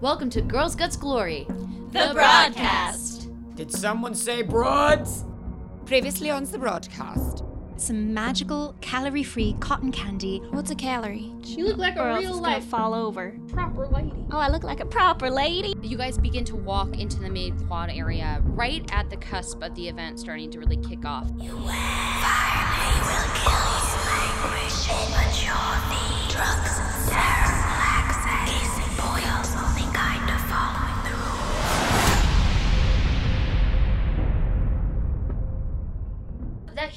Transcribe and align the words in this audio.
Welcome 0.00 0.30
to 0.30 0.42
Girls 0.42 0.76
Guts 0.76 0.96
Glory. 0.96 1.44
The 1.90 2.10
broadcast. 2.12 3.30
Did 3.56 3.72
someone 3.72 4.14
say 4.14 4.42
broads? 4.42 5.24
Previously 5.86 6.30
on 6.30 6.44
the 6.44 6.56
broadcast. 6.56 7.42
Some 7.78 8.14
magical, 8.14 8.76
calorie 8.80 9.24
free 9.24 9.56
cotton 9.58 9.90
candy. 9.90 10.40
What's 10.50 10.70
a 10.70 10.76
calorie? 10.76 11.32
You 11.42 11.64
look 11.64 11.78
like 11.78 11.96
or 11.96 12.10
a 12.10 12.14
else 12.14 12.20
real 12.20 12.30
it's 12.30 12.38
gonna 12.38 12.54
life 12.54 12.64
fall 12.66 12.94
over. 12.94 13.36
proper 13.48 13.88
lady. 13.88 14.24
Oh, 14.30 14.38
I 14.38 14.50
look 14.50 14.62
like 14.62 14.78
a 14.78 14.86
proper 14.86 15.30
lady. 15.30 15.74
You 15.82 15.96
guys 15.96 16.16
begin 16.16 16.44
to 16.44 16.54
walk 16.54 16.96
into 16.96 17.18
the 17.18 17.28
main 17.28 17.58
quad 17.66 17.90
area 17.90 18.40
right 18.44 18.88
at 18.92 19.10
the 19.10 19.16
cusp 19.16 19.64
of 19.64 19.74
the 19.74 19.88
event 19.88 20.20
starting 20.20 20.48
to 20.52 20.60
really 20.60 20.76
kick 20.76 21.04
off. 21.04 21.28
you 21.40 21.56
will 21.56 21.66
finally 21.66 23.02
will 23.02 23.34
kill 23.34 23.78
that 27.10 27.57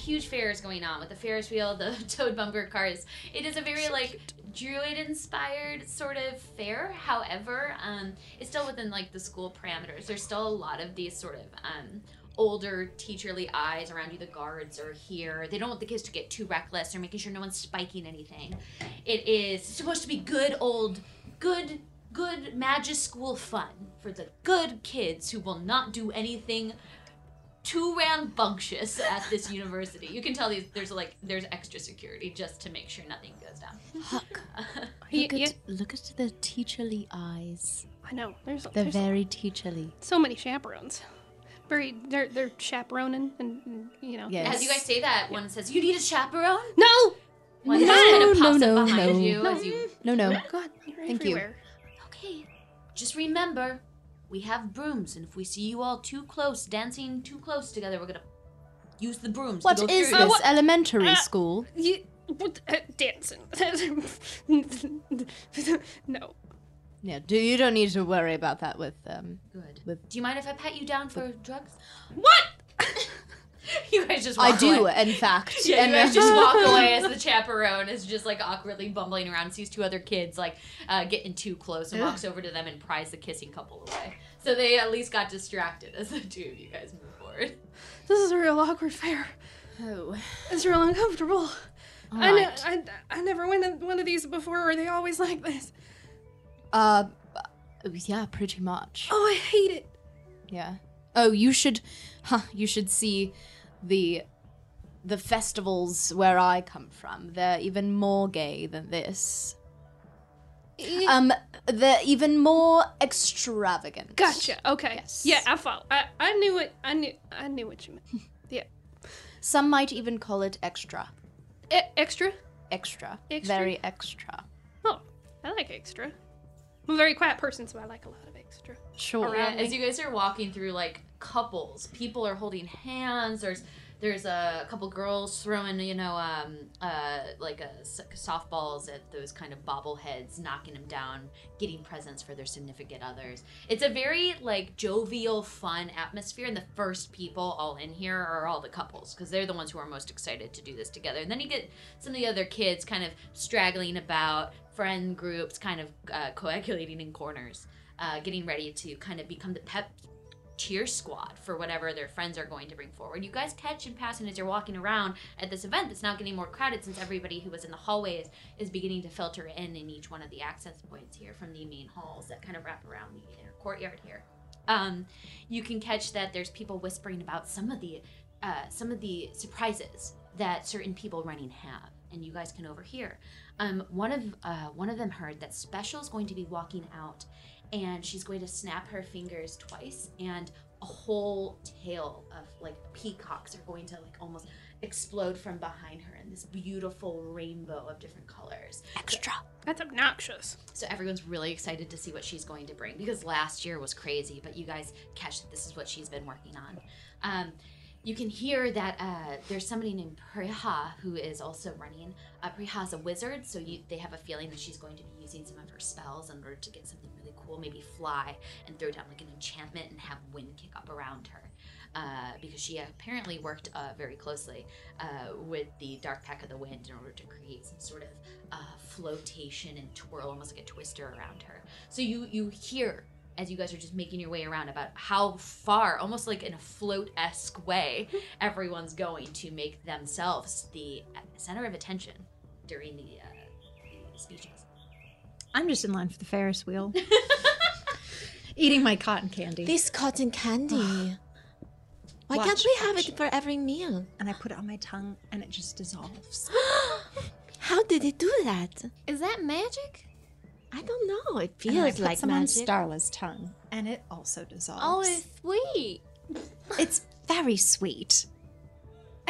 huge 0.01 0.27
fair 0.27 0.49
is 0.49 0.61
going 0.61 0.83
on 0.83 0.99
with 0.99 1.09
the 1.09 1.15
Ferris 1.15 1.49
wheel, 1.49 1.77
the 1.77 1.95
Toad 2.07 2.35
Bumper 2.35 2.65
cars. 2.65 3.05
It 3.33 3.45
is 3.45 3.55
a 3.55 3.61
very 3.61 3.87
like 3.89 4.19
druid 4.53 4.97
inspired 4.97 5.87
sort 5.87 6.17
of 6.17 6.39
fair. 6.41 6.93
However, 6.97 7.75
um, 7.83 8.13
it's 8.39 8.49
still 8.49 8.65
within 8.65 8.89
like 8.89 9.11
the 9.13 9.19
school 9.19 9.55
parameters. 9.63 10.07
There's 10.07 10.23
still 10.23 10.45
a 10.45 10.49
lot 10.49 10.81
of 10.81 10.95
these 10.95 11.15
sort 11.15 11.35
of 11.35 11.45
um, 11.63 12.01
older 12.37 12.91
teacherly 12.97 13.49
eyes 13.53 13.91
around 13.91 14.11
you. 14.11 14.17
The 14.17 14.25
guards 14.25 14.79
are 14.79 14.93
here. 14.93 15.47
They 15.49 15.57
don't 15.57 15.69
want 15.69 15.79
the 15.79 15.85
kids 15.85 16.03
to 16.03 16.11
get 16.11 16.29
too 16.29 16.45
reckless. 16.45 16.91
They're 16.91 17.01
making 17.01 17.20
sure 17.20 17.31
no 17.31 17.39
one's 17.39 17.57
spiking 17.57 18.07
anything. 18.07 18.55
It 19.05 19.27
is 19.27 19.63
supposed 19.63 20.01
to 20.01 20.07
be 20.07 20.17
good 20.17 20.55
old, 20.59 20.99
good. 21.39 21.79
Good 22.13 22.57
magic 22.57 22.97
school 22.97 23.37
fun 23.37 23.70
for 24.01 24.11
the 24.11 24.27
good 24.43 24.83
kids 24.83 25.31
who 25.31 25.39
will 25.39 25.59
not 25.59 25.93
do 25.93 26.11
anything 26.11 26.73
too 27.63 27.95
rambunctious 27.98 28.99
at 28.99 29.26
this 29.29 29.51
university. 29.51 30.07
You 30.07 30.21
can 30.21 30.34
tell 30.34 30.49
these 30.49 30.65
there's 30.73 30.91
like 30.91 31.15
there's 31.23 31.45
extra 31.51 31.79
security 31.79 32.29
just 32.31 32.59
to 32.62 32.70
make 32.71 32.90
sure 32.90 33.05
nothing 33.07 33.34
goes 33.40 33.59
down. 33.59 33.77
Huck, 34.04 34.41
He- 35.09 35.21
look, 35.23 35.34
at, 35.34 35.40
yeah, 35.40 35.48
look 35.67 35.93
at 35.93 36.12
the 36.17 36.32
teacherly 36.41 37.07
eyes. 37.12 37.85
I 38.09 38.13
know. 38.13 38.34
There's, 38.45 38.63
They're 38.63 38.84
there's 38.84 38.95
very 38.95 39.26
teacherly. 39.26 39.91
so 39.99 40.17
many 40.20 40.35
chaperones. 40.35 41.01
Very, 41.70 41.95
they're 42.09 42.27
they're 42.27 42.51
chaperoning, 42.57 43.32
and, 43.39 43.62
and 43.65 43.89
you 44.01 44.17
know. 44.17 44.27
Yes. 44.29 44.55
As 44.55 44.63
you 44.63 44.67
guys 44.70 44.82
say 44.82 44.99
that, 45.01 45.27
one 45.29 45.48
says, 45.49 45.71
"You 45.71 45.82
need 45.82 45.95
a 45.95 45.99
chaperone." 46.01 46.59
No. 46.77 47.13
One 47.63 47.79
No, 47.79 47.87
kind 47.87 48.23
of 48.23 48.37
no, 48.39 48.43
pops 48.43 48.59
no, 48.59 48.77
up 48.79 48.85
behind 48.87 49.13
no. 49.13 49.20
you 49.20 49.43
No. 49.43 49.55
as 49.55 49.65
you. 49.65 49.89
No, 50.04 50.15
no. 50.15 50.32
God, 50.51 50.70
you're 50.85 50.98
Thank 51.05 51.23
you. 51.23 51.39
Okay, 52.07 52.45
just 52.95 53.15
remember, 53.15 53.79
we 54.32 54.40
have 54.41 54.74
brooms, 54.74 55.15
and 55.15 55.26
if 55.27 55.35
we 55.35 55.43
see 55.43 55.62
you 55.70 55.82
all 55.82 55.99
too 55.99 56.24
close, 56.24 56.65
dancing 56.65 57.21
too 57.21 57.37
close 57.37 57.71
together, 57.71 57.99
we're 57.99 58.07
gonna 58.07 58.21
use 58.99 59.18
the 59.20 59.29
brooms. 59.29 59.63
What 59.63 59.77
to 59.77 59.85
go 59.88 59.93
is 59.93 60.07
through 60.10 60.18
this? 60.18 60.23
you. 60.23 60.29
what- 60.29 60.46
Elementary 60.46 61.10
Uh, 61.10 61.15
school? 61.15 61.65
You 61.76 62.04
what? 62.27 62.62
Uh, 62.68 62.77
dancing. 62.98 63.41
no. 66.07 66.34
Yeah, 67.03 67.19
do 67.25 67.35
you 67.35 67.57
don't 67.57 67.73
need 67.73 67.90
to 67.91 68.06
worry 68.06 68.35
about 68.35 68.59
that 68.59 68.78
with 68.79 68.94
um 69.07 69.40
Good. 69.53 69.81
with- 69.85 70.07
Do 70.09 70.18
you 70.18 70.22
mind 70.22 70.40
if 70.40 70.47
I 70.47 70.53
pat 70.53 70.75
you 70.79 70.85
down 70.88 71.09
for 71.09 71.28
drugs? 71.44 71.72
What? 72.16 72.44
you 73.91 74.07
guys 74.07 74.23
just. 74.23 74.38
Walk 74.38 74.56
I 74.56 74.57
do, 74.57 74.81
away. 74.81 74.94
in 74.97 75.13
fact. 75.13 75.56
Yeah, 75.66 75.84
and 75.84 75.91
you 75.91 75.97
guys 75.97 76.13
just 76.13 76.34
walk 76.34 76.56
away 76.67 76.94
as 76.94 77.03
the 77.03 77.19
chaperone 77.19 77.90
is 77.90 78.06
just 78.06 78.25
like 78.25 78.40
awkwardly 78.41 78.90
bumbling 78.90 79.29
around, 79.29 79.51
sees 79.51 79.69
two 79.69 79.84
other 79.84 80.00
kids 80.00 80.38
like 80.38 80.56
uh, 80.90 81.06
getting 81.06 81.34
too 81.34 81.56
close, 81.56 81.94
and 81.94 82.01
walks 82.01 82.25
over 82.25 82.41
to 82.41 82.50
them 82.51 82.67
and 82.67 82.79
pries 82.79 83.12
the 83.12 83.17
kissing 83.17 83.51
couple 83.51 83.81
away. 83.88 84.16
So 84.44 84.56
they 84.56 84.79
at 84.79 84.91
least 84.91 85.12
got 85.12 85.29
distracted 85.29 85.94
as 85.95 86.09
the 86.09 86.19
two 86.19 86.50
of 86.51 86.59
you 86.59 86.69
guys 86.69 86.94
move 86.94 87.13
forward. 87.16 87.53
This 88.07 88.19
is 88.19 88.31
a 88.31 88.38
real 88.38 88.59
awkward 88.59 88.94
fair. 88.94 89.27
Oh. 89.83 90.16
It's 90.49 90.66
real 90.66 90.81
uncomfortable. 90.81 91.49
I, 92.11 92.31
ne- 92.33 92.45
I 92.66 92.83
I 93.09 93.22
never 93.22 93.47
went 93.47 93.63
to 93.63 93.85
one 93.85 93.99
of 93.99 94.05
these 94.05 94.25
before. 94.25 94.57
Are 94.59 94.75
they 94.75 94.88
always 94.88 95.19
like 95.19 95.41
this? 95.43 95.72
Uh 96.73 97.05
yeah, 97.93 98.25
pretty 98.29 98.61
much. 98.61 99.07
Oh, 99.11 99.31
I 99.31 99.35
hate 99.39 99.72
it. 99.72 99.89
Yeah. 100.49 100.75
Oh, 101.16 101.31
you 101.31 101.51
should 101.51 101.81
huh, 102.23 102.41
you 102.53 102.67
should 102.67 102.89
see 102.89 103.33
the 103.83 104.23
the 105.03 105.17
festivals 105.17 106.13
where 106.13 106.38
I 106.38 106.61
come 106.61 106.89
from. 106.89 107.33
They're 107.33 107.59
even 107.59 107.94
more 107.94 108.27
gay 108.27 108.67
than 108.67 108.89
this. 108.91 109.55
Um 111.07 111.31
they're 111.67 111.99
even 112.03 112.38
more 112.39 112.85
extravagant. 113.01 114.16
Gotcha. 114.16 114.57
Okay. 114.66 114.95
Yes. 114.95 115.23
Yeah, 115.25 115.41
I 115.45 115.55
follow. 115.55 115.83
I, 115.91 116.05
I 116.19 116.33
knew 116.33 116.57
it. 116.59 116.73
I 116.83 116.94
knew 116.94 117.13
I 117.31 117.47
knew 117.47 117.67
what 117.67 117.88
you 117.88 117.93
meant. 117.95 118.23
Yeah. 118.49 118.63
Some 119.39 119.69
might 119.69 119.93
even 119.93 120.17
call 120.19 120.41
it 120.41 120.57
extra. 120.61 121.09
E- 121.72 121.79
extra. 121.95 122.33
Extra. 122.69 123.17
Extra? 123.29 123.55
Very 123.55 123.79
extra. 123.83 124.43
Oh, 124.83 124.99
I 125.43 125.51
like 125.53 125.72
extra. 125.72 126.11
I'm 126.88 126.93
a 126.95 126.97
very 126.97 127.13
quiet 127.16 127.38
person, 127.38 127.66
so 127.67 127.79
I 127.79 127.85
like 127.85 128.05
a 128.05 128.09
lot 128.09 128.25
of 128.28 128.30
extra. 128.51 128.75
Sure. 128.95 129.35
Yeah, 129.35 129.56
as 129.57 129.73
you 129.73 129.81
guys 129.81 130.00
are 130.00 130.12
walking 130.12 130.51
through 130.51 130.72
like 130.72 131.01
couples, 131.19 131.88
people 131.88 132.28
are 132.28 132.35
holding 132.35 132.66
hands. 132.66 133.41
There's 133.41 133.63
there's 134.00 134.25
a 134.25 134.66
couple 134.67 134.89
girls 134.89 135.44
throwing 135.44 135.79
you 135.79 135.94
know 135.94 136.16
um 136.16 136.57
uh 136.81 137.19
like 137.38 137.61
a 137.61 137.69
s- 137.81 138.01
softballs 138.16 138.91
at 138.91 139.11
those 139.11 139.31
kind 139.31 139.53
of 139.53 139.63
bobbleheads, 139.63 140.40
knocking 140.40 140.73
them 140.73 140.85
down, 140.88 141.29
getting 141.59 141.84
presents 141.84 142.22
for 142.22 142.34
their 142.35 142.45
significant 142.45 143.03
others. 143.03 143.44
It's 143.69 143.84
a 143.84 143.90
very 143.90 144.35
like 144.41 144.75
jovial, 144.75 145.44
fun 145.44 145.91
atmosphere, 145.97 146.47
and 146.47 146.57
the 146.57 146.63
first 146.75 147.11
people 147.11 147.56
all 147.59 147.78
in 147.78 147.94
here 147.94 148.17
are 148.17 148.47
all 148.47 148.59
the 148.59 148.69
couples 148.69 149.13
because 149.13 149.29
they're 149.29 149.45
the 149.45 149.53
ones 149.53 149.72
who 149.72 149.79
are 149.79 149.85
most 149.85 150.09
excited 150.09 150.51
to 150.53 150.61
do 150.63 150.75
this 150.75 150.90
together. 150.90 151.19
And 151.19 151.29
then 151.29 151.40
you 151.40 151.47
get 151.47 151.69
some 152.00 152.13
of 152.13 152.19
the 152.19 152.28
other 152.28 152.45
kids 152.45 152.84
kind 152.84 153.03
of 153.03 153.11
straggling 153.34 153.97
about, 153.97 154.53
friend 154.75 155.16
groups 155.16 155.57
kind 155.59 155.79
of 155.79 155.88
uh, 156.11 156.31
coagulating 156.34 157.01
in 157.01 157.11
corners 157.13 157.67
uh, 158.01 158.19
getting 158.19 158.45
ready 158.45 158.73
to 158.73 158.95
kind 158.95 159.22
of 159.22 159.28
become 159.28 159.53
the 159.53 159.62
pep 159.62 159.89
cheer 160.57 160.85
squad 160.85 161.34
for 161.44 161.57
whatever 161.57 161.91
their 161.91 162.07
friends 162.07 162.38
are 162.38 162.45
going 162.45 162.67
to 162.67 162.75
bring 162.75 162.91
forward. 162.91 163.23
You 163.23 163.31
guys 163.31 163.53
catch 163.53 163.88
and 163.88 163.97
pass, 163.97 164.19
and 164.19 164.29
as 164.29 164.38
you're 164.38 164.45
walking 164.45 164.78
around 164.78 165.16
at 165.39 165.50
this 165.50 165.66
event 165.66 165.88
that's 165.88 166.03
now 166.03 166.16
getting 166.16 166.35
more 166.35 166.45
crowded 166.45 166.84
since 166.84 167.01
everybody 167.01 167.40
who 167.40 167.50
was 167.50 167.66
in 167.66 167.72
the 167.72 167.78
hallways 167.78 168.28
is 168.59 168.69
beginning 168.69 169.01
to 169.03 169.09
filter 169.09 169.50
in 169.57 169.75
in 169.75 169.90
each 169.90 170.11
one 170.11 170.22
of 170.22 170.29
the 170.29 170.41
access 170.41 170.81
points 170.90 171.17
here 171.17 171.34
from 171.34 171.51
the 171.53 171.66
main 171.66 171.88
halls 171.88 172.28
that 172.28 172.44
kind 172.44 172.56
of 172.56 172.66
wrap 172.66 172.85
around 172.88 173.16
the 173.16 173.40
inner 173.40 173.53
courtyard 173.59 174.00
here. 174.06 174.23
Um, 174.67 175.07
you 175.50 175.63
can 175.63 175.79
catch 175.79 176.13
that 176.13 176.31
there's 176.31 176.51
people 176.51 176.78
whispering 176.78 177.22
about 177.22 177.47
some 177.47 177.72
of 177.72 177.79
the 177.81 178.01
uh, 178.44 178.67
some 178.69 178.91
of 178.91 179.00
the 179.01 179.29
surprises 179.34 180.13
that 180.38 180.67
certain 180.67 180.94
people 180.94 181.23
running 181.23 181.50
have, 181.50 181.90
and 182.11 182.23
you 182.23 182.31
guys 182.31 182.51
can 182.51 182.66
overhear. 182.66 183.19
Um, 183.59 183.84
one 183.90 184.11
of 184.11 184.23
uh, 184.44 184.67
one 184.75 184.90
of 184.90 184.97
them 184.97 185.09
heard 185.09 185.40
that 185.40 185.53
Special 185.53 186.01
is 186.01 186.09
going 186.09 186.28
to 186.28 186.35
be 186.35 186.45
walking 186.45 186.88
out 186.95 187.25
and 187.73 188.05
she's 188.05 188.23
going 188.23 188.39
to 188.39 188.47
snap 188.47 188.87
her 188.87 189.01
fingers 189.03 189.57
twice 189.57 190.09
and 190.19 190.51
a 190.81 190.85
whole 190.85 191.59
tail 191.83 192.23
of 192.31 192.47
like 192.59 192.75
peacocks 192.93 193.55
are 193.55 193.71
going 193.71 193.85
to 193.85 193.95
like 193.95 194.15
almost 194.19 194.47
explode 194.81 195.37
from 195.37 195.57
behind 195.57 196.01
her 196.01 196.17
in 196.23 196.29
this 196.31 196.45
beautiful 196.45 197.21
rainbow 197.23 197.85
of 197.87 197.99
different 197.99 198.27
colors 198.27 198.81
Extra. 198.97 199.33
That's 199.63 199.79
obnoxious. 199.79 200.57
so 200.73 200.87
everyone's 200.89 201.23
really 201.23 201.51
excited 201.51 201.89
to 201.91 201.97
see 201.97 202.11
what 202.11 202.23
she's 202.23 202.43
going 202.43 202.65
to 202.65 202.73
bring 202.73 202.97
because 202.97 203.23
last 203.23 203.63
year 203.63 203.79
was 203.79 203.93
crazy 203.93 204.41
but 204.43 204.57
you 204.57 204.65
guys 204.65 204.93
catch 205.13 205.41
that 205.41 205.51
this 205.51 205.67
is 205.67 205.75
what 205.75 205.87
she's 205.87 206.09
been 206.09 206.25
working 206.25 206.55
on 206.57 206.79
um, 207.23 207.51
you 208.03 208.15
can 208.15 208.29
hear 208.29 208.71
that 208.71 208.95
uh, 208.99 209.35
there's 209.47 209.67
somebody 209.67 209.93
named 209.93 210.19
Priha 210.33 210.93
who 211.01 211.15
is 211.15 211.39
also 211.39 211.71
running. 211.77 212.15
Uh, 212.41 212.49
Priha 212.49 212.83
is 212.83 212.93
a 212.93 212.97
wizard, 212.97 213.45
so 213.45 213.59
you, 213.59 213.79
they 213.89 213.97
have 213.97 214.13
a 214.13 214.17
feeling 214.17 214.49
that 214.49 214.59
she's 214.59 214.77
going 214.77 214.97
to 214.97 215.03
be 215.03 215.21
using 215.21 215.45
some 215.45 215.59
of 215.59 215.69
her 215.69 215.79
spells 215.79 216.31
in 216.31 216.37
order 216.37 216.55
to 216.55 216.69
get 216.71 216.87
something 216.87 217.11
cool, 217.51 217.59
maybe 217.59 217.81
fly 217.97 218.35
and 218.67 218.77
throw 218.79 218.91
down 218.91 219.05
like 219.09 219.21
an 219.21 219.27
enchantment 219.33 219.89
and 219.89 219.99
have 219.99 220.17
wind 220.33 220.55
kick 220.57 220.71
up 220.75 220.89
around 220.89 221.27
her. 221.27 221.41
Uh, 221.93 222.31
because 222.39 222.61
she 222.61 222.77
apparently 222.77 223.37
worked 223.39 223.69
uh, 223.75 223.89
very 223.97 224.15
closely 224.15 224.65
uh, 225.01 225.35
with 225.35 225.67
the 225.79 225.99
Dark 226.01 226.23
Pack 226.23 226.41
of 226.41 226.47
the 226.47 226.55
Wind 226.55 226.87
in 226.87 226.95
order 226.95 227.11
to 227.11 227.23
create 227.23 227.65
some 227.65 227.79
sort 227.79 228.03
of 228.03 228.07
uh, 228.53 228.77
flotation 228.77 229.77
and 229.77 229.93
twirl, 229.93 230.29
almost 230.29 230.55
like 230.55 230.63
a 230.63 230.65
twister 230.65 231.07
around 231.07 231.43
her. 231.43 231.61
So 231.89 232.01
you 232.01 232.27
you 232.31 232.47
hear 232.47 233.03
as 233.37 233.51
you 233.51 233.57
guys 233.57 233.73
are 233.73 233.77
just 233.77 233.93
making 233.93 234.21
your 234.21 234.29
way 234.29 234.45
around 234.45 234.69
about 234.69 234.89
how 234.93 235.33
far, 235.33 235.97
almost 235.97 236.27
like 236.27 236.43
in 236.43 236.53
a 236.53 236.57
float 236.57 237.09
esque 237.17 237.65
way, 237.67 238.07
everyone's 238.41 238.93
going 238.93 239.27
to 239.27 239.51
make 239.51 239.83
themselves 239.83 240.69
the 240.73 241.03
center 241.35 241.65
of 241.65 241.73
attention 241.73 242.13
during 242.67 242.95
the, 242.95 243.19
uh, 243.21 244.13
the 244.13 244.19
speeches. 244.19 244.60
I'm 245.53 245.67
just 245.67 245.83
in 245.85 245.91
line 245.91 246.09
for 246.09 246.17
the 246.17 246.25
Ferris 246.25 246.65
wheel. 246.65 246.93
Eating 248.55 248.83
my 248.83 248.95
cotton 248.95 249.29
candy. 249.29 249.65
This 249.65 249.89
cotton 249.89 250.31
candy. 250.31 251.15
Why 252.27 252.37
can't 252.37 252.47
Watch, 252.49 252.65
we 252.65 252.75
have 252.85 252.95
watch. 252.95 253.09
it 253.09 253.17
for 253.17 253.29
every 253.31 253.57
meal? 253.57 254.05
and 254.19 254.29
I 254.29 254.33
put 254.33 254.51
it 254.51 254.57
on 254.57 254.65
my 254.67 254.77
tongue 254.77 255.17
and 255.31 255.43
it 255.43 255.49
just 255.49 255.77
dissolves. 255.77 256.50
How 257.59 257.83
did 257.83 258.03
it 258.06 258.18
do 258.18 258.31
that? 258.44 258.83
Is 259.07 259.19
that 259.19 259.44
magic? 259.44 260.07
I 260.74 260.81
don't 260.81 261.07
know. 261.07 261.39
It 261.39 261.51
And 261.65 261.75
then 261.75 261.83
I 261.83 261.92
feels 261.92 261.95
put 262.00 262.06
like 262.06 262.18
some 262.18 262.31
on. 262.31 262.44
Starla's 262.44 263.09
tongue, 263.09 263.51
and 263.71 263.88
it 263.89 264.01
also 264.09 264.45
dissolves. 264.45 264.81
Oh, 264.83 265.01
it's 265.01 265.25
sweet. 265.42 266.01
it's 266.80 267.01
very 267.27 267.57
sweet. 267.57 268.25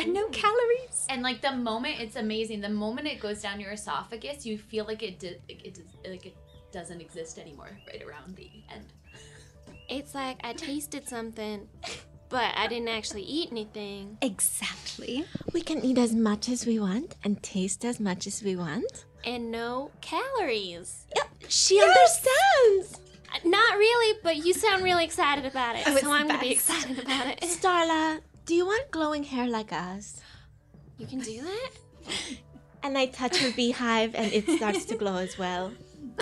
And 0.01 0.13
no 0.13 0.27
calories. 0.29 1.05
And 1.09 1.21
like 1.21 1.41
the 1.41 1.51
moment, 1.51 1.99
it's 1.99 2.15
amazing. 2.15 2.61
The 2.61 2.69
moment 2.69 3.07
it 3.07 3.19
goes 3.19 3.41
down 3.41 3.59
your 3.59 3.71
esophagus, 3.71 4.45
you 4.45 4.57
feel 4.57 4.85
like 4.85 5.03
it 5.03 5.19
did, 5.19 5.41
like 5.49 5.65
it, 5.65 5.73
does- 5.75 6.09
like 6.09 6.25
it 6.25 6.35
doesn't 6.71 7.01
exist 7.01 7.37
anymore. 7.37 7.77
Right 7.87 8.01
around 8.03 8.35
the 8.35 8.49
end. 8.73 8.85
It's 9.89 10.15
like 10.15 10.37
I 10.43 10.53
tasted 10.53 11.07
something, 11.07 11.67
but 12.29 12.53
I 12.55 12.67
didn't 12.67 12.87
actually 12.87 13.23
eat 13.23 13.49
anything. 13.51 14.17
Exactly. 14.21 15.25
We 15.53 15.61
can 15.61 15.83
eat 15.83 15.97
as 15.97 16.13
much 16.15 16.47
as 16.49 16.65
we 16.65 16.79
want 16.79 17.15
and 17.23 17.41
taste 17.43 17.83
as 17.83 17.99
much 17.99 18.25
as 18.25 18.41
we 18.41 18.55
want. 18.55 19.05
And 19.25 19.51
no 19.51 19.91
calories. 20.01 21.05
Yep, 21.15 21.27
she 21.49 21.79
understands. 21.81 22.99
Uh, 23.33 23.37
Not 23.43 23.77
really, 23.77 24.19
but 24.23 24.37
you 24.37 24.53
sound 24.53 24.83
really 24.83 25.03
excited 25.05 25.45
about 25.45 25.75
it. 25.75 25.83
Oh, 25.87 25.95
so 25.97 26.11
I'm 26.11 26.27
gonna 26.27 26.39
be 26.39 26.51
excited 26.51 26.97
about 26.99 27.27
it. 27.27 27.41
Starla, 27.41 28.19
do 28.45 28.55
you 28.55 28.65
want 28.65 28.91
glowing 28.91 29.23
hair 29.23 29.47
like 29.47 29.71
us? 29.71 30.19
You 30.97 31.07
can 31.07 31.19
do 31.19 31.41
that? 31.41 31.71
And 32.83 32.97
I 32.97 33.05
touch 33.05 33.37
her 33.37 33.51
beehive 33.51 34.15
and 34.15 34.33
it 34.33 34.49
starts 34.49 34.85
to 34.85 34.95
glow 34.95 35.17
as 35.17 35.37
well. 35.37 35.71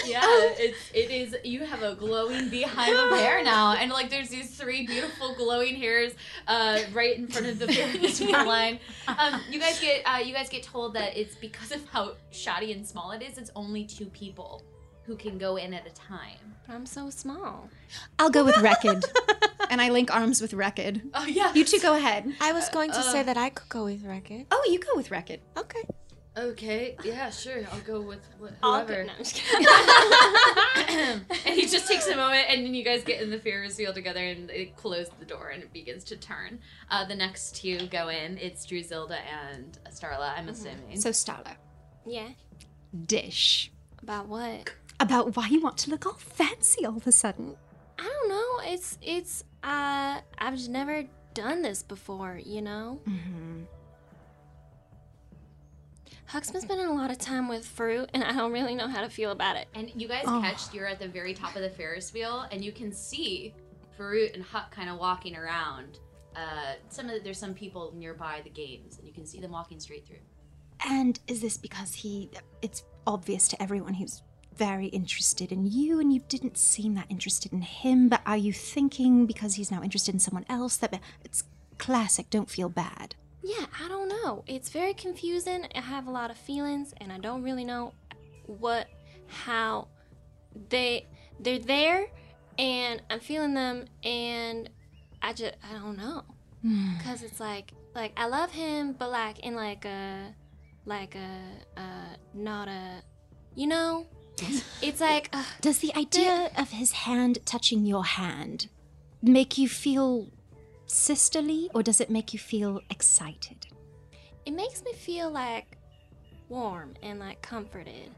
Yeah, 0.06 0.20
it's 0.24 0.92
it 0.94 1.10
is. 1.10 1.36
You 1.46 1.66
have 1.66 1.84
a 1.84 1.96
glowing 1.96 2.50
beehive 2.50 2.94
of 2.94 3.18
hair 3.18 3.42
now, 3.56 3.76
and 3.76 3.90
like 3.92 4.10
there's 4.10 4.28
these 4.28 4.58
three 4.58 4.86
beautiful 4.86 5.34
glowing 5.36 5.76
hairs 5.76 6.12
uh, 6.48 6.80
right 6.92 7.18
in 7.18 7.28
front 7.28 7.48
of 7.48 7.60
the 7.60 7.68
Ferris 7.68 8.20
line. 8.22 8.80
Um, 9.08 9.42
you 9.50 9.58
guys 9.58 9.80
get 9.80 10.02
uh, 10.06 10.18
you 10.18 10.34
guys 10.34 10.50
get 10.50 10.64
told 10.64 10.96
that 10.96 11.18
it's 11.18 11.36
because 11.36 11.72
of 11.72 11.88
how 11.88 12.16
shoddy 12.32 12.74
and 12.74 12.86
small 12.86 13.12
it 13.12 13.22
is. 13.22 13.38
It's 13.38 13.52
only 13.56 13.86
two 13.86 14.08
people 14.08 14.62
who 15.10 15.16
can 15.16 15.40
go 15.40 15.56
in 15.56 15.74
at 15.74 15.88
a 15.88 15.90
time. 15.90 16.54
But 16.68 16.76
I'm 16.76 16.86
so 16.86 17.10
small. 17.10 17.68
I'll 18.20 18.30
go 18.30 18.46
with 18.46 18.54
Rekid. 18.58 19.04
and 19.72 19.82
I 19.82 19.90
link 19.90 20.14
arms 20.16 20.40
with 20.40 20.52
Rekid. 20.52 21.02
Oh 21.16 21.26
yeah. 21.26 21.52
You 21.56 21.66
two 21.66 21.80
go 21.80 21.96
ahead. 21.96 22.32
I 22.40 22.54
was 22.54 22.70
going 22.70 22.92
to 22.92 23.02
say 23.02 23.24
that 23.24 23.36
I 23.38 23.50
could 23.50 23.70
go 23.70 23.86
with 23.86 24.06
Racket. 24.06 24.46
Oh, 24.52 24.64
you 24.70 24.78
go 24.78 24.90
with 24.96 25.10
Rekid. 25.10 25.40
Okay. 25.58 25.82
Okay. 26.38 26.96
Yeah. 27.04 27.32
Sure. 27.32 27.64
I'll 27.74 27.80
go 27.82 28.02
with 28.02 28.20
wh- 28.40 28.54
I'll 28.62 28.86
whoever. 28.86 29.02
go- 29.02 29.08
no, 29.08 29.14
I'm 29.14 29.18
just 29.18 29.34
kidding. 30.88 31.26
and 31.46 31.56
he 31.60 31.66
just 31.66 31.88
takes 31.88 32.08
a 32.08 32.16
moment, 32.16 32.46
and 32.50 32.64
then 32.64 32.76
you 32.76 32.84
guys 32.84 33.04
get 33.04 33.20
in 33.24 33.32
the 33.32 33.40
Ferris 33.40 33.80
wheel 33.80 33.92
together, 33.94 34.24
and 34.24 34.52
it 34.52 34.76
closes 34.76 35.12
the 35.20 35.26
door, 35.26 35.50
and 35.50 35.64
it 35.64 35.74
begins 35.74 36.04
to 36.06 36.18
turn. 36.18 36.60
Uh, 36.92 37.04
the 37.04 37.16
next 37.16 37.56
two 37.56 37.88
go 37.88 38.10
in. 38.10 38.38
It's 38.38 38.66
Druzilda 38.68 39.18
and 39.52 39.80
Starla. 39.90 40.38
I'm 40.38 40.50
assuming. 40.50 41.02
So, 41.02 41.10
Starla, 41.10 41.56
yeah. 42.06 42.30
dish. 43.08 43.72
About 44.04 44.28
what? 44.28 44.72
About 45.00 45.36
why 45.36 45.48
you 45.48 45.62
want 45.62 45.78
to 45.80 45.90
look 45.90 46.06
all 46.06 46.14
fancy 46.14 46.86
all 46.86 46.98
of 46.98 47.08
a 47.08 47.12
sudden. 47.12 47.56
I 47.98 48.04
don't 48.04 48.30
know. 48.30 48.72
It's 48.74 48.98
it's 49.02 49.44
uh 49.64 50.20
I've 50.38 50.56
just 50.56 50.70
never 50.70 51.04
done 51.34 51.62
this 51.62 51.84
before, 51.84 52.40
you 52.44 52.62
know? 52.62 53.00
Mm-hmm. 53.08 53.62
Huck's 56.26 56.52
been 56.52 56.62
spending 56.62 56.86
a 56.86 56.94
lot 56.94 57.10
of 57.10 57.18
time 57.18 57.48
with 57.48 57.66
Farut 57.66 58.08
and 58.14 58.24
I 58.24 58.34
don't 58.34 58.52
really 58.52 58.76
know 58.76 58.88
how 58.88 59.02
to 59.02 59.10
feel 59.10 59.32
about 59.32 59.56
it. 59.56 59.68
And 59.74 59.90
you 60.00 60.08
guys 60.08 60.26
Oh. 60.28 60.42
catch 60.42 60.74
you're 60.74 60.86
at 60.86 61.00
the 61.00 61.08
very 61.08 61.34
top 61.34 61.56
of 61.56 61.62
the 61.64 61.70
Ferris 61.70 62.14
wheel, 62.14 62.46
and 62.52 62.64
you 62.64 62.72
can 62.72 62.92
see 62.92 63.54
Farut 63.98 64.34
and 64.36 64.44
Huck 64.44 64.70
kind 64.72 64.90
of 64.90 65.00
walking 65.00 65.36
around. 65.36 65.98
Uh, 66.36 66.74
some 66.90 67.10
of 67.10 67.24
there's 67.24 67.40
some 67.40 67.54
people 67.56 67.94
nearby 67.96 68.42
the 68.44 68.50
games, 68.50 68.98
and 68.98 69.08
you 69.08 69.14
can 69.14 69.26
see 69.26 69.40
them 69.42 69.52
walking 69.52 69.80
straight 69.80 70.06
through. 70.06 70.20
And 70.88 71.20
is 71.28 71.42
this 71.42 71.58
because 71.58 71.94
he. 71.96 72.30
It's 72.62 72.84
obvious 73.08 73.48
to 73.50 73.62
everyone 73.62 73.96
he 73.96 74.04
was 74.04 74.22
very 74.60 74.88
interested 74.88 75.54
in 75.54 75.66
you 75.66 76.02
and 76.02 76.12
you 76.14 76.22
didn't 76.28 76.58
seem 76.58 76.94
that 76.96 77.08
interested 77.10 77.54
in 77.54 77.62
him, 77.62 78.10
but 78.10 78.22
are 78.26 78.38
you 78.38 78.52
thinking 78.52 79.26
because 79.26 79.56
he's 79.56 79.72
now 79.72 79.82
interested 79.82 80.14
in 80.14 80.20
someone 80.20 80.46
else 80.50 80.76
that. 80.78 81.00
It's 81.24 81.46
classic, 81.78 82.30
don't 82.30 82.50
feel 82.50 82.70
bad. 82.70 83.16
Yeah, 83.42 83.66
I 83.84 83.88
don't 83.88 84.10
know. 84.10 84.44
It's 84.48 84.70
very 84.70 84.94
confusing. 84.94 85.66
I 85.74 85.80
have 85.80 86.08
a 86.08 86.12
lot 86.12 86.30
of 86.30 86.38
feelings 86.38 86.94
and 86.98 87.12
I 87.12 87.18
don't 87.18 87.42
really 87.42 87.64
know 87.64 87.94
what 88.46 88.88
how 89.28 89.88
they 90.70 91.08
they're 91.40 91.60
there 91.60 92.08
and 92.58 93.02
I'm 93.10 93.22
feeling 93.22 93.54
them 93.54 93.86
and 94.04 94.70
I 95.22 95.32
just 95.34 95.56
I 95.68 95.74
don't 95.80 95.98
know. 95.98 96.24
Cuz 97.04 97.24
it's 97.24 97.40
like 97.40 97.72
like 97.96 98.12
I 98.18 98.28
love 98.28 98.52
him 98.52 98.94
but 99.00 99.10
like 99.10 99.40
in 99.40 99.56
like 99.56 99.86
a 99.86 100.36
like 100.86 101.16
a 101.16 101.32
uh 101.78 102.14
not 102.34 102.68
a 102.68 103.02
you 103.56 103.68
know 103.68 104.06
it's 104.82 105.02
like 105.02 105.30
uh, 105.34 105.44
Does 105.62 105.80
the 105.80 105.94
idea 105.96 106.50
of 106.58 106.70
his 106.72 106.92
hand 106.92 107.40
touching 107.46 107.86
your 107.86 108.04
hand 108.06 108.68
make 109.22 109.58
you 109.58 109.68
feel 109.68 110.28
sisterly 110.86 111.70
or 111.74 111.84
does 111.84 112.00
it 112.02 112.10
make 112.10 112.34
you 112.34 112.40
feel 112.40 112.82
excited? 112.90 113.68
it 114.46 114.52
makes 114.52 114.84
me 114.84 114.94
feel 114.94 115.30
like 115.30 115.78
warm 116.48 116.94
and 117.04 117.20
like 117.20 117.40
comforted. 117.42 118.10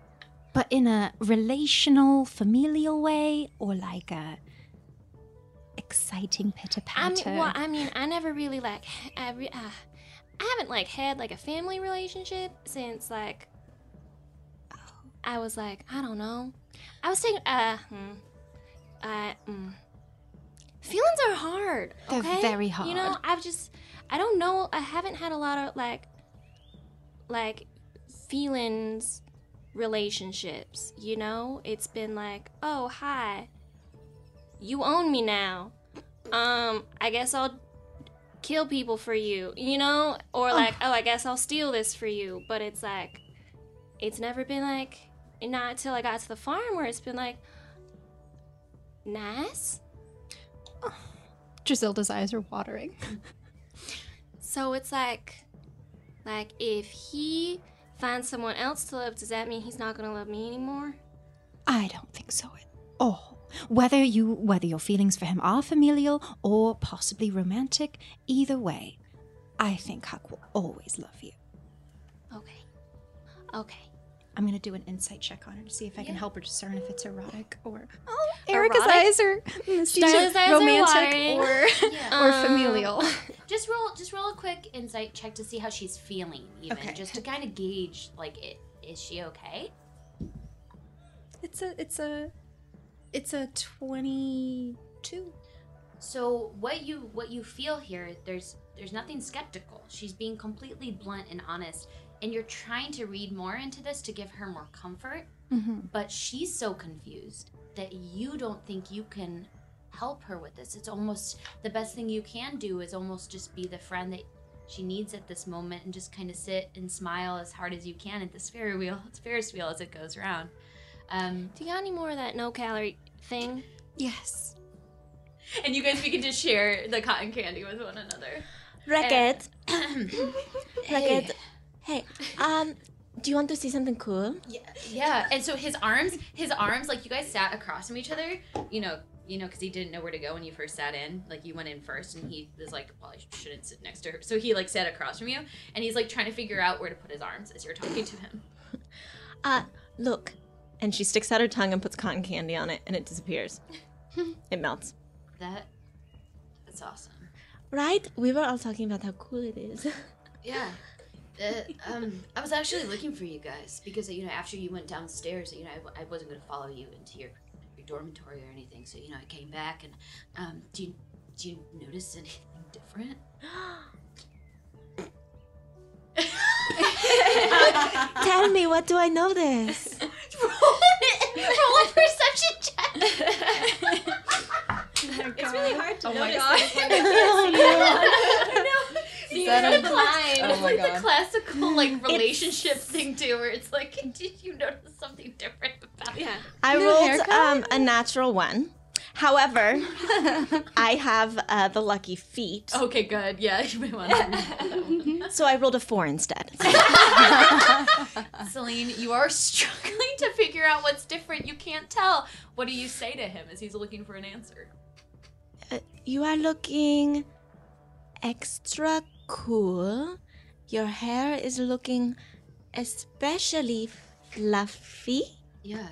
But 0.54 0.68
in 0.70 0.88
a 0.88 1.12
relational, 1.20 2.24
familial 2.26 3.02
way 3.02 3.50
or 3.60 3.76
like 3.76 4.12
a 4.12 4.38
exciting 5.78 6.52
pitter 6.54 6.82
I 6.96 7.10
patter? 7.10 7.30
mean, 7.30 7.40
well, 7.40 7.52
I 7.54 7.68
mean, 7.68 7.90
I 7.96 8.06
never 8.06 8.34
really 8.34 8.60
like, 8.60 8.84
I, 9.18 9.32
re- 9.34 9.50
uh, 9.50 9.70
I 10.40 10.56
haven't 10.58 10.70
like 10.70 10.88
had 10.88 11.18
like 11.18 11.32
a 11.32 11.38
family 11.38 11.80
relationship 11.80 12.52
since 12.66 13.10
like 13.10 13.48
I 15.24 15.40
was 15.40 15.58
like, 15.58 15.86
I 15.92 16.02
don't 16.02 16.18
know, 16.18 16.52
I 17.04 17.10
was 17.10 17.20
thinking, 17.20 17.42
uh, 17.46 17.78
hmm, 17.78 18.12
I, 19.04 19.36
mm. 19.48 19.72
feelings 20.82 21.20
are 21.30 21.36
hard. 21.36 21.94
They're 22.10 22.20
okay? 22.20 22.42
very 22.42 22.66
You 22.66 22.94
know, 22.96 23.10
hard. 23.10 23.18
I've 23.24 23.44
just, 23.44 23.72
I 24.10 24.18
don't 24.18 24.40
know, 24.40 24.70
I 24.72 24.80
haven't 24.80 25.16
had 25.16 25.32
a 25.32 25.38
lot 25.38 25.68
of 25.68 25.76
like, 25.76 26.04
like 27.28 27.66
feelings 28.28 29.22
relationships. 29.74 30.94
You 30.98 31.18
know, 31.18 31.62
it's 31.64 31.88
been 31.88 32.16
like, 32.16 32.52
oh 32.62 32.88
hi, 32.88 33.48
you 34.60 34.84
own 34.84 35.12
me 35.12 35.22
now. 35.22 35.72
Um, 36.32 36.84
I 37.00 37.10
guess 37.10 37.34
I'll 37.34 37.60
kill 38.42 38.66
people 38.66 38.98
for 38.98 39.14
you, 39.14 39.54
you 39.58 39.78
know? 39.78 40.18
Or 40.34 40.52
like, 40.52 40.76
oh, 40.82 40.92
I 40.92 41.02
guess 41.02 41.26
I'll 41.26 41.38
steal 41.38 41.72
this 41.72 41.94
for 41.96 42.08
you. 42.08 42.44
But 42.48 42.62
it's 42.62 42.84
like, 42.84 43.20
it's 44.00 44.20
never 44.20 44.46
been 44.46 44.62
like, 44.62 44.98
not 45.50 45.72
until 45.72 45.94
I 45.94 46.02
got 46.02 46.20
to 46.20 46.28
the 46.28 46.36
farm 46.36 46.76
where 46.76 46.86
it's 46.86 47.00
been 47.00 47.16
like, 47.16 47.38
nice. 49.06 49.80
Drisilda's 51.66 52.10
eyes 52.10 52.34
are 52.34 52.42
watering. 52.42 52.96
So 54.52 54.74
it's 54.74 54.92
like, 54.92 55.46
like 56.26 56.50
if 56.60 56.86
he 56.88 57.62
finds 58.00 58.28
someone 58.28 58.58
else 58.58 58.84
to 58.86 58.98
love, 58.98 59.16
does 59.16 59.30
that 59.30 59.48
mean 59.48 59.62
he's 59.62 59.80
not 59.80 59.96
gonna 59.96 60.14
love 60.14 60.28
me 60.28 60.46
anymore? 60.46 60.94
I 61.66 61.88
don't 61.88 62.12
think 62.12 62.34
so 62.34 62.50
at 62.60 62.66
all. 63.00 63.48
Whether 63.70 64.04
you 64.04 64.34
whether 64.34 64.68
your 64.68 64.80
feelings 64.80 65.16
for 65.16 65.24
him 65.24 65.40
are 65.42 65.62
familial 65.62 66.22
or 66.44 66.76
possibly 66.76 67.32
romantic, 67.32 67.98
either 68.28 68.60
way, 68.60 68.98
I 69.58 69.76
think 69.78 70.06
Huck 70.06 70.30
will 70.30 70.42
always 70.52 71.00
love 71.00 71.22
you. 71.22 71.32
Okay. 72.36 72.66
Okay. 73.54 73.91
I'm 74.38 74.46
gonna 74.46 74.60
do 74.60 74.74
an 74.76 74.84
insight 74.88 75.20
check 75.20 75.44
on 75.48 75.56
her 75.58 75.64
to 75.64 75.70
see 75.70 75.88
if 75.88 76.00
I 76.00 76.04
can 76.06 76.16
help 76.16 76.36
her 76.36 76.42
discern 76.42 76.76
if 76.78 76.90
it's 76.90 77.06
erotic 77.06 77.58
or 77.66 77.88
oh, 78.08 78.28
Erica's 78.48 78.78
Erotic? 78.78 78.96
eyes 78.96 79.20
are 79.20 79.42
she's 79.66 79.96
Starla's 80.04 80.36
eyes 80.36 80.50
are 80.52 80.60
romantic 80.60 80.88
watering. 80.88 81.40
or 81.40 81.68
Yeah. 81.92 82.24
or 82.24 82.32
Um, 82.32 82.46
familial. 82.46 83.04
Just 83.48 83.68
roll, 83.68 83.90
just 83.98 84.14
roll 84.14 84.32
a 84.32 84.36
quick 84.36 84.70
insight 84.72 85.14
check 85.14 85.36
to 85.36 85.44
see 85.44 85.58
how 85.58 85.68
she's 85.70 85.98
feeling, 85.98 86.46
even 86.62 86.78
Okay. 86.78 86.94
just 86.94 87.14
to 87.16 87.22
kind 87.22 87.44
of 87.44 87.54
gauge, 87.54 88.10
like, 88.18 88.42
it, 88.42 88.58
is 88.82 88.98
she 89.02 89.24
okay? 89.24 89.74
It's 91.44 91.62
a 91.62 91.74
it's 91.82 92.00
a 92.00 92.32
it's 93.12 93.34
a 93.34 93.48
twenty 93.54 94.78
two. 95.02 95.34
So 96.00 96.54
what 96.62 96.84
you 96.84 97.10
what 97.14 97.30
you 97.30 97.44
feel 97.44 97.78
here, 97.78 98.16
there's 98.26 98.56
there's 98.78 98.94
nothing 98.94 99.20
skeptical. 99.20 99.84
She's 99.90 100.14
being 100.14 100.38
completely 100.38 100.92
blunt 100.92 101.26
and 101.30 101.42
honest, 101.46 101.90
and 102.22 102.34
you're 102.34 102.44
trying 102.44 102.92
to 102.94 103.06
read 103.06 103.32
more 103.32 103.56
into 103.56 103.82
this 103.84 104.02
to 104.04 104.12
give 104.12 104.30
her 104.32 104.48
more 104.48 104.68
comfort. 104.72 105.26
Mm-hmm. 105.52 105.80
But 105.92 106.12
she's 106.12 106.54
so 106.54 106.74
confused 106.74 107.52
that 107.76 107.94
you 107.94 108.38
don't 108.38 108.64
think 108.66 108.92
you 108.92 109.04
can 109.10 109.48
help 109.90 110.24
her 110.24 110.38
with 110.38 110.56
this. 110.56 110.76
It's 110.76 110.88
almost 110.88 111.40
the 111.64 111.70
best 111.70 111.96
thing 111.96 112.08
you 112.08 112.22
can 112.22 112.58
do 112.58 112.80
is 112.82 112.94
almost 112.94 113.32
just 113.32 113.54
be 113.56 113.66
the 113.66 113.78
friend 113.78 114.12
that 114.14 114.22
she 114.68 114.84
needs 114.84 115.14
at 115.14 115.28
this 115.28 115.48
moment 115.48 115.84
and 115.84 115.94
just 115.94 116.16
kind 116.16 116.30
of 116.30 116.36
sit 116.36 116.70
and 116.76 116.90
smile 116.90 117.38
as 117.38 117.52
hard 117.52 117.74
as 117.74 117.86
you 117.86 117.94
can 117.96 118.22
at 118.22 118.32
this 118.32 118.50
Ferris 118.50 118.78
wheel, 118.78 119.00
it's 119.08 119.20
Ferris 119.26 119.52
wheel 119.54 119.68
as 119.68 119.82
it 119.82 119.92
goes 119.92 120.16
around. 120.16 120.50
Um, 121.10 121.50
Do 121.56 121.66
you 121.66 121.72
got 121.72 121.80
any 121.80 121.92
more 121.92 122.10
of 122.10 122.16
that 122.16 122.36
no 122.38 122.52
calorie 122.52 122.98
thing? 123.24 123.64
Yes. 123.98 124.56
and 125.66 125.76
you 125.76 125.84
guys 125.84 126.02
begin 126.02 126.22
to 126.22 126.32
share 126.32 126.88
the 126.88 127.02
cotton 127.02 127.34
candy 127.34 127.66
with 127.66 127.82
one 127.82 127.98
another. 127.98 128.44
Racket. 128.88 129.50
Hey. 129.68 130.96
Racket. 130.96 131.24
Hey, 131.24 131.30
um, 132.40 132.76
Do 133.22 133.30
you 133.30 133.36
want 133.36 133.50
to 133.50 133.56
see 133.56 133.70
something 133.70 133.96
cool? 133.96 134.36
Yeah, 134.48 134.60
yeah, 134.90 135.28
and 135.32 135.44
so 135.44 135.56
his 135.56 135.76
arms, 135.82 136.18
his 136.34 136.52
arms, 136.52 136.88
like 136.88 137.04
you 137.04 137.10
guys 137.12 137.30
sat 137.30 137.54
across 137.54 137.88
from 137.88 137.98
each 137.98 138.12
other, 138.12 138.40
you 138.70 138.82
know, 138.82 139.00
you 139.28 139.38
know, 139.38 139.46
because 139.46 139.60
he 139.62 139.70
didn't 139.70 139.92
know 139.92 140.02
where 140.02 140.12
to 140.12 140.18
go 140.20 140.34
when 140.34 140.44
you 140.44 140.52
first 140.52 140.76
sat 140.76 140.94
in. 140.96 141.24
Like 141.30 141.46
you 141.46 141.54
went 141.54 141.70
in 141.70 141.82
first, 141.82 142.16
and 142.16 142.30
he 142.30 142.50
was 142.60 142.72
like, 142.72 142.88
"Well, 143.02 143.12
I 143.12 143.36
shouldn't 143.36 143.66
sit 143.66 143.82
next 143.84 144.02
to 144.02 144.12
her." 144.12 144.20
So 144.22 144.40
he 144.40 144.54
like 144.54 144.70
sat 144.70 144.88
across 144.88 145.20
from 145.20 145.28
you, 145.28 145.40
and 145.76 145.84
he's 145.84 145.96
like 145.96 146.10
trying 146.10 146.26
to 146.26 146.32
figure 146.32 146.60
out 146.60 146.80
where 146.80 146.90
to 146.90 146.96
put 146.96 147.12
his 147.12 147.22
arms 147.22 147.52
as 147.52 147.64
you're 147.64 147.74
talking 147.74 148.06
to 148.06 148.18
him. 148.18 148.42
Uh, 149.44 149.64
look. 149.98 150.34
And 150.82 150.94
she 150.94 151.04
sticks 151.04 151.32
out 151.32 151.42
her 151.42 151.48
tongue 151.48 151.74
and 151.74 151.82
puts 151.82 151.96
cotton 151.96 152.22
candy 152.22 152.56
on 152.56 152.70
it, 152.70 152.82
and 152.86 152.96
it 152.96 153.06
disappears. 153.06 153.60
it 154.52 154.60
melts. 154.60 154.94
That, 155.40 155.66
that's 156.66 156.82
awesome. 156.82 157.14
Right? 157.72 158.08
We 158.16 158.32
were 158.32 158.44
all 158.44 158.60
talking 158.60 158.86
about 158.86 159.04
how 159.04 159.14
cool 159.14 159.44
it 159.44 159.58
is. 159.58 159.88
Yeah. 160.44 160.72
Uh, 161.42 161.64
um, 161.94 162.22
I 162.36 162.42
was 162.42 162.52
actually 162.52 162.84
looking 162.84 163.14
for 163.14 163.24
you 163.26 163.40
guys 163.40 163.82
because 163.84 164.10
you 164.12 164.24
know 164.26 164.32
after 164.32 164.58
you 164.58 164.70
went 164.70 164.86
downstairs, 164.88 165.52
you 165.54 165.64
know 165.64 165.72
I, 165.72 165.80
I 166.02 166.04
wasn't 166.06 166.30
going 166.30 166.42
to 166.42 166.48
follow 166.48 166.68
you 166.68 166.88
into 166.98 167.18
your, 167.20 167.30
your 167.78 167.86
dormitory 167.88 168.44
or 168.44 168.50
anything. 168.52 168.86
So 168.86 168.98
you 169.00 169.10
know 169.10 169.18
I 169.20 169.26
came 169.26 169.50
back 169.50 169.84
and 169.84 169.94
um, 170.38 170.62
do 170.74 170.84
you 170.84 170.94
do 171.38 171.50
you 171.50 171.60
notice 171.80 172.16
anything 172.16 172.42
different? 172.72 173.18
Tell 178.24 178.50
me, 178.50 178.68
what 178.68 178.86
do 178.88 178.98
I 178.98 179.08
notice? 179.08 179.98
roll 180.02 180.10
it. 181.02 181.36
Roll 181.38 181.78
a 181.82 181.86
perception 181.94 182.54
check. 182.62 182.92
It's 185.38 185.52
really 185.52 185.74
hard 185.74 186.00
to 186.02 186.08
Oh 186.10 186.14
my 186.14 186.30
notice. 186.32 186.74
god. 186.78 186.92
See, 189.32 189.46
that 189.46 189.74
it's 189.74 189.88
a- 189.88 189.92
like, 189.94 190.40
Oh 190.42 190.50
it's 190.52 190.60
my 190.62 190.66
like 190.68 190.78
God. 190.78 190.96
the 190.98 191.00
classical 191.02 191.76
like 191.76 192.04
relationship 192.08 192.78
thing 192.78 193.16
too, 193.16 193.38
where 193.38 193.50
it's 193.50 193.72
like, 193.72 193.98
did 194.14 194.44
you 194.44 194.54
notice 194.58 194.94
something 195.00 195.34
different 195.38 195.76
about 195.84 196.18
Yeah. 196.20 196.36
I 196.64 196.78
New 196.78 196.86
rolled 196.86 197.20
um, 197.30 197.66
a 197.72 197.80
natural 197.80 198.34
one. 198.34 198.72
However, 199.14 199.74
I 200.78 200.96
have 201.02 201.38
uh, 201.50 201.68
the 201.68 201.82
lucky 201.82 202.16
feet, 202.16 202.72
Okay, 202.74 203.04
good. 203.04 203.40
Yeah, 203.42 203.62
you 203.70 203.80
may 203.80 203.92
want 203.92 204.10
to. 204.12 205.30
so 205.32 205.46
I 205.46 205.58
rolled 205.58 205.76
a 205.76 205.82
four 205.82 206.06
instead. 206.06 206.50
Celine, 208.50 208.94
you 208.98 209.12
are 209.12 209.30
struggling 209.30 210.14
to 210.20 210.32
figure 210.34 210.66
out 210.66 210.84
what's 210.84 211.06
different. 211.06 211.46
You 211.46 211.56
can't 211.56 211.90
tell. 211.90 212.26
What 212.56 212.68
do 212.68 212.74
you 212.74 212.88
say 212.88 213.12
to 213.14 213.24
him 213.24 213.48
as 213.52 213.60
he's 213.60 213.76
looking 213.76 214.06
for 214.06 214.16
an 214.16 214.24
answer? 214.26 214.68
Uh, 215.72 215.80
you 216.06 216.24
are 216.24 216.38
looking 216.38 217.26
extra 218.24 219.02
cool. 219.32 220.18
Your 220.70 220.86
hair 220.88 221.36
is 221.40 221.58
looking 221.60 222.16
especially 222.74 223.90
fluffy. 224.32 225.24
Yeah. 225.64 225.88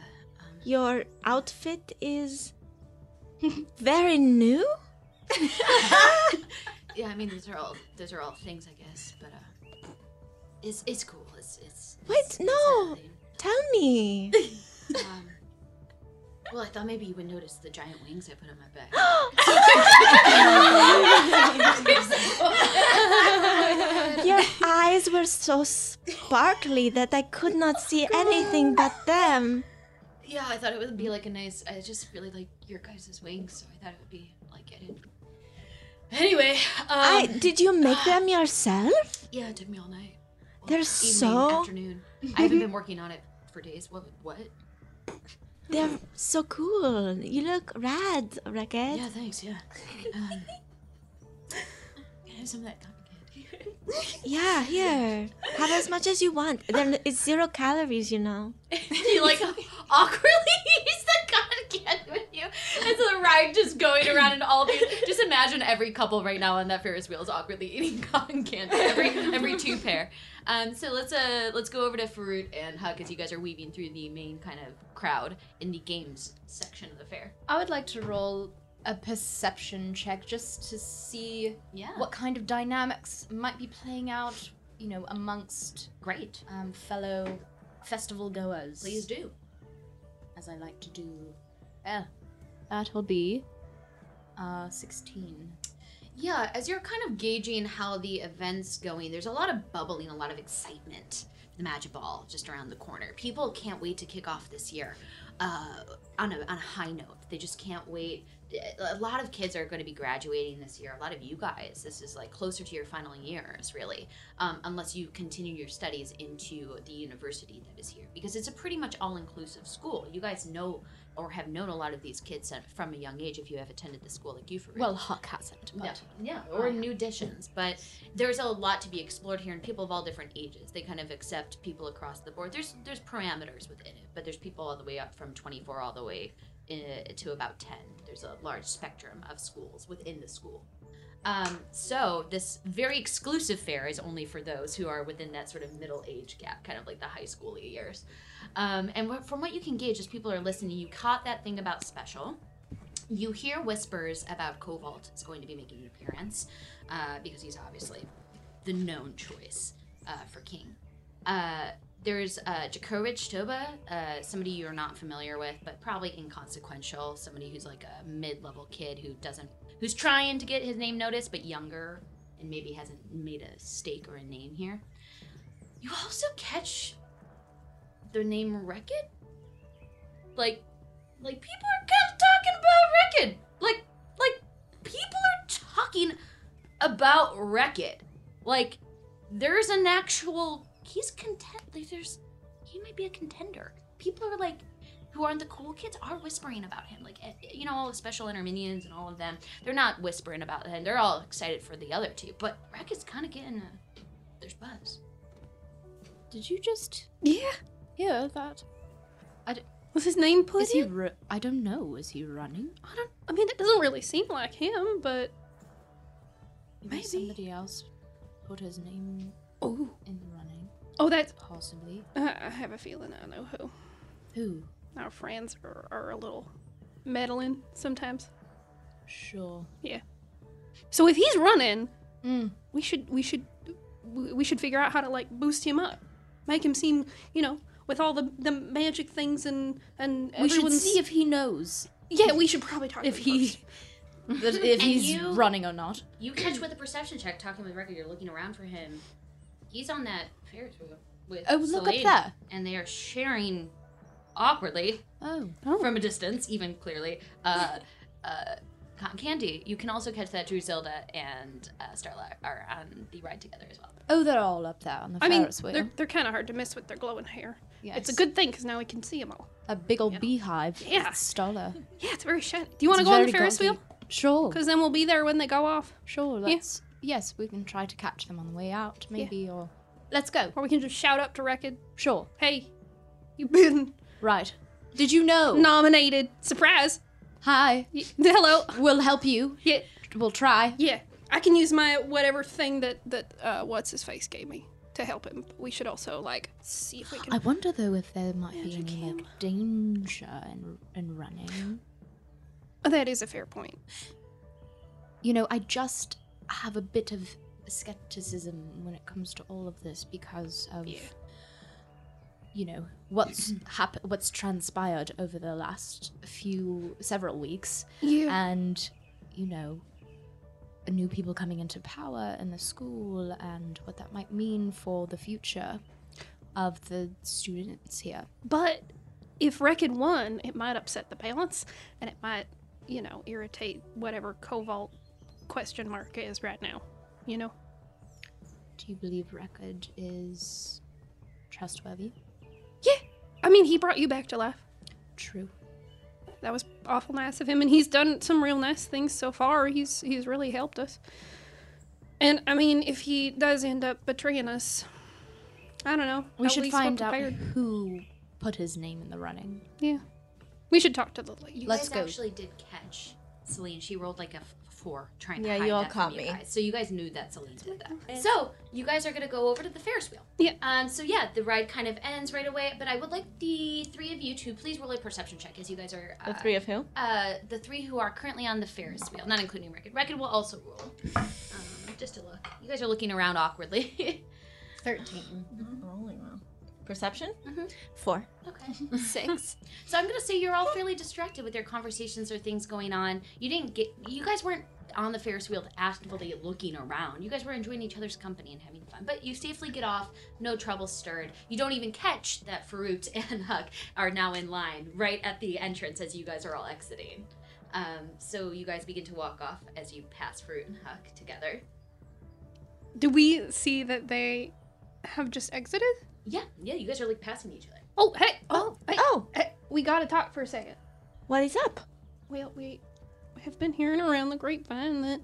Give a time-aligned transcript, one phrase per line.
[0.63, 2.53] Your outfit is
[3.79, 4.65] very new.
[6.96, 9.88] Yeah, I mean those are all those are all things, I guess, but uh,
[10.62, 11.25] it's it's cool.
[11.38, 11.96] It's it's.
[12.10, 12.89] Wait, it's- it's no.
[12.89, 13.10] nothing.
[13.38, 14.34] Tell me.
[14.89, 15.29] Um,
[16.53, 18.94] well, I thought maybe you would notice the giant wings I put on my back.
[24.25, 29.63] Your eyes were so sparkly that I could not see anything but them.
[30.25, 31.63] yeah, I thought it would be like a nice.
[31.68, 34.79] I just really like your guys' wings, so I thought it would be like I
[34.79, 35.00] didn't.
[36.12, 39.27] Anyway, um, I did you make them yourself?
[39.32, 40.15] yeah, it took me all night.
[40.62, 42.01] Well, They're evening, so- afternoon.
[42.36, 43.22] I haven't been working on it
[43.53, 43.89] for days.
[43.91, 44.06] What?
[44.24, 44.38] What?
[45.70, 47.18] They're so cool.
[47.20, 48.98] You look rad, Racket.
[48.98, 49.44] Yeah, thanks.
[49.44, 49.58] Yeah.
[50.16, 50.42] Um,
[51.50, 51.62] can
[52.36, 52.96] I have some of that cotton
[53.34, 53.76] candy?
[54.24, 55.30] Yeah, here.
[55.58, 56.62] Have as much as you want.
[56.68, 58.54] Then it's zero calories, you know.
[58.92, 59.42] you like
[59.90, 64.44] awkwardly use the cotton candy with you, and so the ride just going around and
[64.44, 64.82] all these.
[65.08, 68.76] Just imagine every couple right now on that Ferris wheel is awkwardly eating cotton candy.
[68.76, 70.12] Every every two pair.
[70.48, 73.39] Um, so let's uh let's go over to Farut and Huck as you guys are
[73.39, 77.34] weaving through the main kind of crowd in the games section of the fair.
[77.48, 78.51] I would like to roll
[78.86, 81.89] a perception check just to see Yeah.
[81.98, 86.43] what kind of dynamics might be playing out, you know, amongst Great.
[86.50, 87.38] um, fellow
[87.86, 88.81] festival goers.
[88.81, 89.29] Please do.
[90.38, 91.10] As I like to do.
[92.69, 93.43] That'll be
[94.38, 95.51] uh, 16.
[96.22, 100.10] Yeah, as you're kind of gauging how the event's going, there's a lot of bubbling,
[100.10, 101.26] a lot of excitement.
[101.56, 103.14] The Magic Ball just around the corner.
[103.16, 104.96] People can't wait to kick off this year
[105.40, 105.84] uh,
[106.18, 107.18] on, a, on a high note.
[107.30, 108.26] They just can't wait.
[108.80, 110.94] A lot of kids are going to be graduating this year.
[110.98, 114.10] A lot of you guys, this is like closer to your final years, really,
[114.40, 118.06] um, unless you continue your studies into the university that is here.
[118.14, 120.08] Because it's a pretty much all inclusive school.
[120.12, 120.82] You guys know
[121.20, 123.70] or have known a lot of these kids from a young age if you have
[123.70, 126.02] attended the school like you for Well, Huck hasn't, but.
[126.22, 127.50] yeah, yeah, or new additions.
[127.54, 127.84] But
[128.16, 130.72] there's a lot to be explored here, and people of all different ages.
[130.72, 132.54] They kind of accept people across the board.
[132.54, 135.92] There's there's parameters within it, but there's people all the way up from 24 all
[135.92, 136.32] the way
[136.72, 136.76] uh,
[137.18, 137.78] to about 10.
[138.06, 140.64] There's a large spectrum of schools within the school.
[141.26, 145.64] Um, so this very exclusive fair is only for those who are within that sort
[145.64, 148.06] of middle age gap, kind of like the high school years.
[148.56, 151.60] Um, and from what you can gauge, as people are listening, you caught that thing
[151.60, 152.38] about special
[153.10, 156.48] you hear whispers about Cobalt is going to be making an appearance
[156.90, 158.02] uh, because he's obviously
[158.66, 159.74] the known choice
[160.08, 160.76] uh, for king.
[161.26, 161.72] Uh,
[162.04, 167.18] there's uh, Jakovich Toba, uh, somebody you're not familiar with, but probably inconsequential.
[167.18, 171.31] Somebody who's like a mid-level kid who doesn't, who's trying to get his name noticed,
[171.31, 172.01] but younger
[172.39, 174.81] and maybe hasn't made a stake or a name here.
[175.81, 176.95] You also catch
[178.12, 179.07] the name Rekid,
[180.36, 180.63] like
[181.21, 183.36] like people are kind of talking about Rekid.
[183.59, 183.83] Like
[184.19, 184.41] like
[184.83, 186.12] people are talking
[186.81, 187.98] about Rekid.
[188.45, 188.77] Like
[189.31, 192.19] there's an actual he's content like there's
[192.65, 193.74] he might be a contender.
[193.98, 194.59] People are like
[195.12, 197.04] who aren't the cool kids are whispering about him.
[197.04, 199.38] Like eh, you know all the special interminions and all of them.
[199.63, 200.84] They're not whispering about him.
[200.84, 202.34] They're all excited for the other two.
[202.38, 204.00] But Rekid's kind of getting a
[204.39, 205.01] there's buzz.
[206.32, 207.51] Did you just Yeah.
[207.98, 208.63] Yeah, that?
[209.94, 210.84] Was his name put Is he?
[210.84, 211.96] Ru- I don't know.
[211.96, 212.70] Is he running?
[212.84, 213.10] I don't.
[213.28, 215.32] I mean, it doesn't really seem like him, but
[216.84, 217.04] Maybe, Maybe.
[217.04, 217.84] somebody else
[218.46, 220.70] put his name oh, in the running.
[221.00, 221.34] oh, that's.
[221.34, 222.04] Possibly.
[222.16, 223.72] Uh, I have a feeling I know who.
[224.36, 224.63] Who?
[224.98, 226.51] Our friends are, are a little
[227.05, 228.29] meddling sometimes.
[229.05, 229.65] Sure.
[229.81, 230.01] Yeah.
[230.91, 231.89] So if he's running,
[232.25, 232.51] Mm.
[232.74, 233.46] we should we should
[234.03, 236.03] we we should figure out how to like boost him up,
[236.48, 240.69] make him seem you know with all the the magic things and and We should
[240.74, 243.60] see if he knows yeah we should probably talk if to him he first.
[244.41, 246.03] that if And he's you- running or not.
[246.19, 247.96] You catch with a perception check, talking with Record.
[247.96, 249.00] You're looking around for him.
[249.69, 250.98] He's on that Ferris wheel
[251.29, 252.34] with Oh, look up Selene, there.
[252.51, 253.69] and they are sharing
[254.39, 255.50] awkwardly Oh.
[255.79, 257.19] from a distance, even clearly.
[257.46, 257.79] Uh,
[258.24, 258.55] uh,
[258.98, 259.63] cotton candy.
[259.65, 263.79] You can also catch that Drusilla and uh, Starlight are on the ride together as
[263.79, 263.91] well.
[264.10, 265.74] Oh, they're all up there on the I mean Ferris wheel.
[265.74, 267.58] they're they're kind of hard to miss with their glowing hair.
[267.81, 267.98] Yes.
[267.98, 269.48] It's a good thing because now we can see them all.
[269.69, 270.81] a big old beehive.
[270.86, 271.10] Yeah.
[271.12, 271.74] Starla.
[272.00, 272.65] Yeah, it's very shiny.
[272.65, 273.77] Do you want to go on the Ferris wheel?
[274.10, 274.50] Sure.
[274.50, 276.39] Because then we'll be there when they go off, Sure.
[276.39, 276.81] Let's.
[277.01, 279.69] Yes, we can try to catch them on the way out, maybe, or
[280.12, 280.51] let's go.
[280.55, 282.27] or we can just shout up to Record, Sure.
[282.38, 282.67] "Hey,
[283.38, 284.54] you've been Right.
[284.96, 285.56] Did you know?
[285.56, 286.30] nominated!
[286.42, 287.00] Surprise!
[287.42, 287.88] Hi.
[287.94, 288.64] Y- Hello.
[288.78, 289.58] We'll help you.
[289.64, 289.80] Yeah,
[290.16, 290.74] We'll try.
[290.78, 291.00] yeah.
[291.32, 295.06] I can use my whatever thing that that uh, what's his face gave me to
[295.06, 295.46] help him.
[295.60, 297.32] We should also like see if we can.
[297.34, 301.80] I wonder though if there might be Magic any like danger in in running.
[302.84, 303.78] that is a fair point.
[305.22, 307.30] You know, I just have a bit of
[307.68, 311.00] skepticism when it comes to all of this because of Yeah.
[312.60, 318.48] You know what's happened what's transpired over the last few several weeks Yeah.
[318.50, 318.89] and
[319.34, 319.82] you know
[320.92, 325.16] new people coming into power in the school and what that might mean for the
[325.16, 325.80] future
[326.58, 328.84] of the students here But
[329.39, 331.66] if Reckon won, it might upset the balance,
[332.01, 332.46] and it might,
[332.88, 334.92] you know, irritate whatever Cobalt
[335.48, 336.81] question mark is right now.
[337.25, 337.51] You know?
[338.77, 340.81] do you believe record is
[341.51, 342.12] trustworthy
[342.83, 342.94] Yeah.
[343.44, 344.55] I mean, he brought you back to life.
[345.15, 345.50] true
[346.42, 349.68] That was awful nice of him, and he's done some real nice things so far.
[349.68, 351.00] He's he's really helped us.
[352.22, 354.85] And I mean, if he does end up betraying us,
[355.85, 356.25] I don't know.
[356.37, 358.01] we should find out who
[358.39, 360.00] put his name in the running Yeah.
[360.70, 361.59] We should talk to the lady.
[361.61, 362.03] You Let's guys go.
[362.03, 363.79] actually did catch Celine.
[363.79, 364.42] She rolled like a
[364.79, 366.25] f- four trying Yeah, to hide you all that from caught you me.
[366.27, 366.46] guys.
[366.51, 368.18] So you guys knew that Celine did that.
[368.22, 370.22] So you guys are gonna go over to the Ferris wheel.
[370.37, 370.53] Yeah.
[370.61, 370.87] Um.
[370.89, 372.74] So yeah, the ride kind of ends right away.
[372.79, 375.70] But I would like the three of you to please roll a perception check as
[375.70, 376.18] you guys are.
[376.25, 376.85] Uh, The three of who?
[376.96, 379.94] Uh, the three who are currently on the Ferris wheel, not including Record.
[379.94, 380.96] Record will also roll.
[381.15, 381.25] Um,
[381.98, 382.37] just to look.
[382.61, 384.24] You guys are looking around awkwardly.
[384.83, 385.46] 13.
[385.83, 386.28] Rolling well.
[386.90, 387.34] Perception?
[387.48, 387.72] Mhm.
[387.94, 388.25] Four.
[388.48, 388.98] Okay.
[388.98, 389.58] Six.
[389.86, 393.22] So I'm gonna say you're all fairly distracted with your conversations or things going on.
[393.38, 393.90] You didn't get.
[394.08, 397.22] You guys weren't on the Ferris wheel actively looking around.
[397.22, 399.04] You guys were enjoying each other's company and having fun.
[399.06, 400.10] But you safely get off.
[400.40, 401.32] No trouble stirred.
[401.48, 405.60] You don't even catch that Farut and Huck are now in line right at the
[405.60, 407.28] entrance as you guys are all exiting.
[407.75, 411.62] Um, so you guys begin to walk off as you pass Farut and Huck together.
[412.98, 414.54] Do we see that they
[415.06, 415.88] have just exited?
[416.29, 416.75] Yeah, yeah.
[416.75, 417.81] You guys are like passing each other.
[417.98, 418.39] Oh, hey.
[418.50, 418.77] Oh.
[418.77, 418.96] oh, hey.
[419.00, 420.75] Oh, hey, We gotta talk for a second.
[421.27, 421.79] what is up?
[422.29, 422.79] Well, we
[423.42, 425.22] have been hearing around the grapevine that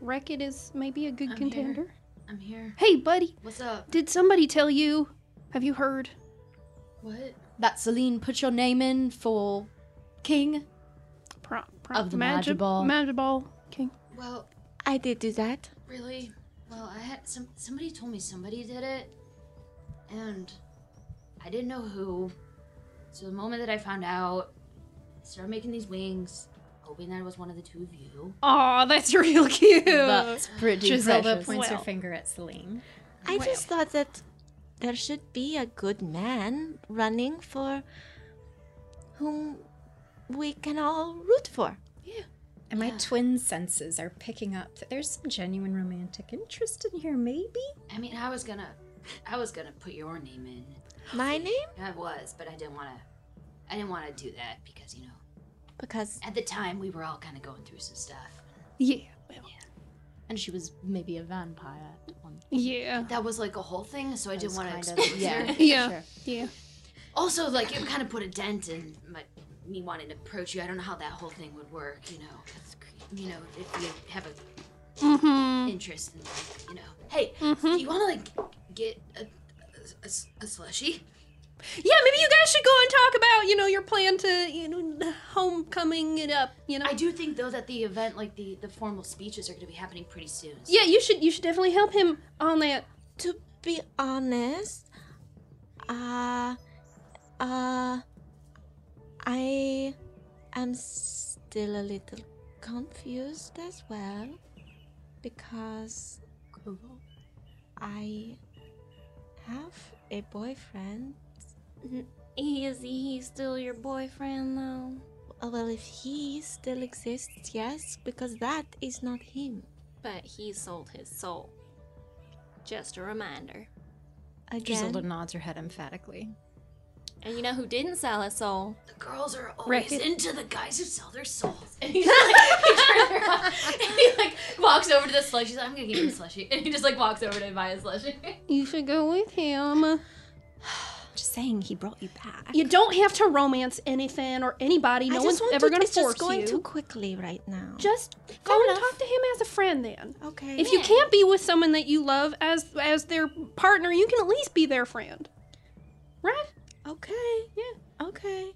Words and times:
Wreck-It 0.00 0.40
is 0.42 0.70
maybe 0.74 1.06
a 1.06 1.12
good 1.12 1.30
I'm 1.30 1.36
contender. 1.36 1.72
here. 1.74 1.94
I'm 2.28 2.38
here. 2.38 2.74
Hey, 2.78 2.96
buddy, 2.96 3.36
What's 3.42 3.60
up? 3.60 3.90
did 3.90 4.08
somebody 4.10 4.46
tell 4.46 4.68
you? 4.70 5.08
Have 5.50 5.64
you 5.64 5.74
heard? 5.74 6.08
What? 7.02 7.34
that 7.60 7.78
celine 7.78 8.18
put 8.18 8.42
your 8.42 8.50
name 8.50 8.82
in 8.82 9.10
for 9.12 9.66
king 10.24 10.64
Pro, 11.42 11.60
pro, 11.84 11.96
Of 11.98 12.10
the 12.10 12.16
Magi- 12.16 12.52
Magiball. 12.52 12.84
Magiball 12.84 13.44
King. 13.70 13.90
Well, 14.16 14.48
I 14.86 14.96
did 14.98 15.18
do 15.20 15.30
that. 15.32 15.68
Really? 15.86 16.32
Well, 16.70 16.90
I 16.94 16.98
had 16.98 17.28
some. 17.28 17.46
Somebody 17.56 17.90
told 17.90 18.10
me 18.10 18.18
somebody 18.18 18.64
did 18.64 18.82
it, 18.82 19.10
and 20.10 20.52
I 21.44 21.50
didn't 21.50 21.68
know 21.68 21.82
who. 21.82 22.30
So 23.12 23.26
the 23.26 23.32
moment 23.32 23.60
that 23.64 23.70
I 23.72 23.78
found 23.78 24.04
out, 24.04 24.52
I 25.22 25.24
started 25.26 25.48
making 25.50 25.70
these 25.70 25.86
wings, 25.86 26.48
hoping 26.80 27.10
that 27.10 27.18
it 27.20 27.24
was 27.24 27.38
one 27.38 27.50
of 27.50 27.56
the 27.56 27.62
two 27.62 27.82
of 27.82 27.94
you. 27.94 28.34
Oh, 28.42 28.86
that's 28.86 29.14
real 29.26 29.46
cute. 29.48 29.84
that's 29.84 30.48
pretty 30.58 30.88
Griselda 30.88 31.34
precious. 31.36 31.46
points 31.46 31.68
her 31.68 31.78
finger 31.78 32.12
at 32.12 32.26
Celine. 32.28 32.82
I 33.26 33.38
just 33.38 33.66
thought 33.66 33.90
that 33.92 34.22
there 34.80 34.94
should 34.96 35.32
be 35.32 35.56
a 35.56 35.66
good 35.66 36.02
man 36.02 36.78
running 36.88 37.40
for 37.40 37.82
whom 39.14 39.56
we 40.28 40.52
can 40.52 40.78
all 40.78 41.14
root 41.14 41.48
for. 41.52 41.78
Yeah. 42.04 42.22
And 42.70 42.80
my 42.80 42.86
Yeah. 42.88 42.98
twin 42.98 43.38
senses 43.38 44.00
are 44.00 44.10
picking 44.10 44.54
up 44.56 44.78
that 44.78 44.90
there's 44.90 45.08
some 45.10 45.28
genuine 45.30 45.74
romantic 45.74 46.32
interest 46.32 46.84
in 46.92 46.98
here, 47.00 47.16
maybe? 47.16 47.60
I 47.90 47.98
mean, 47.98 48.16
I 48.16 48.28
was 48.28 48.42
gonna, 48.44 48.68
I 49.26 49.36
was 49.36 49.50
gonna 49.50 49.72
put 49.80 49.92
your 49.92 50.18
name 50.18 50.46
in. 50.46 50.64
My 51.16 51.38
name? 51.38 51.68
I 51.82 51.90
was, 51.92 52.34
but 52.36 52.48
I 52.48 52.54
didn't 52.54 52.74
want 52.74 52.88
to. 52.88 53.00
I 53.70 53.76
didn't 53.76 53.90
want 53.90 54.06
to 54.16 54.24
do 54.24 54.30
that 54.32 54.58
because 54.64 54.94
you 54.94 55.02
know, 55.02 55.12
Because 55.78 56.20
at 56.26 56.34
the 56.34 56.42
time 56.42 56.78
we 56.78 56.90
were 56.90 57.04
all 57.04 57.18
kind 57.18 57.36
of 57.36 57.42
going 57.42 57.62
through 57.64 57.78
some 57.80 57.96
stuff. 57.96 58.18
yeah. 58.78 58.96
Well, 59.28 59.38
and 60.28 60.38
she 60.40 60.50
was 60.50 60.72
maybe 60.82 61.18
a 61.18 61.22
vampire 61.22 61.80
at 62.08 62.14
one 62.22 62.38
yeah. 62.50 63.02
That 63.08 63.22
was 63.24 63.38
like 63.38 63.56
a 63.56 63.62
whole 63.62 63.84
thing, 63.84 64.16
so 64.16 64.30
I 64.30 64.36
didn't 64.36 64.56
want 64.56 64.68
to 64.68 64.74
kind 64.74 64.98
expose 64.98 65.16
yeah. 65.20 65.46
her. 65.46 65.52
Yeah. 65.58 65.88
Sure. 65.88 66.02
Yeah. 66.24 66.46
Also, 67.14 67.48
like 67.50 67.76
it 67.76 67.86
kind 67.86 68.02
of 68.02 68.08
put 68.08 68.22
a 68.22 68.28
dent 68.28 68.68
in 68.68 68.94
my 69.10 69.20
me 69.66 69.82
wanting 69.82 70.08
to 70.08 70.14
approach 70.14 70.54
you. 70.54 70.62
I 70.62 70.66
don't 70.66 70.76
know 70.76 70.82
how 70.82 70.94
that 70.96 71.12
whole 71.12 71.30
thing 71.30 71.54
would 71.54 71.70
work. 71.70 72.00
You 72.10 72.18
know. 72.18 72.34
you 73.14 73.28
know, 73.28 73.36
if 73.58 73.82
you 73.82 73.88
have 74.10 74.26
a 74.26 74.30
Mm-hmm. 75.00 75.68
interest 75.70 76.14
in, 76.14 76.20
like, 76.20 76.68
you 76.68 76.74
know, 76.76 76.90
hey, 77.08 77.32
Mhm. 77.40 77.60
do 77.62 77.80
you 77.80 77.88
want 77.88 78.00
to 78.00 78.06
like 78.36 78.48
get 78.74 79.00
a, 79.16 79.20
a, 79.20 79.26
a, 80.04 80.44
a 80.44 80.46
slushy. 80.46 81.02
Yeah, 81.76 81.94
maybe 82.04 82.18
you 82.20 82.28
guys 82.28 82.52
should 82.52 82.64
go 82.64 82.76
and 82.82 82.90
talk 82.90 83.14
about, 83.16 83.48
you 83.48 83.56
know, 83.56 83.66
your 83.66 83.82
plan 83.82 84.18
to, 84.18 84.28
you 84.52 84.68
know, 84.68 85.12
homecoming 85.30 86.18
it 86.18 86.30
up, 86.30 86.50
you 86.66 86.78
know. 86.78 86.84
I 86.86 86.94
do 86.94 87.10
think 87.12 87.36
though 87.36 87.48
that 87.50 87.66
the 87.66 87.84
event, 87.84 88.16
like 88.16 88.34
the 88.34 88.58
the 88.60 88.68
formal 88.68 89.04
speeches, 89.04 89.48
are 89.48 89.54
going 89.54 89.66
to 89.66 89.72
be 89.72 89.72
happening 89.72 90.04
pretty 90.04 90.26
soon. 90.26 90.56
Yeah, 90.66 90.82
you 90.82 91.00
should 91.00 91.22
you 91.22 91.30
should 91.30 91.42
definitely 91.42 91.72
help 91.72 91.92
him 91.92 92.18
on 92.40 92.58
that. 92.58 92.84
To 93.18 93.34
be 93.62 93.80
honest, 93.98 94.90
uh, 95.88 96.56
uh, 97.40 98.00
I 99.26 99.94
am 100.54 100.74
still 100.74 101.76
a 101.80 101.84
little 101.84 102.18
confused 102.60 103.58
as 103.58 103.84
well 103.88 104.28
because 105.22 106.20
I 107.80 108.36
have 109.46 109.74
a 110.10 110.20
boyfriend. 110.32 111.14
Is 112.36 112.80
he 112.80 113.20
still 113.20 113.58
your 113.58 113.74
boyfriend 113.74 114.58
though? 114.58 114.92
Uh, 115.42 115.50
Well, 115.50 115.68
if 115.68 115.82
he 115.82 116.40
still 116.40 116.82
exists, 116.82 117.54
yes, 117.54 117.98
because 118.04 118.36
that 118.36 118.64
is 118.80 119.02
not 119.02 119.20
him. 119.20 119.62
But 120.02 120.24
he 120.24 120.52
sold 120.52 120.90
his 120.90 121.08
soul. 121.08 121.50
Just 122.64 122.96
a 122.96 123.02
reminder. 123.02 123.68
Griselda 124.50 124.98
Again, 124.98 125.08
nods 125.08 125.32
her 125.32 125.38
head 125.38 125.56
emphatically. 125.56 126.34
And 127.24 127.34
you 127.36 127.42
know 127.42 127.54
who 127.54 127.66
didn't 127.66 127.96
sell 127.96 128.20
his 128.22 128.34
soul? 128.34 128.76
The 128.86 128.92
girls 129.04 129.34
are 129.34 129.54
always 129.58 129.90
Right. 129.90 130.00
into 130.00 130.32
the 130.32 130.44
guys 130.44 130.78
who 130.78 130.84
sell 130.84 131.10
their 131.10 131.24
souls. 131.24 131.76
And 131.82 131.90
he's 131.92 132.06
like, 132.06 132.16
he 132.16 132.74
turns 132.76 133.10
around 133.10 133.44
and 133.44 133.98
he 133.98 134.12
like 134.18 134.36
walks 134.58 134.90
over 134.90 135.06
to 135.06 135.12
the 135.12 135.22
slushy. 135.22 135.48
He's 135.48 135.56
like, 135.56 135.66
I'm 135.68 135.74
gonna 135.74 135.86
give 135.86 135.98
you 135.98 136.08
a 136.08 136.10
slushy. 136.12 136.48
And 136.50 136.60
he 136.60 136.70
just 136.70 136.84
like 136.84 136.98
walks 136.98 137.22
over 137.22 137.38
to 137.40 137.50
buy 137.52 137.70
a 137.70 137.80
slushy. 137.80 138.14
You 138.48 138.66
should 138.66 138.86
go 138.86 139.10
with 139.10 139.30
him. 139.30 140.00
Just 141.16 141.32
saying, 141.32 141.62
he 141.62 141.76
brought 141.76 142.02
you 142.02 142.08
back. 142.24 142.48
You 142.52 142.64
don't 142.64 142.92
have 142.96 143.12
to 143.14 143.26
romance 143.26 143.78
anything 143.86 144.42
or 144.42 144.56
anybody. 144.58 145.08
No 145.10 145.22
one's 145.22 145.34
just 145.38 145.42
want 145.42 145.54
ever 145.54 145.66
to, 145.68 145.70
gonna 145.70 145.84
it's 145.84 145.94
just 145.94 146.18
going 146.18 146.40
you. 146.40 146.46
too 146.48 146.60
quickly 146.60 147.14
right 147.14 147.40
now. 147.46 147.74
Just 147.76 148.16
go 148.42 148.58
Fair 148.58 148.70
and 148.72 148.80
talk 148.80 148.98
to 148.98 149.04
him 149.04 149.20
as 149.36 149.40
a 149.40 149.44
friend 149.44 149.84
then. 149.84 150.16
okay. 150.24 150.60
If 150.60 150.72
you 150.72 150.80
can't 150.80 151.12
be 151.12 151.22
with 151.22 151.40
someone 151.40 151.70
that 151.70 151.86
you 151.86 152.04
love 152.04 152.34
as 152.40 152.66
as 152.82 153.04
their 153.04 153.28
partner, 153.28 153.92
you 153.92 154.08
can 154.08 154.22
at 154.22 154.26
least 154.26 154.54
be 154.54 154.66
their 154.66 154.84
friend. 154.84 155.28
Right? 156.20 156.46
Okay. 156.86 157.36
Yeah. 157.56 158.06
Okay. 158.08 158.52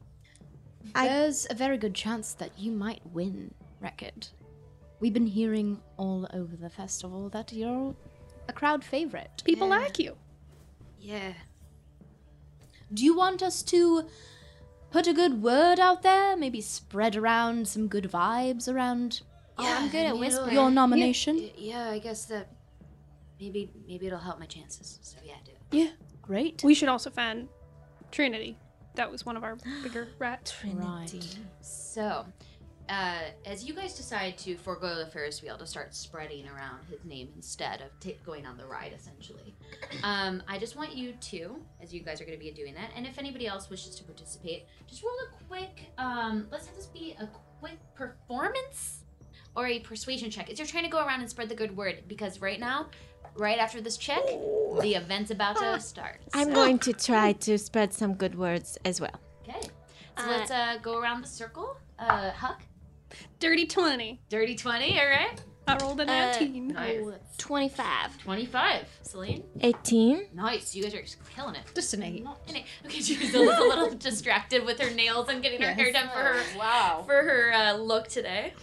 I- 0.94 1.08
There's 1.08 1.46
a 1.50 1.54
very 1.54 1.78
good 1.78 1.94
chance 1.94 2.32
that 2.34 2.58
you 2.58 2.72
might 2.72 3.02
win, 3.12 3.54
Record. 3.80 4.28
We've 5.00 5.12
been 5.12 5.26
hearing 5.26 5.80
all 5.96 6.28
over 6.32 6.56
the 6.56 6.70
festival 6.70 7.28
that 7.30 7.52
you're 7.52 7.94
a 8.48 8.52
crowd 8.52 8.82
favorite. 8.84 9.42
People 9.44 9.68
like 9.68 9.98
you. 9.98 10.16
Yeah. 11.00 11.34
Do 12.92 13.04
you 13.04 13.16
want 13.16 13.42
us 13.42 13.62
to 13.64 14.06
put 14.90 15.06
a 15.06 15.12
good 15.12 15.42
word 15.42 15.78
out 15.78 16.02
there? 16.02 16.36
Maybe 16.36 16.60
spread 16.60 17.16
around 17.16 17.68
some 17.68 17.86
good 17.88 18.10
vibes 18.10 18.72
around 18.72 19.20
Oh, 19.58 19.64
I'm 19.66 19.88
good 19.90 20.06
at 20.06 20.16
whispering. 20.18 20.54
your 20.54 20.70
nomination? 20.70 21.36
y- 21.36 21.52
Yeah, 21.56 21.90
I 21.90 21.98
guess 21.98 22.24
that 22.26 22.48
maybe 23.40 23.70
maybe 23.86 24.06
it'll 24.06 24.18
help 24.20 24.38
my 24.40 24.46
chances. 24.46 24.98
So 25.02 25.18
yeah, 25.24 25.34
do 25.44 25.50
it. 25.52 25.58
Yeah. 25.76 25.90
Great. 26.22 26.62
We 26.64 26.74
should 26.74 26.88
also 26.88 27.10
find 27.10 27.48
Trinity. 28.10 28.56
That 28.94 29.10
was 29.10 29.24
one 29.24 29.36
of 29.36 29.44
our 29.44 29.56
bigger 29.82 30.08
rats. 30.18 30.52
Trinity. 30.52 31.22
So, 31.60 32.24
uh, 32.88 33.20
as 33.44 33.64
you 33.64 33.74
guys 33.74 33.94
decide 33.94 34.38
to 34.38 34.56
forego 34.56 34.96
the 34.96 35.06
Ferris 35.06 35.42
wheel 35.42 35.58
to 35.58 35.66
start 35.66 35.94
spreading 35.94 36.48
around 36.48 36.80
his 36.90 37.04
name 37.04 37.28
instead 37.36 37.82
of 37.82 37.88
ta 38.00 38.16
going 38.24 38.46
on 38.46 38.56
the 38.56 38.64
ride, 38.64 38.92
essentially, 38.96 39.54
um, 40.02 40.42
I 40.48 40.58
just 40.58 40.74
want 40.74 40.94
you 40.94 41.12
to, 41.12 41.56
as 41.82 41.92
you 41.92 42.00
guys 42.00 42.20
are 42.20 42.24
going 42.24 42.38
to 42.38 42.42
be 42.42 42.50
doing 42.50 42.74
that, 42.74 42.90
and 42.96 43.06
if 43.06 43.18
anybody 43.18 43.46
else 43.46 43.68
wishes 43.68 43.94
to 43.96 44.04
participate, 44.04 44.64
just 44.86 45.02
roll 45.02 45.12
a 45.12 45.44
quick. 45.48 45.92
Um, 45.98 46.46
let's 46.50 46.66
have 46.66 46.76
this 46.76 46.86
be 46.86 47.14
a 47.20 47.28
quick 47.60 47.78
performance 47.94 49.04
or 49.54 49.66
a 49.66 49.80
persuasion 49.80 50.30
check. 50.30 50.48
As 50.50 50.58
you're 50.58 50.66
trying 50.66 50.84
to 50.84 50.90
go 50.90 51.04
around 51.04 51.20
and 51.20 51.28
spread 51.28 51.48
the 51.48 51.54
good 51.54 51.76
word, 51.76 52.04
because 52.06 52.40
right 52.40 52.60
now, 52.60 52.86
right 53.38 53.58
after 53.58 53.80
this 53.80 53.96
check, 53.96 54.24
the 54.26 54.94
event's 54.94 55.30
about 55.30 55.56
to 55.58 55.80
start. 55.80 56.20
I'm 56.34 56.48
So- 56.48 56.54
going 56.54 56.78
to 56.80 56.92
try 56.92 57.32
to 57.32 57.58
spread 57.58 57.92
some 57.94 58.14
good 58.14 58.34
words 58.36 58.76
as 58.84 59.00
well. 59.00 59.18
Okay. 59.48 59.60
So 60.18 60.24
Uh, 60.24 60.26
let's 60.28 60.50
uh, 60.50 60.76
go 60.82 60.98
around 60.98 61.22
the 61.22 61.28
circle. 61.28 61.76
Uh, 61.98 62.30
Huck, 62.30 62.60
Dirty 63.40 63.66
20. 63.66 64.20
dirty 64.28 64.54
twenty. 64.56 64.98
All 65.00 65.06
right. 65.06 65.40
I 65.66 65.76
rolled 65.82 66.00
a 66.00 66.04
19. 66.06 66.68
Nice. 66.68 67.04
25. 67.36 68.18
25. 68.22 68.86
Celine? 69.02 69.44
18. 69.60 70.28
Nice. 70.34 70.74
You 70.74 70.82
guys 70.82 70.94
are 70.94 71.02
killing 71.34 71.54
it. 71.56 71.62
Just 71.74 71.92
an 71.94 72.02
eight. 72.02 72.24
Not 72.24 72.40
in 72.48 72.56
it. 72.56 72.64
Okay, 72.86 73.00
she's 73.00 73.34
a 73.34 73.38
little, 73.38 73.66
a 73.66 73.68
little 73.68 73.90
distracted 74.10 74.64
with 74.64 74.80
her 74.80 74.90
nails 74.90 75.28
and 75.28 75.42
getting 75.42 75.60
her 75.62 75.72
hair 75.72 75.92
done 75.92 76.08
for 76.08 76.20
her 76.20 76.42
Wow. 76.58 77.02
for 77.06 77.22
her 77.22 77.52
uh, 77.52 77.74
look 77.74 78.08
today. 78.08 78.54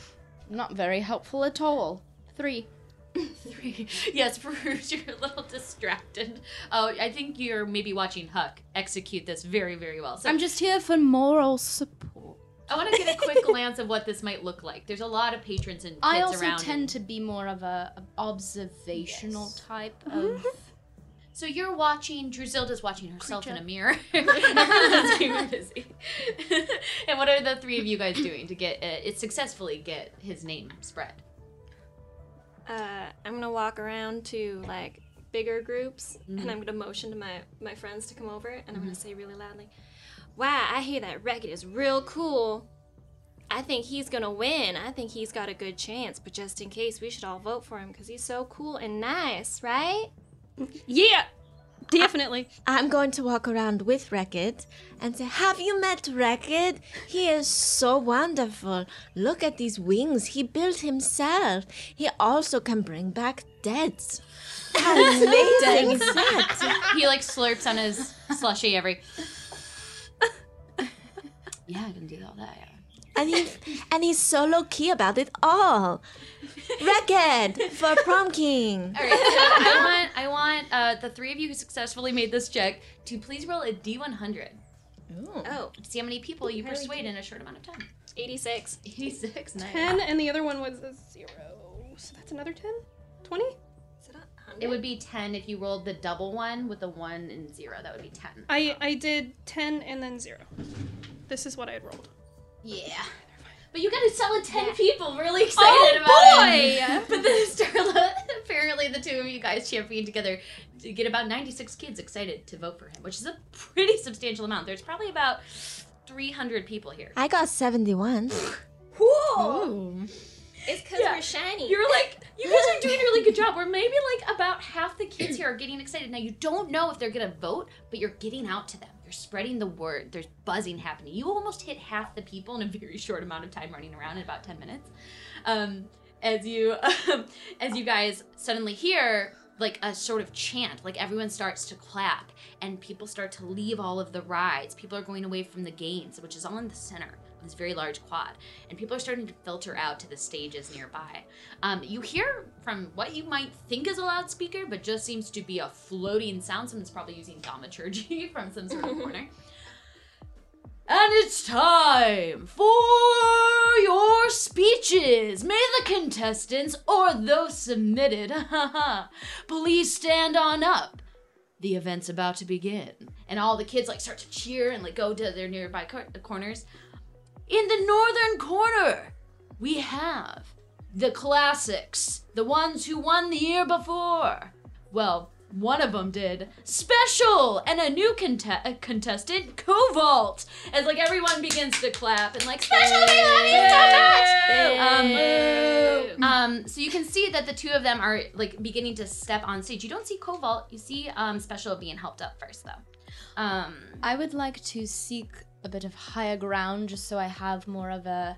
Not 0.50 0.74
very 0.74 1.00
helpful 1.02 1.44
at 1.44 1.62
all. 1.62 2.02
Three. 2.38 2.68
Three. 3.16 3.88
Yes, 4.14 4.38
Bruce, 4.38 4.92
you're 4.92 5.16
a 5.16 5.20
little 5.22 5.44
distracted. 5.44 6.42
Oh, 6.72 6.88
I 7.00 7.12
think 7.12 7.40
you're 7.40 7.66
maybe 7.66 7.94
watching 7.94 8.28
Huck 8.28 8.62
execute 8.76 9.26
this 9.26 9.44
very, 9.44 9.76
very 9.76 10.02
well. 10.02 10.18
So 10.18 10.30
I'm 10.30 10.38
just 10.38 10.60
here 10.60 10.80
for 10.80 10.98
moral 10.98 11.58
support. 11.58 12.38
I 12.70 12.76
want 12.76 12.92
to 12.92 12.98
get 12.98 13.16
a 13.16 13.18
quick 13.18 13.44
glance 13.46 13.80
of 13.80 13.88
what 13.88 14.06
this 14.06 14.24
might 14.24 14.44
look 14.44 14.64
like. 14.64 14.88
There's 14.88 15.02
a 15.02 15.08
lot 15.08 15.34
of 15.34 15.42
patrons 15.42 15.86
and 15.86 15.94
kids 15.94 16.00
I 16.04 16.22
also 16.22 16.42
around. 16.42 16.60
tend 16.60 16.80
and- 16.82 16.90
to 16.90 17.00
be 17.00 17.20
more 17.20 17.48
of 17.48 17.64
a, 17.64 17.94
a 17.98 18.04
observational 18.20 19.44
Yes. 19.44 19.62
type 19.68 20.04
mm-hmm. 20.06 20.36
of. 20.36 20.46
So 21.34 21.46
you're 21.46 21.76
watching. 21.76 22.32
Drusilda's 22.32 22.82
watching 22.82 23.12
herself 23.12 23.46
in 23.46 23.58
a 23.58 23.62
mirror. 23.62 23.98
Keeping 24.14 25.48
busy. 25.50 25.86
and 27.10 27.18
what 27.18 27.28
are 27.28 27.42
the 27.44 27.58
three 27.58 27.78
of 27.78 27.86
you 27.86 27.98
guys 27.98 28.16
doing 28.16 28.48
to 28.48 28.56
get 28.56 28.82
it, 28.82 29.06
it 29.06 29.20
successfully 29.20 29.78
get 29.78 30.14
his 30.20 30.46
name 30.46 30.72
spread? 30.80 31.12
Uh, 32.68 33.06
I'm 33.26 33.34
gonna 33.34 33.52
walk 33.52 33.80
around 33.80 34.26
to 34.26 34.62
like 34.68 35.02
bigger 35.32 35.62
groups 35.62 36.18
Mhm. 36.30 36.42
and 36.42 36.52
I'm 36.52 36.60
gonna 36.60 36.74
motion 36.78 37.12
to 37.12 37.18
my, 37.18 37.42
my 37.62 37.76
friends 37.76 38.06
to 38.08 38.16
come 38.16 38.30
over 38.30 38.48
and 38.50 38.76
I'm 38.76 38.82
gonna 38.84 38.96
say 38.96 39.14
really 39.14 39.36
loudly, 39.36 39.68
Wow, 40.38 40.68
I 40.74 40.82
hear 40.82 41.00
that 41.02 41.24
record 41.24 41.50
is 41.50 41.66
real 41.66 42.02
cool. 42.02 42.68
I 43.50 43.62
think 43.62 43.86
he's 43.86 44.10
gonna 44.10 44.32
win. 44.32 44.76
I 44.76 44.92
think 44.92 45.12
he's 45.12 45.32
got 45.32 45.48
a 45.50 45.54
good 45.54 45.78
chance, 45.78 46.20
but 46.20 46.34
just 46.34 46.60
in 46.62 46.70
case, 46.70 47.00
we 47.00 47.10
should 47.10 47.24
all 47.24 47.40
vote 47.40 47.64
for 47.64 47.78
him 47.80 47.90
because 47.92 48.08
he's 48.08 48.24
so 48.24 48.46
cool 48.46 48.76
and 48.78 49.00
nice, 49.00 49.62
right? 49.64 50.08
Yeah, 50.88 51.26
definitely. 51.96 52.50
I'm 52.68 52.90
going 52.90 53.12
to 53.12 53.24
walk 53.24 53.48
around 53.48 53.82
with 53.84 54.12
Record 54.12 54.66
and 55.02 55.16
say, 55.18 55.26
Have 55.26 55.60
you 55.60 55.80
met 55.80 56.08
Record? 56.12 56.80
He 57.08 57.28
is 57.30 57.48
so 57.48 57.98
wonderful. 57.98 58.86
Look 59.16 59.44
at 59.44 59.58
these 59.58 59.80
wings 59.80 60.28
he 60.28 60.44
built 60.44 60.80
himself. 60.80 61.66
He 61.96 62.10
also 62.20 62.60
can 62.60 62.82
bring 62.82 63.12
back 63.12 63.44
dead. 63.62 63.96
How 64.76 64.94
amazing 65.24 65.92
is 65.92 66.00
that? 66.00 66.94
He 66.96 67.08
like 67.08 67.22
slurps 67.22 67.68
on 67.70 67.78
his 67.78 68.14
slushy 68.38 68.76
every. 68.76 69.02
Yeah, 71.68 71.84
I 71.88 71.92
can 71.94 72.06
do 72.06 72.18
all 72.24 72.36
that. 72.38 72.56
Yeah. 72.60 72.75
And, 73.18 73.30
he, 73.30 73.48
and 73.92 74.04
he's 74.04 74.20
so 74.20 74.46
low 74.46 74.64
key 74.64 74.90
about 74.90 75.18
it 75.18 75.30
all. 75.42 76.02
Record 76.82 77.62
for 77.72 77.96
prom 78.04 78.32
king. 78.32 78.96
All 79.00 79.06
right, 79.06 79.12
so 79.12 79.70
I 79.70 79.84
want 79.86 80.18
I 80.18 80.28
want 80.28 80.68
uh, 80.72 80.96
the 81.00 81.10
three 81.10 81.32
of 81.32 81.40
you 81.40 81.48
who 81.48 81.54
successfully 81.54 82.12
made 82.12 82.32
this 82.32 82.50
check 82.50 82.82
to 83.06 83.18
please 83.18 83.46
roll 83.46 83.62
a 83.62 83.72
d100 83.72 84.50
Oh, 85.28 85.72
to 85.82 85.90
see 85.90 86.00
how 86.00 86.06
many 86.06 86.20
people 86.20 86.50
you 86.50 86.64
persuade 86.64 87.06
in 87.06 87.16
a 87.18 87.22
short 87.22 87.42
amount 87.42 87.58
of 87.58 87.64
time. 87.64 87.88
86. 88.18 88.80
86. 88.86 89.56
Nice. 89.56 89.72
10, 89.72 90.00
and 90.02 90.20
the 90.20 90.30
other 90.30 90.44
one 90.44 90.60
was 90.60 90.80
a 90.80 90.94
0. 91.12 91.28
So 91.98 92.14
that's 92.18 92.32
another 92.32 92.54
10? 92.54 92.72
20? 93.24 93.44
Is 93.46 93.52
it 94.10 94.16
100? 94.16 94.64
It 94.64 94.68
would 94.68 94.82
be 94.82 94.98
10 94.98 95.36
if 95.36 95.48
you 95.48 95.58
rolled 95.58 95.86
the 95.86 95.94
double 95.94 96.34
one 96.34 96.68
with 96.68 96.80
the 96.80 96.90
1 96.90 97.30
and 97.30 97.56
0. 97.56 97.78
That 97.84 97.94
would 97.94 98.02
be 98.04 98.10
10. 98.10 98.46
I, 98.50 98.76
I 98.82 98.96
did 98.96 99.34
10 99.46 99.82
and 99.84 100.02
then 100.02 100.20
0. 100.20 100.38
This 101.28 101.46
is 101.46 101.56
what 101.56 101.70
I 101.70 101.74
had 101.74 101.84
rolled. 101.84 102.10
Yeah. 102.66 103.04
But 103.72 103.82
you 103.82 103.92
got 103.92 104.00
to 104.04 104.10
sell 104.10 104.34
it 104.36 104.44
10 104.46 104.74
people. 104.76 105.18
Really 105.18 105.42
oh, 105.44 105.46
excited 105.46 106.02
about 106.02 106.50
it. 106.50 107.04
But 107.10 107.24
then 107.24 107.46
Starla, 107.48 108.12
apparently 108.44 108.88
the 108.88 109.00
two 109.02 109.20
of 109.20 109.28
you 109.28 109.40
guys 109.40 109.70
championed 109.70 110.06
together 110.06 110.40
to 110.80 110.94
get 110.94 111.06
about 111.08 111.28
96 111.28 111.76
kids 111.76 112.00
excited 112.00 112.48
to 112.48 112.58
vote 112.58 112.80
for 112.80 112.86
him, 112.86 112.96
which 113.02 113.16
is 113.18 113.26
a 113.26 113.36
pretty 113.52 113.98
substantial 113.98 114.46
amount. 114.46 114.66
There's 114.66 114.82
probably 114.82 115.10
about 115.10 115.40
300 116.08 116.66
people 116.66 116.92
here. 116.92 117.12
I 117.18 117.28
got 117.28 117.50
71. 117.50 118.32
Whoa! 118.98 119.94
It's 120.68 120.82
because 120.82 121.00
Yeah. 121.02 121.16
we're 121.16 121.22
shiny. 121.22 121.70
You're 121.70 121.88
like, 121.90 122.20
you 122.40 122.46
guys 122.46 122.78
are 122.78 122.82
doing 122.82 123.00
a 123.00 123.04
really 123.04 123.24
good 123.24 123.36
job. 123.36 123.56
Where 123.56 123.66
maybe 123.68 123.94
like 124.18 124.36
about 124.36 124.62
half 124.62 124.98
the 124.98 125.06
kids 125.06 125.38
here 125.38 125.48
are 125.52 125.56
getting 125.58 125.80
excited. 125.82 126.10
Now 126.10 126.18
you 126.18 126.32
don't 126.32 126.72
know 126.72 126.90
if 126.92 126.98
they're 126.98 127.12
gonna 127.12 127.34
vote, 127.42 127.70
but 127.90 128.00
you're 128.00 128.10
getting 128.12 128.48
out 128.48 128.68
to 128.70 128.80
them. 128.80 128.90
You're 129.06 129.14
spreading 129.14 129.60
the 129.60 129.68
word. 129.68 130.12
There's 130.12 130.28
buzzing 130.46 130.80
happening. 130.80 131.14
You 131.14 131.30
almost 131.30 131.62
hit 131.62 131.78
half 131.78 132.16
the 132.16 132.22
people 132.22 132.56
in 132.56 132.68
a 132.68 132.72
very 132.72 132.98
short 133.08 133.24
amount 133.24 133.46
of 133.46 133.52
time, 133.52 133.72
running 133.72 133.94
around 133.94 134.18
in 134.18 134.24
about 134.24 134.44
ten 134.44 134.60
minutes. 134.60 134.90
Um, 135.46 135.86
as 136.24 136.46
you, 136.46 136.76
as 137.62 137.76
you 137.76 137.84
guys 137.84 138.24
suddenly 138.36 138.74
hear 138.74 139.34
like 139.60 139.80
a 139.82 139.96
sort 139.96 140.22
of 140.22 140.34
chant 140.34 140.84
like 140.84 141.02
everyone 141.02 141.30
starts 141.30 141.66
to 141.66 141.76
clap 141.76 142.32
and 142.62 142.80
people 142.82 143.08
start 143.08 143.32
to 143.32 143.46
leave 143.46 143.80
all 143.80 144.02
of 144.02 144.12
the 144.12 144.22
rides 144.24 144.76
people 144.76 144.98
are 144.98 145.02
going 145.02 145.24
away 145.24 145.44
from 145.44 145.64
the 145.64 145.72
games 145.72 146.20
which 146.20 146.36
is 146.36 146.46
all 146.46 146.58
in 146.58 146.68
the 146.68 146.76
center 146.76 147.18
this 147.46 147.54
very 147.54 147.74
large 147.74 148.06
quad 148.08 148.32
and 148.70 148.78
people 148.78 148.96
are 148.96 149.00
starting 149.00 149.28
to 149.28 149.34
filter 149.44 149.76
out 149.78 150.00
to 150.00 150.10
the 150.10 150.18
stages 150.18 150.76
nearby 150.76 151.24
um, 151.64 151.82
you 151.84 152.02
hear 152.02 152.46
from 152.64 152.92
what 152.96 153.16
you 153.16 153.24
might 153.24 153.54
think 153.70 153.88
is 153.88 153.98
a 153.98 154.04
loudspeaker 154.06 154.66
but 154.68 154.84
just 154.84 155.06
seems 155.06 155.30
to 155.30 155.42
be 155.42 155.60
a 155.60 155.70
floating 155.70 156.42
sound 156.42 156.70
someone's 156.70 156.90
probably 156.90 157.16
using 157.16 157.40
thaumaturgy 157.40 158.28
from 158.34 158.52
some 158.52 158.68
sort 158.68 158.84
of 158.84 158.98
corner 159.02 159.28
and 160.88 161.12
it's 161.14 161.44
time 161.44 162.46
for 162.46 162.70
your 163.82 164.30
speeches. 164.30 165.44
May 165.44 165.60
the 165.80 165.86
contestants 165.86 166.76
or 166.88 167.12
those 167.16 167.58
submitted, 167.58 168.32
please 169.48 169.96
stand 169.96 170.38
on 170.38 170.64
up. 170.64 171.02
The 171.60 171.76
event's 171.76 172.10
about 172.10 172.36
to 172.38 172.46
begin. 172.46 172.92
And 173.28 173.40
all 173.40 173.58
the 173.58 173.64
kids 173.64 173.88
like 173.88 174.00
start 174.00 174.20
to 174.20 174.30
cheer 174.30 174.70
and 174.70 174.84
like 174.84 174.94
go 174.94 175.16
to 175.16 175.32
their 175.32 175.48
nearby 175.48 175.86
cor- 175.86 176.06
corners. 176.22 176.66
In 177.48 177.68
the 177.68 177.86
northern 177.86 178.40
corner, 178.40 179.14
we 179.60 179.80
have 179.80 180.54
the 180.94 181.12
classics, 181.12 182.24
the 182.34 182.44
ones 182.44 182.86
who 182.86 182.98
won 182.98 183.30
the 183.30 183.38
year 183.38 183.66
before. 183.66 184.54
Well, 184.92 185.32
one 185.52 185.82
of 185.82 185.92
them 185.92 186.10
did. 186.10 186.50
Special! 186.64 187.62
And 187.68 187.80
a 187.80 187.90
new 187.90 188.16
conte- 188.18 188.62
uh, 188.66 188.74
contestant, 188.82 189.58
Cobalt! 189.58 190.46
As 190.74 190.86
like 190.86 190.98
everyone 190.98 191.42
begins 191.42 191.80
to 191.82 191.92
clap 191.92 192.36
and 192.36 192.46
like, 192.48 192.64
Special, 192.64 193.00
we 193.00 193.24
love 193.24 193.46
you 193.46 193.70
so 193.70 194.00
much! 194.00 194.28
Um, 196.18 196.24
um, 196.24 196.68
so 196.68 196.82
you 196.82 196.90
can 196.90 197.06
see 197.06 197.30
that 197.30 197.46
the 197.46 197.54
two 197.54 197.70
of 197.70 197.84
them 197.84 198.02
are 198.02 198.22
like 198.34 198.62
beginning 198.62 198.96
to 198.96 199.06
step 199.06 199.44
on 199.46 199.62
stage. 199.62 199.84
You 199.84 199.90
don't 199.90 200.08
see 200.08 200.18
Cobalt, 200.18 200.66
you 200.72 200.80
see 200.80 201.10
um, 201.16 201.40
Special 201.40 201.76
being 201.76 201.98
helped 201.98 202.22
up 202.22 202.40
first 202.40 202.66
though. 202.66 202.72
Um, 203.38 203.76
I 204.02 204.16
would 204.16 204.34
like 204.34 204.62
to 204.64 204.88
seek 204.88 205.30
a 205.66 205.70
bit 205.70 205.84
of 205.84 205.94
higher 205.94 206.38
ground 206.38 206.88
just 206.88 207.08
so 207.10 207.18
I 207.18 207.26
have 207.26 207.68
more 207.68 207.90
of 207.90 208.06
a 208.06 208.38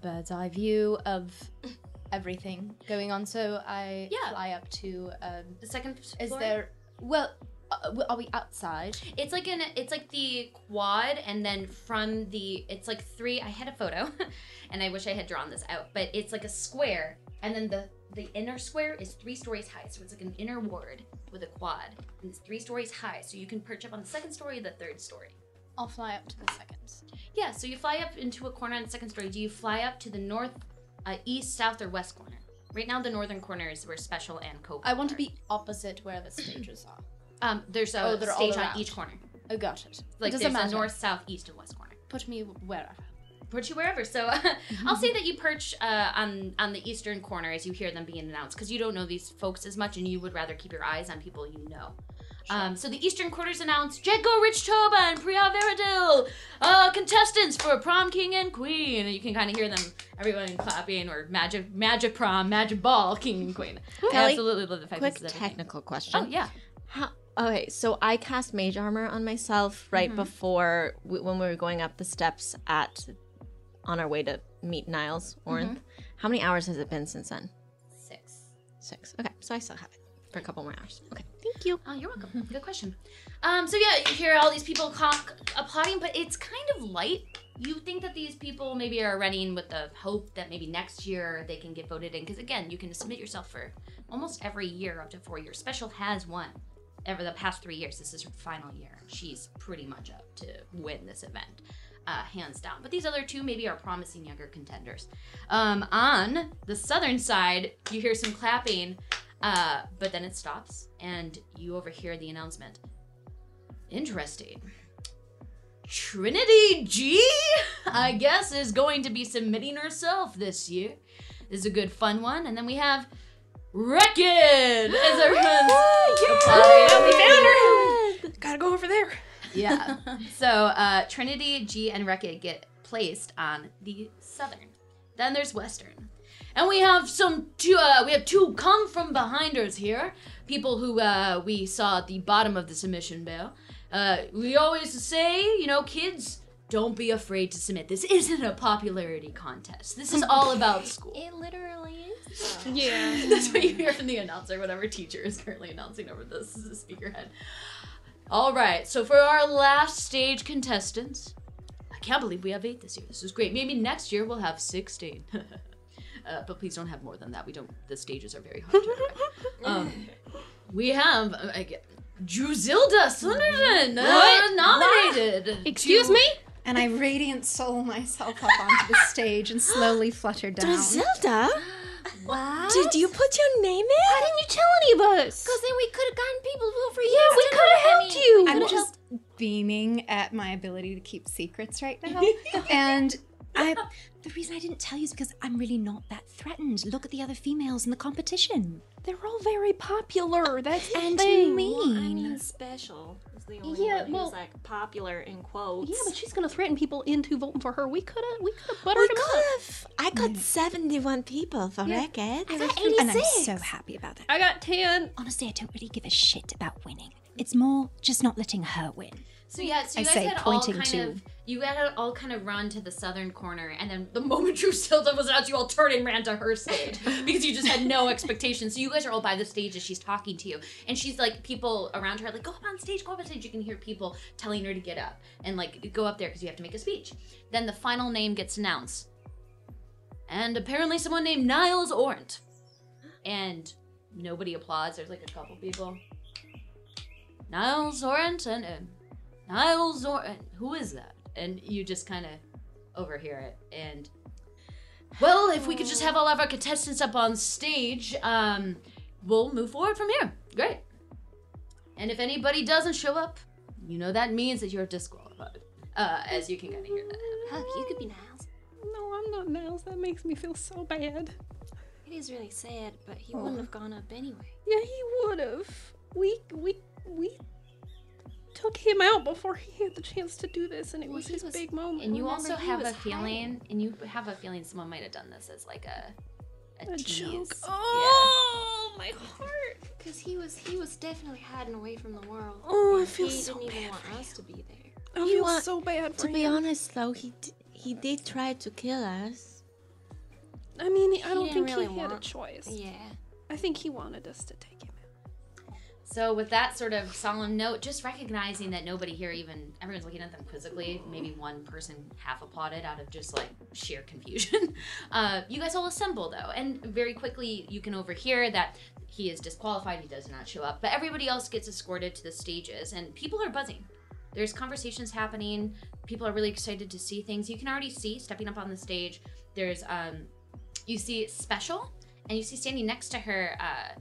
bird's 0.00 0.30
eye 0.30 0.48
view 0.48 0.96
of 1.04 1.32
everything 2.12 2.74
going 2.88 3.10
on. 3.12 3.26
So 3.26 3.60
I 3.66 4.08
Yeah. 4.10 4.30
fly 4.30 4.50
up 4.52 4.68
to. 4.70 5.10
Um, 5.20 5.44
the 5.60 5.66
second 5.66 5.98
is 6.20 6.30
there. 6.30 6.70
Well, 7.00 7.30
uh, 7.72 8.04
are 8.08 8.16
we 8.16 8.28
outside? 8.32 8.96
It's 9.16 9.32
like 9.32 9.48
an 9.48 9.62
it's 9.76 9.90
like 9.90 10.08
the 10.10 10.50
quad, 10.68 11.18
and 11.26 11.44
then 11.44 11.66
from 11.66 12.30
the 12.30 12.64
it's 12.68 12.86
like 12.88 13.04
three. 13.04 13.40
I 13.40 13.48
had 13.48 13.68
a 13.68 13.72
photo, 13.72 14.10
and 14.70 14.82
I 14.82 14.88
wish 14.90 15.06
I 15.06 15.12
had 15.12 15.26
drawn 15.26 15.50
this 15.50 15.64
out, 15.68 15.88
but 15.92 16.08
it's 16.14 16.32
like 16.32 16.44
a 16.44 16.48
square, 16.48 17.18
and 17.42 17.54
then 17.54 17.68
the 17.68 17.88
the 18.14 18.28
inner 18.34 18.58
square 18.58 18.94
is 18.94 19.14
three 19.14 19.36
stories 19.36 19.68
high, 19.68 19.86
so 19.88 20.02
it's 20.02 20.12
like 20.12 20.22
an 20.22 20.34
inner 20.38 20.58
ward 20.60 21.02
with 21.32 21.42
a 21.44 21.46
quad, 21.46 21.94
and 22.22 22.30
it's 22.30 22.40
three 22.40 22.58
stories 22.58 22.90
high, 22.92 23.20
so 23.24 23.36
you 23.36 23.46
can 23.46 23.60
perch 23.60 23.84
up 23.84 23.92
on 23.92 24.00
the 24.00 24.06
second 24.06 24.32
story 24.32 24.58
or 24.58 24.62
the 24.62 24.70
third 24.70 25.00
story. 25.00 25.28
I'll 25.80 25.88
fly 25.88 26.14
up 26.14 26.28
to 26.28 26.38
the 26.38 26.52
second. 26.52 26.76
Yeah, 27.34 27.52
so 27.52 27.66
you 27.66 27.78
fly 27.78 27.96
up 27.98 28.18
into 28.18 28.46
a 28.46 28.50
corner 28.50 28.76
on 28.76 28.82
the 28.82 28.90
second 28.90 29.08
story. 29.08 29.30
Do 29.30 29.40
you 29.40 29.48
fly 29.48 29.80
up 29.80 29.98
to 30.00 30.10
the 30.10 30.18
north, 30.18 30.50
uh, 31.06 31.16
east, 31.24 31.56
south, 31.56 31.80
or 31.80 31.88
west 31.88 32.16
corner? 32.16 32.36
Right 32.74 32.86
now, 32.86 33.00
the 33.00 33.08
northern 33.08 33.40
corner 33.40 33.66
is 33.70 33.86
where 33.86 33.96
Special 33.96 34.38
and 34.38 34.62
Cobalt. 34.62 34.82
I 34.84 34.92
want 34.92 35.08
to 35.08 35.16
be 35.16 35.34
opposite 35.48 36.00
where 36.04 36.20
the 36.20 36.30
stages 36.30 36.84
are. 36.88 36.98
Um, 37.42 37.62
there's 37.70 37.94
a 37.94 38.02
Oh, 38.02 38.18
stage 38.34 38.58
on 38.58 38.78
each 38.78 38.94
corner. 38.94 39.14
Oh, 39.48 39.56
got 39.56 39.82
it. 39.86 40.02
Like 40.18 40.34
it 40.34 40.40
there's 40.40 40.54
a 40.54 40.68
north, 40.68 40.92
south, 40.92 41.20
east, 41.26 41.48
and 41.48 41.56
west 41.56 41.74
corner. 41.74 41.94
Put 42.10 42.28
me 42.28 42.42
wherever. 42.42 42.90
put 43.48 43.70
you 43.70 43.74
wherever. 43.76 44.04
So 44.04 44.28
I'll 44.86 44.94
say 44.94 45.10
that 45.14 45.24
you 45.24 45.38
perch 45.38 45.74
uh, 45.80 46.12
on 46.14 46.54
on 46.58 46.74
the 46.74 46.82
eastern 46.90 47.22
corner 47.22 47.50
as 47.50 47.64
you 47.64 47.72
hear 47.72 47.90
them 47.92 48.04
being 48.04 48.28
announced, 48.28 48.58
because 48.58 48.70
you 48.70 48.78
don't 48.78 48.92
know 48.92 49.06
these 49.06 49.30
folks 49.30 49.64
as 49.64 49.78
much, 49.78 49.96
and 49.96 50.06
you 50.06 50.20
would 50.20 50.34
rather 50.34 50.52
keep 50.52 50.70
your 50.70 50.84
eyes 50.84 51.08
on 51.08 51.18
people 51.22 51.46
you 51.46 51.66
know. 51.70 51.94
Um, 52.50 52.74
so 52.76 52.88
the 52.88 53.04
eastern 53.06 53.30
quarters 53.30 53.60
announced 53.60 54.04
Jago 54.04 54.28
Rich 54.42 54.66
Toba 54.66 54.96
and 54.98 55.20
Priya 55.20 55.52
Veradil, 55.54 56.28
uh, 56.60 56.90
contestants 56.90 57.56
for 57.56 57.78
prom 57.78 58.10
king 58.10 58.34
and 58.34 58.52
queen. 58.52 59.06
And 59.06 59.14
you 59.14 59.20
can 59.20 59.32
kind 59.32 59.48
of 59.48 59.56
hear 59.56 59.68
them, 59.68 59.78
everyone 60.18 60.56
clapping, 60.56 61.08
or 61.08 61.26
magic 61.30 61.72
magic 61.72 62.14
prom, 62.16 62.48
magic 62.48 62.82
ball, 62.82 63.14
king 63.14 63.40
and 63.42 63.54
queen. 63.54 63.78
I 64.12 64.30
absolutely 64.30 64.66
love 64.66 64.80
the 64.80 64.88
fact 64.88 65.00
Quick 65.00 65.14
this 65.20 65.32
is 65.32 65.38
technical 65.38 65.80
question. 65.80 66.20
Oh 66.24 66.26
yeah. 66.28 66.48
How, 66.86 67.10
okay, 67.38 67.68
so 67.68 67.98
I 68.02 68.16
cast 68.16 68.52
mage 68.52 68.76
armor 68.76 69.06
on 69.06 69.24
myself 69.24 69.86
right 69.92 70.10
Mhm. 70.10 70.16
before 70.16 70.94
we, 71.04 71.20
when 71.20 71.38
we 71.38 71.46
were 71.46 71.54
going 71.54 71.80
up 71.80 71.96
the 71.98 72.04
steps 72.04 72.56
at 72.66 73.06
on 73.84 74.00
our 74.00 74.08
way 74.08 74.24
to 74.24 74.40
meet 74.62 74.88
Niles 74.88 75.36
Orinth. 75.46 75.78
How 76.16 76.28
many 76.28 76.42
hours 76.42 76.66
has 76.66 76.78
it 76.78 76.90
been 76.90 77.06
since 77.06 77.28
then? 77.28 77.48
Six. 77.96 78.46
Six. 78.80 79.14
Okay, 79.20 79.30
so 79.38 79.54
I 79.54 79.60
still 79.60 79.76
have 79.76 79.88
it 79.92 79.99
for 80.30 80.38
a 80.38 80.42
couple 80.42 80.62
more 80.62 80.74
hours. 80.80 81.02
Okay, 81.12 81.24
thank 81.42 81.64
you. 81.64 81.80
Oh, 81.86 81.94
you're 81.94 82.10
welcome. 82.10 82.46
Good 82.50 82.62
question. 82.62 82.94
Um, 83.42 83.66
so 83.66 83.76
yeah, 83.76 84.08
you 84.08 84.14
hear 84.14 84.36
all 84.40 84.50
these 84.50 84.62
people 84.62 84.90
conk- 84.90 85.34
applauding, 85.56 85.98
but 85.98 86.14
it's 86.16 86.36
kind 86.36 86.70
of 86.76 86.82
light. 86.82 87.38
You 87.58 87.74
think 87.74 88.02
that 88.02 88.14
these 88.14 88.36
people 88.36 88.74
maybe 88.74 89.02
are 89.02 89.18
running 89.18 89.54
with 89.54 89.68
the 89.68 89.90
hope 89.94 90.32
that 90.34 90.48
maybe 90.48 90.66
next 90.66 91.06
year 91.06 91.44
they 91.46 91.56
can 91.56 91.74
get 91.74 91.88
voted 91.88 92.14
in, 92.14 92.24
because 92.24 92.38
again, 92.38 92.70
you 92.70 92.78
can 92.78 92.94
submit 92.94 93.18
yourself 93.18 93.50
for 93.50 93.72
almost 94.08 94.44
every 94.44 94.66
year 94.66 95.00
up 95.00 95.10
to 95.10 95.18
four 95.18 95.38
years. 95.38 95.58
Special 95.58 95.88
has 95.90 96.26
won 96.26 96.48
over 97.06 97.22
the 97.22 97.32
past 97.32 97.62
three 97.62 97.76
years. 97.76 97.98
This 97.98 98.14
is 98.14 98.22
her 98.22 98.30
final 98.30 98.74
year. 98.74 98.98
She's 99.08 99.48
pretty 99.58 99.86
much 99.86 100.10
up 100.10 100.34
to 100.36 100.46
win 100.72 101.06
this 101.06 101.22
event. 101.22 101.62
Uh, 102.06 102.22
hands 102.22 102.60
down. 102.60 102.76
But 102.82 102.90
these 102.90 103.04
other 103.04 103.22
two 103.22 103.42
maybe 103.42 103.68
are 103.68 103.76
promising 103.76 104.24
younger 104.24 104.46
contenders. 104.46 105.08
Um, 105.50 105.86
on 105.92 106.50
the 106.66 106.74
southern 106.74 107.18
side, 107.18 107.72
you 107.90 108.00
hear 108.00 108.14
some 108.14 108.32
clapping, 108.32 108.96
uh, 109.42 109.82
but 109.98 110.12
then 110.12 110.24
it 110.24 110.36
stops, 110.36 110.88
and 111.00 111.38
you 111.56 111.76
overhear 111.76 112.16
the 112.16 112.30
announcement. 112.30 112.78
Interesting. 113.88 114.60
Trinity 115.86 116.84
G, 116.84 117.26
I 117.86 118.12
guess, 118.12 118.52
is 118.52 118.70
going 118.70 119.02
to 119.02 119.10
be 119.10 119.24
submitting 119.24 119.76
herself 119.76 120.36
this 120.36 120.70
year. 120.70 120.92
This 121.50 121.60
is 121.60 121.66
a 121.66 121.70
good 121.70 121.90
fun 121.90 122.22
one. 122.22 122.46
And 122.46 122.56
then 122.56 122.64
we 122.64 122.76
have 122.76 123.08
Reckon 123.72 124.24
as 124.24 125.20
everyone's 125.20 126.22
applauding. 126.30 127.04
We 127.04 127.12
found 127.12 127.46
her. 127.46 128.28
Gotta 128.38 128.58
go 128.58 128.72
over 128.72 128.86
there. 128.86 129.10
Yeah. 129.54 129.96
so 130.36 130.46
uh, 130.46 131.06
Trinity, 131.08 131.64
G, 131.64 131.90
and 131.90 132.06
Rekka 132.06 132.40
get 132.40 132.66
placed 132.82 133.32
on 133.38 133.68
the 133.82 134.10
southern. 134.20 134.68
Then 135.16 135.32
there's 135.32 135.54
western, 135.54 136.08
and 136.54 136.68
we 136.68 136.80
have 136.80 137.08
some 137.08 137.46
two. 137.58 137.76
Uh, 137.78 138.02
we 138.04 138.12
have 138.12 138.24
two 138.24 138.54
come 138.56 138.88
from 138.88 139.12
behinders 139.12 139.76
here. 139.76 140.14
People 140.46 140.78
who 140.78 141.00
uh, 141.00 141.42
we 141.44 141.66
saw 141.66 141.98
at 141.98 142.06
the 142.06 142.18
bottom 142.18 142.56
of 142.56 142.66
the 142.66 142.74
submission 142.74 143.24
bell. 143.24 143.54
Uh, 143.92 144.18
we 144.32 144.56
always 144.56 144.92
say, 145.02 145.42
you 145.42 145.66
know, 145.66 145.82
kids, 145.82 146.40
don't 146.68 146.96
be 146.96 147.10
afraid 147.10 147.50
to 147.52 147.58
submit. 147.58 147.88
This 147.88 148.04
isn't 148.04 148.42
a 148.42 148.52
popularity 148.52 149.30
contest. 149.30 149.96
This 149.96 150.14
is 150.14 150.22
all 150.22 150.52
about 150.52 150.86
school. 150.86 151.12
It 151.14 151.34
literally 151.34 152.06
is. 152.30 152.58
Yeah. 152.72 153.26
That's 153.28 153.52
what 153.52 153.62
you 153.62 153.74
hear 153.74 153.92
from 153.92 154.06
the 154.06 154.18
announcer, 154.18 154.58
whatever 154.58 154.86
teacher 154.86 155.18
is 155.18 155.38
currently 155.38 155.70
announcing 155.70 156.08
over 156.08 156.24
this 156.24 156.56
is 156.56 156.68
the 156.68 156.76
speaker 156.76 157.10
head. 157.10 157.30
All 158.30 158.52
right, 158.52 158.86
so 158.86 159.04
for 159.04 159.16
our 159.18 159.44
last 159.48 159.98
stage 159.98 160.44
contestants, 160.44 161.34
I 161.92 161.98
can't 161.98 162.20
believe 162.20 162.44
we 162.44 162.52
have 162.52 162.64
eight 162.64 162.80
this 162.80 162.96
year. 162.96 163.06
This 163.08 163.24
is 163.24 163.32
great. 163.32 163.52
Maybe 163.52 163.74
next 163.74 164.12
year 164.12 164.24
we'll 164.24 164.38
have 164.38 164.60
16. 164.60 165.24
uh, 166.30 166.42
but 166.46 166.58
please 166.58 166.74
don't 166.74 166.86
have 166.86 167.02
more 167.02 167.16
than 167.16 167.30
that. 167.32 167.46
We 167.46 167.52
don't, 167.52 167.70
the 167.88 167.96
stages 167.96 168.34
are 168.34 168.40
very 168.40 168.60
hard 168.60 168.82
to 168.82 168.94
correct. 168.96 169.18
um, 169.64 169.92
we 170.72 170.88
have, 170.90 171.34
uh, 171.34 171.52
I 171.54 171.62
get, 171.64 171.84
Druzilda 172.24 173.10
Sunderland 173.10 173.98
uh, 173.98 174.02
What? 174.02 174.54
nominated. 174.56 175.58
Excuse 175.66 176.06
to- 176.06 176.12
me? 176.12 176.22
And 176.66 176.76
I 176.78 176.84
radiant 176.84 177.46
soul 177.46 177.82
myself 177.82 178.44
up 178.44 178.50
onto 178.60 178.92
the 178.92 178.98
stage 179.08 179.50
and 179.50 179.60
slowly 179.60 180.10
flutter 180.20 180.50
down. 180.50 180.66
Drizilda, 180.76 181.48
What? 182.26 182.72
did 182.72 182.94
you 182.94 183.08
put 183.08 183.36
your 183.38 183.62
name 183.62 183.84
in? 183.84 183.86
Why 183.86 184.22
didn't 184.26 184.38
you 184.40 184.46
tell 184.48 184.68
any 184.82 184.92
of 184.92 185.26
us? 185.26 185.42
Because 185.42 185.60
then 185.62 185.76
we 185.78 185.90
could 185.90 186.04
have 186.08 186.16
gotten 186.16 186.42
people 186.52 186.68
to 186.68 186.74
vote 186.76 186.94
for 186.94 187.00
you. 187.02 187.18
Yeah, 187.18 187.36
we 187.36 187.48
coulda 187.50 187.88
helped 187.88 188.14
you. 188.14 188.44
I'm 188.48 188.68
just 188.68 188.98
beaming 189.38 190.08
at 190.10 190.34
my 190.34 190.50
ability 190.52 190.94
to 190.94 191.00
keep 191.00 191.28
secrets 191.28 191.82
right 191.82 191.98
now. 192.02 192.22
and 192.70 193.16
I 193.54 193.74
the 194.22 194.30
reason 194.30 194.54
I 194.54 194.58
didn't 194.58 194.78
tell 194.78 194.98
you 194.98 195.04
is 195.04 195.10
because 195.10 195.32
I'm 195.42 195.56
really 195.56 195.78
not 195.78 196.08
that 196.10 196.28
threatened. 196.28 196.84
Look 196.86 197.04
at 197.04 197.10
the 197.10 197.22
other 197.22 197.34
females 197.34 197.84
in 197.84 197.90
the 197.90 197.96
competition. 197.96 198.82
They're 199.04 199.16
all 199.24 199.38
very 199.42 199.72
popular. 199.72 200.60
That's 200.60 200.92
the 200.92 200.98
And 200.98 201.18
thing. 201.18 201.54
me. 201.56 201.72
Well, 201.72 201.88
I 201.96 202.08
mean, 202.14 202.38
special 202.38 203.18
is 203.36 203.44
the 203.46 203.60
only 203.60 203.86
Yeah, 203.86 204.02
one 204.02 204.12
well- 204.12 204.24
who's 204.24 204.32
like 204.32 204.62
popular 204.62 205.20
in 205.20 205.42
quotes. 205.42 205.90
Yeah, 205.90 205.96
but 206.04 206.14
she's 206.16 206.32
gonna 206.34 206.48
threaten 206.50 206.76
people 206.76 207.02
into 207.02 207.36
voting 207.38 207.60
for 207.62 207.72
her. 207.72 207.88
We 207.88 208.02
could 208.02 208.22
have, 208.32 208.42
we 208.42 208.52
could 208.52 208.60
have 208.76 208.78
We 208.78 208.84
buttered 208.84 209.08
them 209.08 209.16
could 209.16 209.38
up. 209.38 209.44
have. 209.60 209.86
I 209.98 210.10
got 210.10 210.36
71 210.36 211.22
people 211.22 211.68
for 211.70 211.84
Yeah. 211.84 212.00
record. 212.02 212.46
I 212.50 212.58
got 212.58 212.78
And 212.80 213.10
I'm 213.10 213.22
so 213.44 213.56
happy 213.56 213.96
about 213.96 214.16
that. 214.16 214.26
I 214.28 214.38
got 214.38 214.60
ten. 214.60 215.10
Honestly, 215.16 215.48
I 215.48 215.52
don't 215.52 215.72
really 215.74 215.88
give 215.88 216.04
a 216.04 216.10
shit 216.10 216.52
about 216.54 216.84
winning. 216.84 217.14
It's 217.38 217.54
more 217.54 217.90
just 218.02 218.22
not 218.22 218.36
letting 218.36 218.62
her 218.64 218.90
win. 218.94 219.12
So 219.50 219.62
yeah, 219.62 219.84
so 219.84 219.98
I 219.98 220.02
you 220.02 220.06
guys 220.06 220.14
say, 220.14 220.24
had 220.26 220.42
all 220.44 220.62
kind 220.62 220.84
to- 220.84 221.08
of 221.10 221.22
you 221.44 221.60
had 221.62 221.92
all 221.96 222.12
kind 222.12 222.32
of 222.32 222.46
run 222.46 222.68
to 222.68 222.80
the 222.80 222.92
southern 222.92 223.32
corner, 223.32 223.74
and 223.80 223.90
then 223.90 224.08
the 224.12 224.20
moment 224.20 224.56
Drew 224.58 224.70
Drusilla 224.70 225.12
was 225.16 225.28
out, 225.28 225.48
you 225.48 225.56
all 225.56 225.66
turned 225.66 225.92
and 225.92 226.06
ran 226.06 226.22
to 226.22 226.36
her 226.36 226.54
stage 226.54 227.04
because 227.26 227.44
you 227.44 227.52
just 227.52 227.66
had 227.66 227.84
no 227.84 228.06
expectations. 228.06 228.74
So 228.74 228.80
you 228.80 228.88
guys 228.88 229.04
are 229.06 229.10
all 229.10 229.20
by 229.20 229.34
the 229.34 229.44
stage 229.44 229.74
as 229.74 229.82
she's 229.82 229.98
talking 229.98 230.36
to 230.36 230.48
you, 230.48 230.60
and 230.86 230.96
she's 230.96 231.18
like, 231.18 231.42
people 231.42 231.90
around 231.94 232.20
her 232.20 232.28
are 232.28 232.30
like, 232.30 232.44
go 232.44 232.52
up 232.52 232.62
on 232.64 232.78
stage, 232.78 233.04
go 233.04 233.10
up 233.14 233.18
on 233.18 233.26
stage. 233.26 233.44
You 233.44 233.50
can 233.50 233.60
hear 233.60 233.74
people 233.74 234.16
telling 234.36 234.64
her 234.64 234.72
to 234.72 234.78
get 234.78 234.98
up 234.98 235.20
and 235.42 235.56
like 235.56 235.92
go 235.92 236.04
up 236.04 236.16
there 236.16 236.28
because 236.28 236.42
you 236.42 236.48
have 236.48 236.56
to 236.58 236.62
make 236.62 236.74
a 236.74 236.78
speech. 236.78 237.12
Then 237.50 237.66
the 237.66 237.72
final 237.72 238.08
name 238.08 238.34
gets 238.34 238.56
announced, 238.56 239.08
and 240.28 240.56
apparently 240.56 240.98
someone 240.98 241.24
named 241.24 241.44
Niles 241.44 241.90
Ornt, 241.90 242.38
and 243.26 243.72
nobody 244.14 244.54
applauds. 244.54 244.96
There's 244.98 245.10
like 245.10 245.24
a 245.28 245.32
couple 245.32 245.56
people. 245.56 245.98
Niles 247.50 248.04
Orant 248.04 248.46
and 248.46 248.64
uh, 248.64 248.68
Niles 249.50 250.04
Orant. 250.04 250.38
Who 250.54 250.74
is 250.74 250.92
that? 250.92 251.14
And 251.36 251.60
you 251.62 251.84
just 251.84 252.06
kind 252.06 252.26
of 252.26 252.32
overhear 252.94 253.38
it. 253.38 253.58
And 253.74 254.08
well, 255.20 255.50
if 255.50 255.66
we 255.66 255.74
could 255.74 255.86
just 255.86 256.02
have 256.02 256.16
all 256.16 256.28
of 256.28 256.38
our 256.38 256.46
contestants 256.46 257.00
up 257.00 257.16
on 257.16 257.34
stage, 257.36 258.14
um, 258.22 258.76
we'll 259.24 259.52
move 259.52 259.70
forward 259.70 259.96
from 259.96 260.08
here. 260.20 260.32
Great. 260.54 260.78
And 261.96 262.10
if 262.10 262.20
anybody 262.20 262.64
doesn't 262.64 262.94
show 262.94 263.14
up, 263.14 263.38
you 263.86 263.98
know 263.98 264.12
that 264.12 264.32
means 264.32 264.60
that 264.60 264.68
you're 264.72 264.86
disqualified. 264.86 265.58
Uh, 265.96 266.22
as 266.30 266.48
you 266.48 266.56
can 266.56 266.70
kind 266.70 266.80
of 266.80 266.86
hear 266.86 267.04
that. 267.06 267.18
Huck, 267.50 267.66
you 267.76 267.84
could 267.88 267.98
be 267.98 268.06
Niles. 268.06 268.46
No, 268.92 269.12
I'm 269.12 269.30
not 269.32 269.48
Niles. 269.48 269.82
That 269.82 269.98
makes 269.98 270.24
me 270.24 270.34
feel 270.34 270.54
so 270.54 270.84
bad. 270.84 271.34
It 272.06 272.12
is 272.12 272.30
really 272.30 272.50
sad, 272.50 272.94
but 273.06 273.18
he 273.18 273.34
wouldn't 273.34 273.58
have 273.58 273.70
gone 273.70 273.92
up 273.92 274.04
anyway. 274.10 274.54
Yeah, 274.66 274.80
he 274.80 275.02
would 275.24 275.40
have. 275.40 275.92
We 276.14 276.38
we 276.54 276.76
we 277.06 277.36
took 278.54 278.76
him 278.76 279.00
out 279.00 279.24
before 279.24 279.54
he 279.54 279.84
had 279.84 279.94
the 279.94 280.02
chance 280.02 280.36
to 280.38 280.46
do 280.46 280.68
this, 280.68 280.94
and 280.94 281.02
it 281.02 281.08
Well, 281.08 281.16
was 281.16 281.26
he 281.26 281.34
his 281.34 281.44
was- 281.44 281.52
big 281.52 281.72
moment. 281.72 282.02
And 282.04 282.16
you 282.16 282.24
Remember, 282.24 282.50
also 282.52 282.56
have 282.56 282.80
was 282.80 282.90
a 282.90 282.94
feeling, 282.94 283.60
and 283.70 283.80
you 283.82 283.94
have 284.06 284.28
a 284.28 284.34
feeling 284.36 284.64
someone 284.64 284.88
might 284.88 285.02
have 285.02 285.12
done 285.12 285.30
this 285.30 285.48
as 285.54 285.66
like 285.66 285.86
a 285.86 286.12
a, 286.82 286.92
a 286.92 286.96
tease. 286.96 287.18
joke. 287.18 287.54
Yeah. 287.62 287.70
Oh, 287.70 288.94
my 288.96 289.12
heart. 289.36 289.78
Because 289.98 290.18
he 290.18 290.36
was 290.38 290.56
he 290.56 290.76
was 290.76 290.96
definitely 290.96 291.40
hiding 291.40 291.74
away 291.74 291.96
from 291.96 292.12
the 292.14 292.22
world. 292.26 292.60
Oh, 292.66 292.96
I 292.96 293.00
and 293.00 293.08
feel 293.08 293.28
he 293.28 293.32
so 293.40 293.54
didn't 293.58 293.72
even 293.76 293.90
want 293.90 294.02
for 294.02 294.18
us 294.18 294.32
to 294.34 294.42
be 294.42 294.54
there. 294.54 294.92
I 295.14 295.26
You 295.26 295.32
feel 295.34 295.42
want- 295.42 295.64
so 295.64 295.80
bad 295.80 296.14
for 296.14 296.26
To 296.26 296.32
be 296.32 296.44
him. 296.44 296.52
honest, 296.54 296.94
though, 296.94 297.12
he 297.12 297.32
d- 297.40 297.52
he 297.72 297.94
did 297.94 298.24
try 298.24 298.52
to 298.54 298.70
kill 298.70 299.02
us. 299.04 299.62
I 300.78 300.88
mean, 300.88 301.20
I 301.24 301.34
don't 301.34 301.52
think 301.52 301.66
really 301.66 301.86
he 301.88 301.98
had 301.98 302.12
a 302.12 302.18
choice. 302.18 302.66
Yeah. 302.70 302.92
I 303.50 303.56
think 303.56 303.76
he 303.76 303.90
wanted 303.90 304.26
us 304.26 304.44
to 304.44 304.54
take 304.54 304.82
him 304.82 304.88
out. 304.88 304.89
So 306.12 306.34
with 306.34 306.50
that 306.50 306.76
sort 306.76 306.92
of 306.92 307.14
solemn 307.14 307.56
note, 307.56 307.82
just 307.82 308.02
recognizing 308.02 308.70
that 308.70 308.84
nobody 308.84 309.12
here 309.12 309.30
even 309.30 309.72
everyone's 309.80 310.04
looking 310.04 310.20
at 310.20 310.32
them 310.32 310.44
quizzically. 310.48 311.00
Maybe 311.08 311.34
one 311.38 311.62
person 311.62 311.94
half 312.16 312.42
applauded 312.42 312.84
out 312.84 313.00
of 313.00 313.08
just 313.10 313.36
like 313.36 313.48
sheer 313.72 314.02
confusion. 314.02 314.74
Uh, 315.12 315.42
you 315.48 315.60
guys 315.60 315.74
all 315.74 315.86
assemble 315.86 316.30
though, 316.30 316.50
and 316.54 316.84
very 316.84 317.12
quickly 317.12 317.66
you 317.68 317.80
can 317.80 317.94
overhear 317.94 318.50
that 318.50 318.76
he 319.06 319.28
is 319.30 319.40
disqualified. 319.40 320.00
He 320.00 320.08
does 320.08 320.28
not 320.28 320.46
show 320.46 320.62
up, 320.62 320.80
but 320.80 320.92
everybody 320.92 321.28
else 321.28 321.48
gets 321.48 321.68
escorted 321.68 322.14
to 322.14 322.22
the 322.22 322.32
stages, 322.32 322.92
and 322.92 323.14
people 323.14 323.42
are 323.42 323.50
buzzing. 323.50 323.84
There's 324.32 324.52
conversations 324.52 325.10
happening. 325.10 325.74
People 326.06 326.26
are 326.26 326.32
really 326.32 326.48
excited 326.48 326.90
to 326.90 326.98
see 326.98 327.22
things. 327.22 327.50
You 327.50 327.58
can 327.58 327.68
already 327.68 327.90
see 327.90 328.18
stepping 328.18 328.48
up 328.48 328.56
on 328.56 328.68
the 328.68 328.76
stage. 328.76 329.20
There's 329.54 329.82
um, 329.88 330.26
you 330.86 330.96
see 330.96 331.26
special, 331.26 331.92
and 332.28 332.38
you 332.38 332.44
see 332.44 332.56
standing 332.56 332.86
next 332.86 333.08
to 333.10 333.18
her. 333.18 333.56
Uh, 333.60 333.98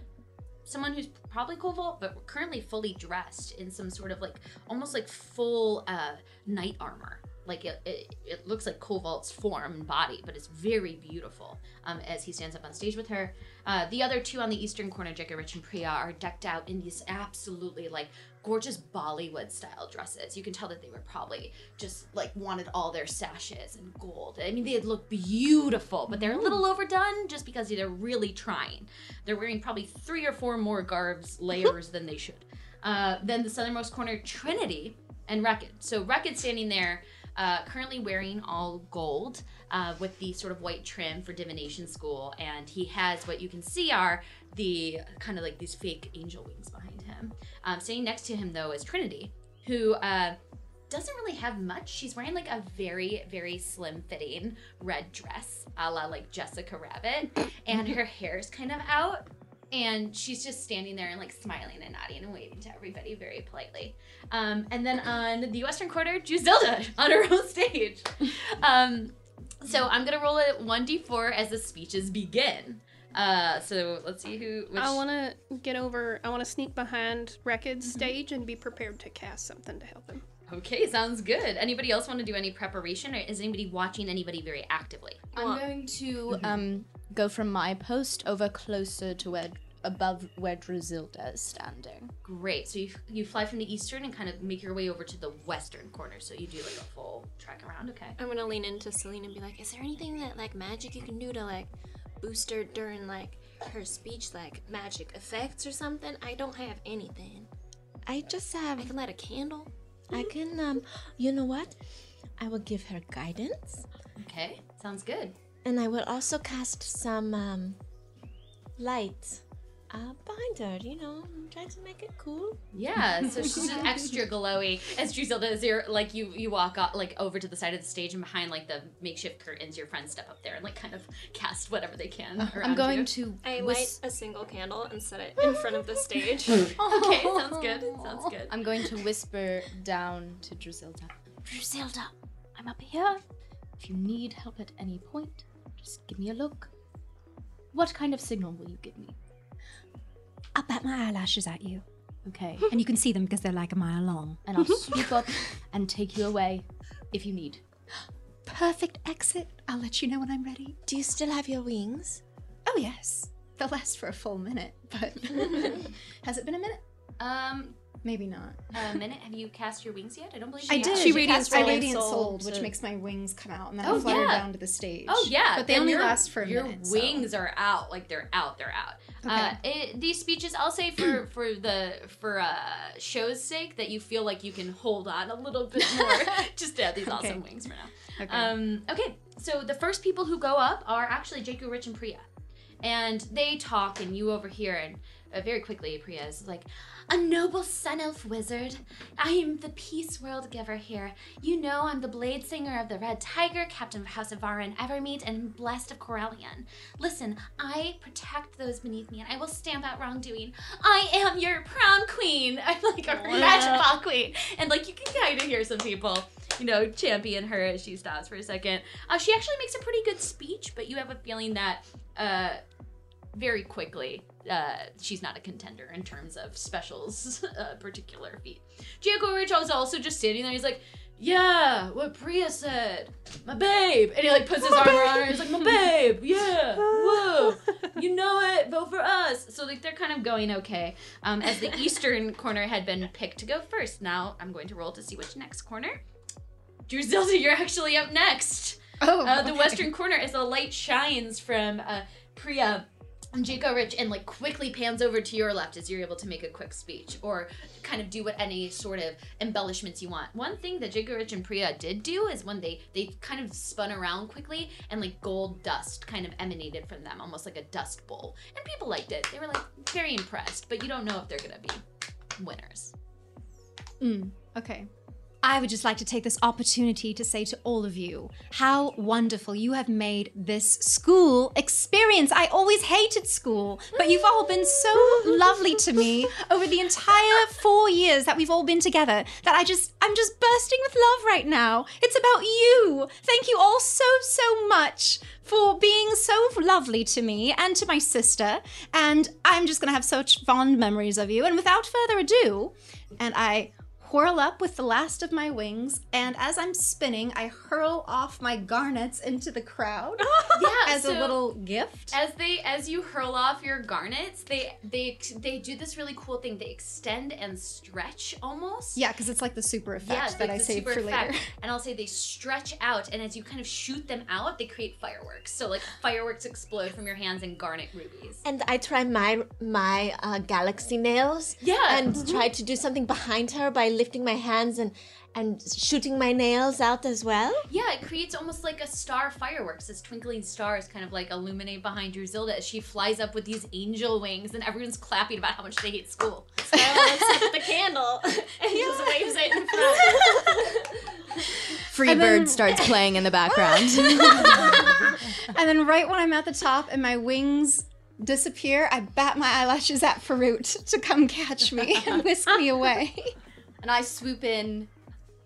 someone 0.70 0.94
who's 0.94 1.08
probably 1.08 1.56
Cobalt, 1.56 2.00
but 2.00 2.26
currently 2.28 2.62
fully 2.62 2.96
dressed 3.00 3.54
in 3.60 3.72
some 3.72 3.90
sort 3.90 4.12
of 4.12 4.22
like 4.22 4.36
almost 4.68 4.94
like 4.94 5.08
full 5.08 5.84
uh, 5.88 6.16
knight 6.46 6.76
armor. 6.80 7.20
Like 7.46 7.66
it, 7.66 7.82
it, 7.84 8.16
it 8.26 8.48
looks 8.48 8.68
like 8.68 8.80
Cobalt's 8.80 9.32
form 9.32 9.74
and 9.74 9.88
body, 9.88 10.22
but 10.24 10.36
it's 10.36 10.46
very 10.46 11.00
beautiful 11.10 11.58
um, 11.86 12.00
as 12.08 12.24
he 12.24 12.32
stands 12.32 12.56
up 12.56 12.64
on 12.64 12.74
stage 12.74 12.96
with 12.96 13.08
her. 13.08 13.34
Uh, 13.66 13.88
the 13.90 14.04
other 14.04 14.20
two 14.20 14.40
on 14.40 14.50
the 14.50 14.64
eastern 14.64 14.92
corner, 14.92 15.14
Jekka 15.14 15.36
Rich 15.36 15.56
and 15.56 15.64
Priya, 15.64 15.90
are 15.90 16.12
decked 16.14 16.46
out 16.46 16.70
in 16.70 16.80
these 16.80 17.04
absolutely 17.08 17.88
like 17.88 18.10
gorgeous 18.44 18.78
Bollywood 18.78 19.52
style 19.52 19.90
dresses. 19.92 20.38
You 20.38 20.44
can 20.44 20.54
tell 20.54 20.70
that 20.70 20.82
they 20.82 20.90
were 20.90 21.04
probably 21.10 21.52
just 21.78 22.08
like 22.16 22.32
wanted 22.36 22.68
all 22.74 22.92
their 22.92 23.08
sashes 23.08 23.76
and 23.76 23.94
gold. 24.00 24.40
I 24.44 24.52
mean, 24.52 24.64
they 24.64 24.80
look 24.80 25.10
beautiful, 25.10 26.08
but 26.10 26.20
they're 26.20 26.34
a 26.34 26.42
little 26.42 26.66
overdone 26.66 27.28
just 27.28 27.46
because 27.46 27.70
they're 27.70 27.90
really 27.90 28.32
trying. 28.32 28.88
They're 29.26 29.38
wearing 29.38 29.60
probably 29.62 29.86
three 29.86 30.26
or 30.26 30.34
four 30.34 30.58
more 30.58 30.82
garbs 30.82 31.38
layers 31.42 31.90
than 31.90 32.06
they 32.06 32.18
should. 32.18 32.46
Uh, 32.84 33.18
then 33.24 33.44
the 33.44 33.50
southernmost 33.50 33.94
corner, 33.94 34.20
Trinity 34.20 34.96
and 35.28 35.44
Rekid. 35.44 35.70
So 35.80 36.04
Rekid 36.04 36.38
standing 36.38 36.70
there, 36.70 37.04
uh, 37.38 37.64
currently 37.66 38.00
wearing 38.00 38.42
all 38.42 38.80
gold 38.92 39.44
uh, 39.72 39.96
with 40.00 40.18
the 40.20 40.34
sort 40.34 40.52
of 40.52 40.62
white 40.62 40.84
trim 40.84 41.22
for 41.22 41.34
divination 41.34 41.88
school, 41.88 42.34
and 42.40 42.68
he 42.68 42.86
has 42.86 43.26
what 43.28 43.40
you 43.40 43.48
can 43.48 43.62
see 43.62 43.92
are 43.92 44.24
the 44.56 45.00
kind 45.20 45.38
of 45.38 45.44
like 45.44 45.58
these 45.58 45.76
fake 45.76 46.10
angel 46.16 46.44
wings 46.44 46.70
behind 46.70 46.89
him. 47.20 47.34
Um, 47.64 47.80
standing 47.80 48.04
next 48.06 48.24
to 48.24 48.36
him 48.36 48.54
though 48.54 48.72
is 48.72 48.84
Trinity, 48.84 49.32
who 49.66 49.94
uh, 49.94 50.36
doesn't 50.90 51.16
really 51.16 51.36
have 51.36 51.60
much. 51.60 51.90
She's 51.90 52.16
wearing 52.16 52.34
like 52.34 52.50
a 52.50 52.64
very, 52.78 53.24
very 53.30 53.58
slim 53.58 54.04
fitting 54.10 54.56
red 54.82 55.12
dress, 55.12 55.66
a 55.78 55.90
la 55.90 56.06
like 56.06 56.32
Jessica 56.32 56.78
Rabbit, 56.78 57.52
and 57.68 57.88
her 57.88 58.06
hair's 58.06 58.50
kind 58.50 58.72
of 58.72 58.80
out. 58.88 59.28
And 59.72 60.16
she's 60.16 60.44
just 60.44 60.64
standing 60.64 60.96
there 60.96 61.10
and 61.10 61.20
like 61.20 61.32
smiling 61.32 61.78
and 61.84 61.94
nodding 61.94 62.24
and 62.24 62.34
waving 62.34 62.60
to 62.62 62.74
everybody 62.74 63.14
very 63.14 63.46
politely. 63.48 63.96
Um, 64.32 64.66
and 64.72 64.84
then 64.84 65.00
on 65.02 65.52
the 65.52 65.64
western 65.64 65.90
quarter, 65.90 66.18
Drusilla 66.20 66.82
on 66.98 67.12
her 67.12 67.32
own 67.32 67.48
stage. 67.48 68.02
Um, 68.64 69.12
so 69.64 69.88
I'm 69.88 70.06
gonna 70.06 70.20
roll 70.20 70.38
a 70.38 70.56
1d4 70.60 71.34
as 71.34 71.50
the 71.50 71.60
speeches 71.60 72.10
begin. 72.10 72.82
Uh, 73.20 73.60
so 73.60 74.00
let's 74.06 74.24
see 74.24 74.38
who. 74.38 74.66
Which, 74.70 74.82
I 74.82 74.94
want 74.96 75.10
to 75.10 75.58
get 75.58 75.76
over. 75.76 76.22
I 76.24 76.30
want 76.30 76.40
to 76.40 76.50
sneak 76.50 76.74
behind 76.74 77.38
Rekid's 77.44 77.92
stage 77.92 78.32
and 78.32 78.46
be 78.46 78.56
prepared 78.56 78.98
to 79.00 79.10
cast 79.10 79.46
something 79.46 79.78
to 79.78 79.86
help 79.86 80.10
him. 80.10 80.22
Okay, 80.54 80.88
sounds 80.90 81.22
good. 81.22 81.58
Anybody 81.58 81.92
else 81.92 82.08
want 82.08 82.20
to 82.22 82.26
do 82.26 82.34
any 82.34 82.52
preparation, 82.52 83.14
or 83.14 83.18
is 83.18 83.42
anybody 83.42 83.70
watching 83.70 84.08
anybody 84.08 84.42
very 84.42 84.66
actively? 84.70 85.14
I'm 85.36 85.58
going 85.58 85.86
to 85.86 86.40
um 86.44 86.86
go 87.14 87.28
from 87.28 87.52
my 87.52 87.74
post 87.74 88.24
over 88.26 88.48
closer 88.48 89.14
to 89.16 89.32
where 89.32 89.50
above 89.84 90.28
where 90.38 90.56
Drazilda 90.56 91.34
is 91.34 91.42
standing. 91.42 92.10
Great. 92.24 92.70
So 92.70 92.80
you 92.80 92.90
you 93.10 93.26
fly 93.26 93.46
from 93.46 93.60
the 93.60 93.72
eastern 93.72 94.06
and 94.06 94.14
kind 94.14 94.30
of 94.30 94.42
make 94.42 94.64
your 94.64 94.74
way 94.74 94.90
over 94.90 95.04
to 95.04 95.20
the 95.20 95.32
western 95.46 95.90
corner. 95.90 96.22
So 96.22 96.36
you 96.36 96.48
do 96.48 96.60
like 96.60 96.78
a 96.78 96.88
full 96.96 97.26
trek 97.38 97.64
around. 97.68 97.90
Okay. 97.90 98.08
I'm 98.18 98.28
gonna 98.28 98.48
lean 98.48 98.64
into 98.64 98.94
Celine 98.94 99.26
and 99.26 99.34
be 99.34 99.42
like, 99.42 99.60
"Is 99.60 99.72
there 99.74 99.82
anything 99.82 100.18
that 100.22 100.38
like 100.38 100.56
magic 100.56 100.96
you 100.96 101.02
can 101.02 101.20
do 101.20 101.34
to 101.34 101.44
like 101.44 101.68
boost 102.22 102.50
her 102.52 102.64
during 102.64 103.08
like 103.08 103.38
her 103.74 103.84
speech, 103.86 104.34
like 104.34 104.62
magic 104.70 105.12
effects 105.16 105.66
or 105.68 105.72
something? 105.72 106.16
I 106.22 106.34
don't 106.36 106.56
have 106.56 106.78
anything. 106.86 107.46
I 108.08 108.22
just 108.28 108.52
have. 108.54 108.80
I 108.80 108.84
can 108.84 108.96
light 108.96 109.10
a 109.10 109.14
candle. 109.14 109.68
I 110.12 110.24
can. 110.30 110.60
Um. 110.60 110.82
You 111.18 111.32
know 111.32 111.46
what? 111.46 111.76
I 112.42 112.48
will 112.48 112.60
give 112.60 112.84
her 112.88 113.00
guidance, 113.12 113.86
Okay. 114.22 114.62
Sounds 114.82 115.04
good. 115.04 115.34
and 115.66 115.80
I 115.80 115.88
will 115.90 116.04
also 116.08 116.38
cast 116.40 116.82
some 116.84 117.34
um 117.34 117.76
light 118.78 119.42
uh, 119.92 120.14
behind 120.26 120.60
her. 120.60 120.88
You 120.88 120.98
know, 121.00 121.24
trying 121.52 121.70
to 121.70 121.80
make 121.82 122.04
it 122.04 122.12
cool. 122.18 122.58
Yeah. 122.74 123.28
So 123.30 123.42
she's 123.44 123.56
just 123.56 123.86
extra 123.86 124.28
glowy 124.28 124.80
as 125.00 125.14
Drusilla 125.14 125.48
as 125.48 125.64
you're 125.64 125.84
like 125.88 126.14
you 126.14 126.32
you 126.36 126.50
walk 126.50 126.78
out 126.78 126.96
like 126.96 127.16
over 127.18 127.40
to 127.40 127.48
the 127.48 127.56
side 127.56 127.74
of 127.74 127.82
the 127.82 127.86
stage 127.86 128.14
and 128.14 128.24
behind 128.24 128.52
like 128.52 128.68
the 128.68 128.82
makeshift 129.02 129.40
curtains, 129.40 129.78
your 129.78 129.88
friends 129.88 130.12
step 130.12 130.30
up 130.30 130.42
there 130.44 130.56
and 130.56 130.64
like 130.64 130.76
kind 130.76 130.94
of 130.94 131.02
cast 131.34 131.72
whatever 131.72 131.96
they 131.98 132.08
can. 132.08 132.50
I'm 132.64 132.76
going 132.76 133.00
you. 133.00 133.06
to 133.06 133.34
I 133.46 133.62
whis- 133.62 134.00
light 134.04 134.10
a 134.10 134.12
single 134.12 134.46
candle 134.46 134.84
and 134.84 135.02
set 135.02 135.20
it 135.20 135.38
in 135.44 135.56
front 135.56 135.76
of 135.76 135.86
the 135.86 135.96
stage. 135.96 136.50
Okay. 137.00 137.24
Sounds 137.24 137.58
good. 137.62 137.82
Sounds 138.04 138.26
good. 138.30 138.48
I'm 138.52 138.64
going 138.64 138.84
to 138.84 138.98
whisper 138.98 139.62
down 139.84 140.36
to 140.42 140.56
Drazilda. 140.56 141.08
Drusilda, 141.44 142.04
I'm 142.58 142.68
up 142.68 142.80
here. 142.82 143.18
If 143.80 143.90
you 143.90 143.96
need 143.96 144.34
help 144.34 144.60
at 144.60 144.72
any 144.80 145.00
point, 145.00 145.46
just 145.78 146.06
give 146.08 146.20
me 146.20 146.30
a 146.30 146.34
look. 146.34 146.68
What 147.74 147.94
kind 147.94 148.14
of 148.14 148.20
signal 148.20 148.54
will 148.54 148.70
you 148.70 148.78
give 148.82 148.98
me? 148.98 149.16
I'll 150.60 150.66
bat 150.66 150.84
my 150.84 151.08
eyelashes 151.08 151.48
at 151.48 151.62
you. 151.62 151.82
Okay. 152.28 152.60
And 152.70 152.82
you 152.82 152.86
can 152.86 152.98
see 152.98 153.14
them 153.14 153.24
because 153.24 153.40
they're 153.40 153.54
like 153.54 153.72
a 153.72 153.78
mile 153.78 154.04
long. 154.04 154.38
And 154.46 154.58
I'll 154.58 154.66
swoop 154.66 155.10
up 155.14 155.26
and 155.72 155.88
take 155.88 156.18
you 156.18 156.26
away 156.26 156.66
if 157.14 157.26
you 157.26 157.32
need. 157.32 157.60
Perfect 158.46 159.00
exit. 159.08 159.48
I'll 159.70 159.80
let 159.80 160.02
you 160.02 160.10
know 160.10 160.20
when 160.20 160.30
I'm 160.30 160.44
ready. 160.44 160.76
Do 160.86 160.98
you 160.98 161.04
still 161.04 161.32
have 161.32 161.48
your 161.48 161.62
wings? 161.62 162.24
Oh, 162.68 162.78
yes. 162.78 163.30
They'll 163.58 163.70
last 163.70 164.00
for 164.00 164.10
a 164.10 164.14
full 164.14 164.38
minute, 164.38 164.76
but 164.90 165.14
has 166.24 166.38
it 166.38 166.46
been 166.46 166.56
a 166.56 166.60
minute? 166.60 166.82
Um, 167.22 167.74
Maybe 168.04 168.28
not. 168.28 168.54
Uh, 168.74 168.94
minute, 168.94 169.18
have 169.20 169.34
you 169.34 169.50
cast 169.50 169.84
your 169.84 169.94
wings 169.94 170.18
yet? 170.18 170.32
I 170.34 170.40
don't 170.40 170.52
believe 170.52 170.64
she 170.66 170.72
I 170.74 170.78
has. 170.78 170.86
did. 170.88 170.98
She 171.00 171.12
radiant 171.12 171.40
I 171.40 171.44
soul. 171.44 171.68
radiant 171.68 172.00
Soul 172.00 172.40
which 172.46 172.56
to- 172.56 172.62
makes 172.62 172.82
my 172.82 172.96
wings 172.96 173.34
come 173.34 173.52
out, 173.52 173.72
and 173.72 173.80
then 173.80 173.86
Oh, 173.88 173.98
I 173.98 174.00
flutter 174.00 174.22
yeah. 174.22 174.38
down 174.38 174.54
to 174.54 174.58
the 174.58 174.68
stage. 174.68 175.06
Oh 175.10 175.26
yeah, 175.30 175.56
but 175.58 175.68
they 175.68 175.74
then 175.74 175.82
only 175.82 175.92
your- 175.94 176.02
last 176.02 176.32
for 176.32 176.44
a 176.44 176.48
your 176.48 176.64
minute. 176.64 176.88
so- 176.88 176.94
wings 176.94 177.34
are 177.34 177.52
out, 177.58 177.92
like 177.92 178.08
they're 178.08 178.30
out, 178.32 178.58
they're 178.58 178.74
out. 178.74 178.94
Uh, 179.30 179.54
it, 179.66 180.00
these 180.00 180.18
speeches, 180.18 180.56
I'll 180.58 180.72
say 180.72 180.92
for 180.92 181.26
for 181.34 181.54
the 181.56 181.94
for 182.08 182.40
uh, 182.40 182.56
show's 182.98 183.44
sake, 183.44 183.76
that 183.76 183.90
you 183.90 184.00
feel 184.00 184.24
like 184.24 184.46
you 184.46 184.54
can 184.54 184.70
hold 184.72 185.08
on 185.10 185.30
a 185.30 185.36
little 185.36 185.68
bit 185.68 185.84
more, 185.98 186.22
just 186.56 186.78
to 186.78 186.86
have 186.86 186.96
these 186.96 187.10
awesome 187.10 187.30
Okay. 187.32 187.40
wings 187.40 187.68
for 187.68 187.74
now. 187.74 188.24
Okay. 188.24 188.34
Um, 188.36 188.82
okay, 188.90 189.16
so 189.38 189.62
the 189.62 189.74
first 189.74 190.04
people 190.04 190.26
who 190.26 190.38
go 190.40 190.56
up 190.56 190.84
are 190.88 191.04
actually 191.04 191.42
Jaku, 191.42 191.70
Rich, 191.70 191.88
and 191.88 191.96
Priya, 191.96 192.18
and 192.84 193.22
they 193.32 193.58
talk, 193.58 194.02
and 194.02 194.16
you 194.16 194.32
overhear, 194.32 194.76
and 194.76 194.98
uh, 195.34 195.42
very 195.42 195.60
quickly, 195.60 195.98
Priya 195.98 196.26
is 196.28 196.48
like, 196.48 196.64
"A 197.10 197.18
noble 197.18 197.64
sun 197.64 198.02
elf 198.02 198.26
wizard. 198.26 198.76
I 199.18 199.32
am 199.32 199.58
the 199.58 199.70
peace 199.70 200.20
world 200.22 200.50
giver 200.50 200.76
here. 200.76 201.12
You 201.42 201.60
know, 201.60 201.82
I'm 201.84 202.02
the 202.02 202.08
blade 202.08 202.46
singer 202.46 202.80
of 202.80 202.90
the 202.90 202.98
Red 202.98 203.22
Tiger, 203.22 203.66
captain 203.70 204.02
of 204.02 204.08
House 204.08 204.32
of 204.32 204.40
Varan 204.40 204.76
Evermeet, 204.78 205.24
and 205.26 205.56
blessed 205.56 205.92
of 205.92 206.00
Corellon. 206.00 206.66
Listen, 206.98 207.38
I 207.60 207.98
protect 208.02 208.58
those 208.58 208.80
beneath 208.80 209.12
me, 209.12 209.20
and 209.22 209.32
I 209.32 209.38
will 209.38 209.48
stamp 209.48 209.86
out 209.86 210.00
wrongdoing. 210.00 210.54
I 210.82 211.08
am 211.14 211.38
your 211.38 211.62
crown 211.62 212.08
queen. 212.08 212.60
I'm 212.66 212.82
like 212.82 213.08
a 213.08 213.22
magical 213.24 214.02
queen, 214.02 214.34
and 214.58 214.70
like 214.70 214.88
you 214.88 214.94
can 214.94 215.14
kind 215.14 215.40
of 215.40 215.46
hear 215.48 215.64
some 215.64 215.80
people." 215.80 216.18
You 216.58 216.66
know, 216.66 216.90
champion 216.90 217.48
her 217.48 217.62
as 217.62 217.82
she 217.82 217.96
stops 217.96 218.28
for 218.28 218.36
a 218.36 218.44
second. 218.44 218.82
Uh, 219.10 219.18
she 219.18 219.34
actually 219.34 219.56
makes 219.60 219.76
a 219.76 219.80
pretty 219.80 220.04
good 220.04 220.20
speech, 220.20 220.74
but 220.76 220.90
you 220.90 220.98
have 220.98 221.10
a 221.10 221.16
feeling 221.16 221.54
that 221.54 221.86
uh, 222.20 222.50
very 223.36 223.64
quickly 223.64 224.24
uh, 224.50 224.78
she's 225.02 225.22
not 225.22 225.38
a 225.38 225.40
contender 225.40 225.90
in 225.94 226.04
terms 226.04 226.38
of 226.38 226.58
specials 226.58 227.44
uh, 227.60 227.76
particular 227.80 228.40
feat. 228.44 228.62
Jaco 229.02 229.36
Rich 229.36 229.52
was 229.52 229.70
also 229.70 230.00
just 230.00 230.18
standing 230.18 230.44
there. 230.44 230.52
He's 230.52 230.64
like, 230.64 230.82
"Yeah, 231.18 231.90
what 231.92 232.14
Priya 232.14 232.50
said, 232.50 233.10
my 233.46 233.54
babe," 233.54 234.12
and 234.16 234.20
he 234.20 234.30
like 234.30 234.48
puts 234.48 234.66
his 234.66 234.74
arm 234.74 234.88
around 234.88 235.20
her. 235.20 235.26
He's 235.26 235.40
like, 235.40 235.50
"My 235.50 235.64
babe, 235.64 236.20
yeah, 236.24 236.76
whoa, 236.78 237.56
you 238.00 238.16
know 238.16 238.40
it, 238.42 238.70
vote 238.70 238.90
for 238.90 239.00
us." 239.00 239.54
So 239.54 239.66
like 239.66 239.82
they're 239.82 239.92
kind 239.92 240.14
of 240.14 240.24
going 240.24 240.52
okay. 240.52 240.96
Um, 241.24 241.42
as 241.42 241.60
the 241.60 241.76
eastern 241.80 242.34
corner 242.34 242.68
had 242.68 242.86
been 242.86 243.08
picked 243.14 243.40
to 243.40 243.46
go 243.46 243.62
first, 243.62 244.02
now 244.02 244.36
I'm 244.40 244.52
going 244.52 244.68
to 244.70 244.76
roll 244.76 244.92
to 244.94 245.04
see 245.04 245.16
which 245.16 245.36
next 245.36 245.64
corner. 245.64 246.02
Druzilda, 246.88 247.40
you're 247.40 247.54
actually 247.54 247.98
up 247.98 248.12
next. 248.12 248.79
Oh, 249.02 249.26
Uh, 249.26 249.42
the 249.42 249.52
okay. 249.52 249.58
western 249.58 249.92
corner 249.92 250.16
as 250.16 250.32
the 250.34 250.44
light 250.44 250.74
shines 250.74 251.40
from 251.40 251.80
uh, 251.82 252.02
Priya 252.36 252.86
and 253.32 253.46
Jaco 253.46 253.76
Rich 253.76 253.94
and 254.00 254.10
like 254.10 254.26
quickly 254.26 254.72
pans 254.72 255.04
over 255.04 255.22
to 255.22 255.36
your 255.36 255.54
left 255.54 255.78
as 255.78 255.88
you're 255.88 256.02
able 256.02 256.16
to 256.16 256.28
make 256.28 256.42
a 256.42 256.48
quick 256.48 256.74
speech 256.74 257.20
or 257.22 257.48
kind 257.84 258.02
of 258.02 258.10
do 258.10 258.24
what 258.24 258.34
any 258.40 258.70
sort 258.70 258.98
of 259.00 259.14
embellishments 259.40 260.02
you 260.02 260.10
want. 260.10 260.34
One 260.34 260.58
thing 260.58 260.80
that 260.80 260.92
Jaco 260.92 261.16
Rich 261.16 261.34
and 261.34 261.44
Priya 261.44 261.76
did 261.78 262.02
do 262.02 262.28
is 262.28 262.44
when 262.44 262.60
they 262.60 262.82
they 262.94 263.12
kind 263.22 263.44
of 263.46 263.54
spun 263.54 263.92
around 263.92 264.30
quickly 264.30 264.72
and 264.90 265.00
like 265.00 265.22
gold 265.22 265.62
dust 265.62 266.08
kind 266.08 266.26
of 266.26 266.34
emanated 266.40 266.88
from 266.88 267.04
them, 267.04 267.22
almost 267.22 267.46
like 267.46 267.58
a 267.58 267.64
dust 267.66 268.08
bowl. 268.08 268.36
And 268.56 268.66
people 268.66 268.90
liked 268.90 269.12
it. 269.12 269.28
They 269.32 269.40
were 269.40 269.48
like 269.48 269.62
very 269.92 270.16
impressed, 270.16 270.68
but 270.68 270.82
you 270.82 270.90
don't 270.90 271.06
know 271.06 271.20
if 271.20 271.28
they're 271.28 271.38
gonna 271.38 271.60
be 271.62 272.44
winners. 272.44 272.94
Mm, 274.02 274.32
okay. 274.58 274.88
I 275.42 275.60
would 275.60 275.70
just 275.70 275.86
like 275.86 275.98
to 275.98 276.06
take 276.06 276.24
this 276.24 276.38
opportunity 276.42 277.14
to 277.14 277.24
say 277.24 277.46
to 277.46 277.58
all 277.64 277.86
of 277.86 277.96
you 277.96 278.30
how 278.52 278.94
wonderful 278.98 279.56
you 279.56 279.74
have 279.74 279.88
made 279.88 280.32
this 280.36 280.74
school 280.74 281.54
experience. 281.56 282.32
I 282.32 282.48
always 282.48 282.84
hated 282.84 283.26
school, 283.26 283.80
but 283.98 284.10
you've 284.10 284.26
all 284.26 284.46
been 284.46 284.66
so 284.66 284.94
lovely 285.26 285.76
to 285.76 285.94
me 285.94 286.28
over 286.52 286.68
the 286.68 286.82
entire 286.82 287.46
four 287.62 287.90
years 287.90 288.26
that 288.26 288.36
we've 288.36 288.50
all 288.50 288.64
been 288.64 288.82
together 288.82 289.24
that 289.44 289.56
I 289.56 289.64
just, 289.64 289.94
I'm 290.02 290.16
just 290.16 290.40
bursting 290.40 290.80
with 290.82 290.96
love 290.96 291.26
right 291.26 291.48
now. 291.48 291.86
It's 292.02 292.18
about 292.18 292.44
you. 292.44 293.08
Thank 293.24 293.48
you 293.48 293.58
all 293.60 293.80
so, 293.80 294.06
so 294.22 294.68
much 294.68 295.20
for 295.42 295.80
being 295.80 296.10
so 296.16 296.50
lovely 296.60 297.04
to 297.04 297.22
me 297.22 297.54
and 297.58 297.76
to 297.78 297.86
my 297.86 297.98
sister. 297.98 298.60
And 298.94 299.30
I'm 299.46 299.66
just 299.66 299.80
going 299.80 299.88
to 299.88 299.94
have 299.94 300.06
such 300.06 300.44
fond 300.44 300.78
memories 300.78 301.18
of 301.18 301.32
you. 301.32 301.46
And 301.46 301.56
without 301.56 301.86
further 301.88 302.20
ado, 302.20 302.74
and 303.20 303.34
I 303.36 303.72
whirl 304.12 304.40
up 304.40 304.62
with 304.62 304.76
the 304.76 304.84
last 304.84 305.22
of 305.24 305.32
my 305.32 305.50
wings, 305.50 306.02
and 306.14 306.36
as 306.40 306.58
I'm 306.58 306.74
spinning, 306.74 307.32
I 307.36 307.48
hurl 307.48 308.04
off 308.08 308.42
my 308.42 308.58
garnets 308.58 309.20
into 309.20 309.52
the 309.52 309.62
crowd 309.62 310.16
Yeah, 310.62 310.70
as 310.88 311.06
a 311.06 311.12
little 311.14 311.54
gift. 311.54 312.12
as 312.14 312.34
they 312.34 312.60
as 312.66 312.90
you 312.90 313.02
hurl 313.02 313.34
off 313.36 313.64
your 313.64 313.82
garnets 313.82 314.44
they 314.44 314.78
they 314.84 315.18
they 315.38 315.60
do 315.60 315.76
this 315.76 315.98
really 315.98 316.14
cool 316.18 316.38
thing 316.38 316.58
they 316.58 316.70
extend 316.70 317.34
and 317.34 317.58
stretch 317.58 318.36
almost 318.44 318.98
Yeah, 318.98 319.12
because 319.12 319.30
it's 319.30 319.42
like 319.42 319.56
the 319.56 319.62
super 319.62 319.96
effect 319.96 320.32
yeah, 320.32 320.38
that 320.38 320.40
like 320.40 320.50
I 320.50 320.58
the 320.58 320.64
saved 320.64 320.88
super 320.88 321.02
for 321.02 321.08
effect. 321.08 321.32
later. 321.34 321.44
And 321.62 321.72
I'll 321.72 321.80
say 321.80 321.94
they 321.94 322.06
stretch 322.06 322.74
out, 322.82 323.10
and 323.14 323.22
as 323.22 323.36
you 323.38 323.44
kind 323.44 323.60
of 323.60 323.68
shoot 323.68 324.08
them 324.08 324.24
out, 324.30 324.58
they 324.58 324.66
create 324.66 324.98
fireworks. 325.00 325.52
So 325.54 325.68
like 325.68 325.82
fireworks 326.02 326.46
explode 326.46 326.92
from 326.92 327.06
your 327.06 327.16
hands 327.16 327.44
and 327.44 327.58
garnet 327.58 327.90
rubies. 327.94 328.42
And 328.46 328.64
I 328.68 328.78
try 328.78 329.04
my 329.04 329.44
my 329.62 330.16
uh, 330.24 330.40
galaxy 330.40 330.98
nails. 330.98 331.56
Yeah. 331.62 331.98
And 331.98 332.28
try 332.28 332.50
to 332.50 332.64
do 332.64 332.76
something 332.76 333.06
behind 333.06 333.52
her 333.52 333.70
by 333.72 333.90
lifting 334.00 334.24
my 334.24 334.34
hands 334.36 334.80
and 334.80 334.92
and 335.36 335.62
shooting 335.62 336.18
my 336.18 336.32
nails 336.32 336.82
out 336.82 337.06
as 337.06 337.24
well. 337.24 337.54
Yeah, 337.70 337.92
it 337.94 338.02
creates 338.02 338.34
almost 338.34 338.64
like 338.64 338.82
a 338.82 338.88
star 338.88 339.30
fireworks. 339.30 339.86
This 339.86 340.02
twinkling 340.02 340.42
stars 340.42 340.88
kind 340.88 341.06
of 341.06 341.12
like 341.14 341.30
illuminate 341.30 341.84
behind 341.84 342.16
Druzilda 342.16 342.58
as 342.58 342.66
she 342.66 342.80
flies 342.80 343.20
up 343.20 343.36
with 343.36 343.46
these 343.46 343.68
angel 343.72 344.20
wings, 344.20 344.56
and 344.56 344.64
everyone's 344.64 344.98
clapping 344.98 345.38
about 345.38 345.52
how 345.52 345.62
much 345.62 345.76
they 345.76 345.92
hate 345.92 346.12
school. 346.12 346.48
the 346.58 347.62
candle 347.64 348.20
and 348.24 348.34
he 348.72 348.80
just 348.82 349.06
waves 349.08 349.36
it 349.38 349.52
in 349.56 349.68
front. 349.68 350.88
Free 351.92 352.10
And 352.12 352.20
then- 352.22 352.40
Bird 352.40 352.50
starts 352.50 352.86
playing 352.88 353.16
in 353.16 353.24
the 353.24 353.32
background. 353.32 353.84
and 355.58 355.68
then 355.70 355.86
right 355.86 356.10
when 356.10 356.20
I'm 356.20 356.34
at 356.34 356.46
the 356.46 356.54
top 356.54 356.88
and 356.92 357.02
my 357.04 357.18
wings 357.18 357.86
disappear, 358.24 358.90
I 358.92 359.02
bat 359.02 359.38
my 359.38 359.48
eyelashes 359.48 360.02
at 360.04 360.22
Farut 360.22 360.86
to 360.90 361.00
come 361.00 361.28
catch 361.28 361.72
me 361.72 361.98
and 362.08 362.24
whisk 362.24 362.48
me 362.58 362.70
away. 362.70 363.14
And 363.82 363.92
I 363.92 364.02
swoop 364.02 364.44
in 364.44 364.88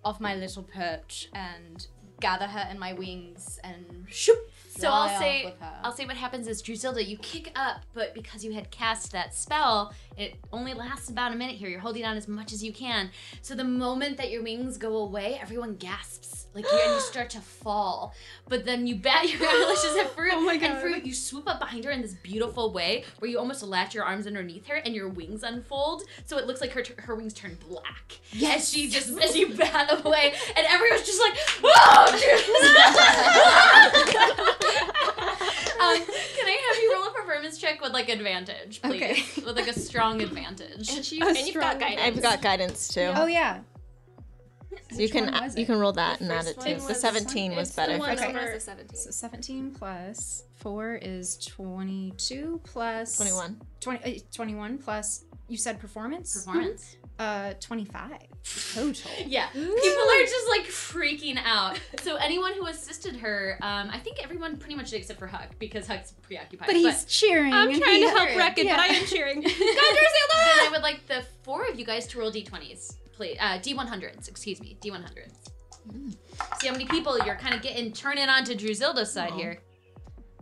off 0.04 0.20
my 0.20 0.36
little 0.36 0.64
perch 0.64 1.30
and 1.34 1.88
gather 2.20 2.46
her 2.46 2.68
in 2.72 2.80
my 2.80 2.94
wings 2.94 3.60
and 3.64 4.06
shoop. 4.10 4.38
So 4.78 4.90
I'll 4.90 5.20
say. 5.20 5.54
I'll 5.84 5.92
say 5.92 6.06
what 6.06 6.16
happens 6.16 6.48
is 6.48 6.64
Druzilda, 6.64 7.06
you 7.06 7.18
kick 7.18 7.52
up, 7.56 7.82
but 7.94 8.14
because 8.14 8.44
you 8.44 8.54
had 8.54 8.72
cast 8.72 9.12
that 9.12 9.36
spell, 9.36 9.94
it 10.18 10.36
only 10.52 10.74
lasts 10.74 11.10
about 11.10 11.34
a 11.34 11.36
minute 11.36 11.56
here. 11.56 11.70
You're 11.70 11.80
holding 11.80 12.06
on 12.06 12.18
as 12.18 12.28
much 12.28 12.54
as 12.54 12.64
you 12.64 12.74
can. 12.74 13.12
So 13.42 13.54
the 13.56 13.64
moment 13.64 14.18
that 14.18 14.32
your 14.32 14.42
wings 14.42 14.78
go 14.78 14.98
away, 14.98 15.38
everyone 15.42 15.76
gasps. 15.76 16.43
Like 16.56 16.66
you 16.72 16.80
and 16.84 16.94
you 16.94 17.00
start 17.00 17.30
to 17.32 17.42
fall. 17.42 18.14
But 18.48 18.66
then 18.66 18.86
you 18.86 18.96
bat 18.96 19.28
your 19.28 19.42
eyelashes 19.50 19.96
at 19.98 20.16
Farut. 20.16 20.30
Oh 20.34 20.42
my 20.42 20.54
And 20.54 20.62
God. 20.62 20.84
Farut, 20.84 21.06
you 21.06 21.14
swoop 21.14 21.48
up 21.50 21.60
behind 21.60 21.84
her 21.86 21.92
in 21.92 22.02
this 22.02 22.14
beautiful 22.14 22.72
way 22.72 23.06
where 23.20 23.30
you 23.30 23.40
almost 23.40 23.64
latch 23.64 23.96
your 23.96 24.04
arms 24.04 24.28
underneath 24.28 24.68
her 24.68 24.76
and 24.76 24.94
your 24.94 25.08
wings 25.10 25.42
unfold. 25.44 26.04
So 26.26 26.38
it 26.38 26.46
looks 26.46 26.62
like 26.62 26.72
her 26.74 26.84
her 27.00 27.16
wings 27.16 27.34
turn 27.34 27.58
black. 27.68 28.20
Yes. 28.32 28.58
As 28.58 28.70
she 28.74 28.90
just 28.90 29.18
as 29.24 29.36
you 29.36 29.56
bat 29.56 29.90
away. 30.06 30.34
And 30.56 30.68
everyone's 30.70 31.04
just 31.04 31.20
like, 31.22 31.38
Whoa! 31.64 32.06
um, 35.80 35.98
can 36.06 36.46
I 36.46 36.58
have 36.68 36.78
you 36.82 36.94
roll 36.94 37.08
a 37.08 37.12
performance 37.14 37.58
check 37.58 37.82
with 37.82 37.94
like 37.94 38.10
advantage, 38.10 38.82
please? 38.82 39.02
Okay. 39.02 39.24
With 39.46 39.56
like 39.56 39.68
a 39.68 39.80
strong 39.80 40.22
advantage. 40.22 40.90
And, 40.94 41.04
she, 41.04 41.20
A 41.22 41.26
and 41.26 41.38
you've 41.38 41.56
got 41.56 41.80
guidance. 41.80 42.02
I've 42.02 42.22
got 42.22 42.42
guidance 42.42 42.88
too. 42.88 43.12
Oh 43.16 43.26
yeah. 43.26 43.62
So 44.92 45.00
you 45.00 45.10
can 45.10 45.26
one 45.26 45.44
was 45.44 45.58
you 45.58 45.66
can 45.66 45.80
roll 45.80 45.94
that 45.94 46.20
The 46.20 46.26
and 46.26 46.32
add 46.32 46.48
it 46.48 46.60
too. 46.60 46.76
The 46.88 46.96
17 46.96 47.56
was 47.56 47.72
better. 47.72 47.94
Okay. 47.94 48.34
known 48.34 48.38
as 48.38 48.64
17. 48.64 48.96
So 48.96 49.12
17 49.12 49.72
plus 49.72 50.44
4 50.56 50.96
is 51.02 51.38
22 51.46 52.62
plus 52.64 53.18
21. 53.18 53.62
20, 53.80 54.18
uh, 54.18 54.20
21 54.32 54.78
plus 54.78 55.26
you 55.48 55.58
said 55.58 55.80
performance? 55.80 56.46
Performance? 56.46 56.98
Uh 57.20 57.54
25 57.60 58.12
total. 58.74 59.12
Yeah. 59.28 59.48
People 59.50 59.68
are 59.70 60.22
just 60.24 60.50
like 60.50 60.66
freaking 60.68 61.38
out. 61.44 61.80
So 62.02 62.16
anyone 62.16 62.54
who 62.54 62.66
assisted 62.66 63.16
her, 63.18 63.58
um, 63.62 63.90
I 63.92 64.00
think 64.00 64.22
everyone 64.24 64.58
pretty 64.58 64.76
much 64.76 64.90
did 64.90 64.98
except 64.98 65.20
for 65.20 65.28
Huck 65.28 65.50
because 65.60 65.86
Huck's 65.86 66.12
preoccupied. 66.24 66.68
But 66.68 66.76
he's 66.76 67.06
cheering. 67.06 67.54
I'm 67.54 67.68
trying 67.80 68.02
to 68.02 68.10
help 68.10 68.36
Wreck-It, 68.36 68.66
Yeah. 68.66 68.76
but 68.78 68.82
I 68.90 68.94
am 68.96 69.06
cheering. 69.06 69.42
God, 69.42 69.52
Then 69.52 69.58
I 69.60 70.70
would 70.72 70.82
like 70.82 71.06
the 71.08 71.24
four 71.44 71.66
of 71.68 71.78
you 71.80 71.86
guys 71.86 72.08
to 72.08 72.20
roll 72.20 72.32
d20s, 72.32 72.96
please. 73.12 73.38
Uh, 73.40 73.60
d100s, 73.60 74.28
excuse 74.28 74.60
me, 74.60 74.78
d100s. 74.84 75.34
See 76.60 76.68
how 76.68 76.74
many 76.74 76.86
people 76.86 77.20
you're 77.26 77.36
kind 77.36 77.54
of 77.54 77.62
getting 77.62 77.92
turning 77.92 78.28
on 78.28 78.44
to 78.46 78.56
Druzilda's 78.56 79.12
side 79.14 79.34
here. 79.34 79.60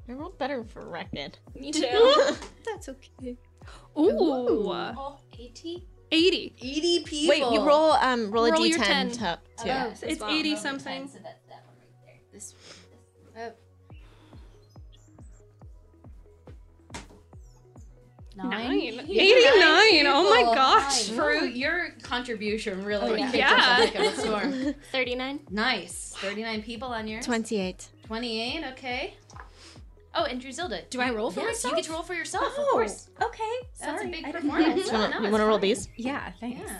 I 0.07 0.13
rolled 0.13 0.38
better 0.38 0.63
for 0.63 0.88
Reckon. 0.88 1.32
Me 1.55 1.72
too. 1.72 2.36
That's 2.65 2.88
okay. 2.89 3.38
Ooh. 3.97 4.07
Oh, 4.69 5.17
80? 5.38 5.88
80. 6.12 6.55
80 6.62 7.03
people. 7.03 7.30
Wait, 7.49 7.53
you 7.53 7.66
roll 7.66 7.93
um 7.93 8.32
roll 8.32 8.45
a 8.45 8.51
Roll 8.51 8.66
your 8.66 8.80
d10 8.80 8.86
10. 8.86 9.12
to, 9.12 9.39
too. 9.57 9.70
Oh, 9.70 9.93
It's 10.03 10.20
well. 10.22 10.30
80 10.30 10.49
roll 10.49 10.55
the 10.55 10.62
something. 10.62 11.01
10, 11.03 11.07
So 11.09 11.20
that's 11.24 11.43
that 11.47 11.64
one 11.66 11.76
right 11.78 12.05
there. 12.05 12.16
This, 12.34 12.53
this. 13.34 13.38
Oh. 13.38 13.51
Nine. 18.36 18.72
89. 18.72 19.05
89 19.09 20.05
Oh 20.07 20.30
my 20.30 20.55
gosh. 20.55 21.09
For 21.09 21.34
your 21.45 21.91
contribution, 22.01 22.84
really. 22.86 23.20
yeah. 23.20 23.78
kicked 23.86 23.95
us 23.97 24.18
a 24.18 24.20
a 24.20 24.22
storm. 24.22 24.74
39. 24.91 25.39
Nice. 25.49 26.14
39 26.18 26.64
people 26.64 26.88
on 26.89 27.07
yours. 27.07 27.26
28. 27.26 27.89
28, 28.07 28.64
okay. 28.72 29.14
Oh, 30.14 30.26
and 30.26 30.41
Druzilda. 30.41 30.89
Do 30.89 30.99
I 30.99 31.12
roll 31.12 31.32
for 31.32 31.39
yes, 31.39 31.64
myself? 31.64 31.72
you 31.72 31.76
get 31.78 31.86
to 31.86 31.91
roll 31.93 32.03
for 32.03 32.14
yourself, 32.14 32.45
of 32.45 32.53
Oh, 32.57 32.70
course. 32.72 33.09
Okay. 33.22 33.51
That's 33.80 34.03
a 34.03 34.07
big 34.07 34.26
I 34.26 34.32
performance. 34.32 34.91
You 34.91 34.97
want 34.97 35.14
to 35.14 35.26
it's 35.26 35.39
roll 35.39 35.57
these? 35.57 35.88
Yeah, 35.95 36.32
thanks. 36.39 36.62
Yeah. 36.62 36.80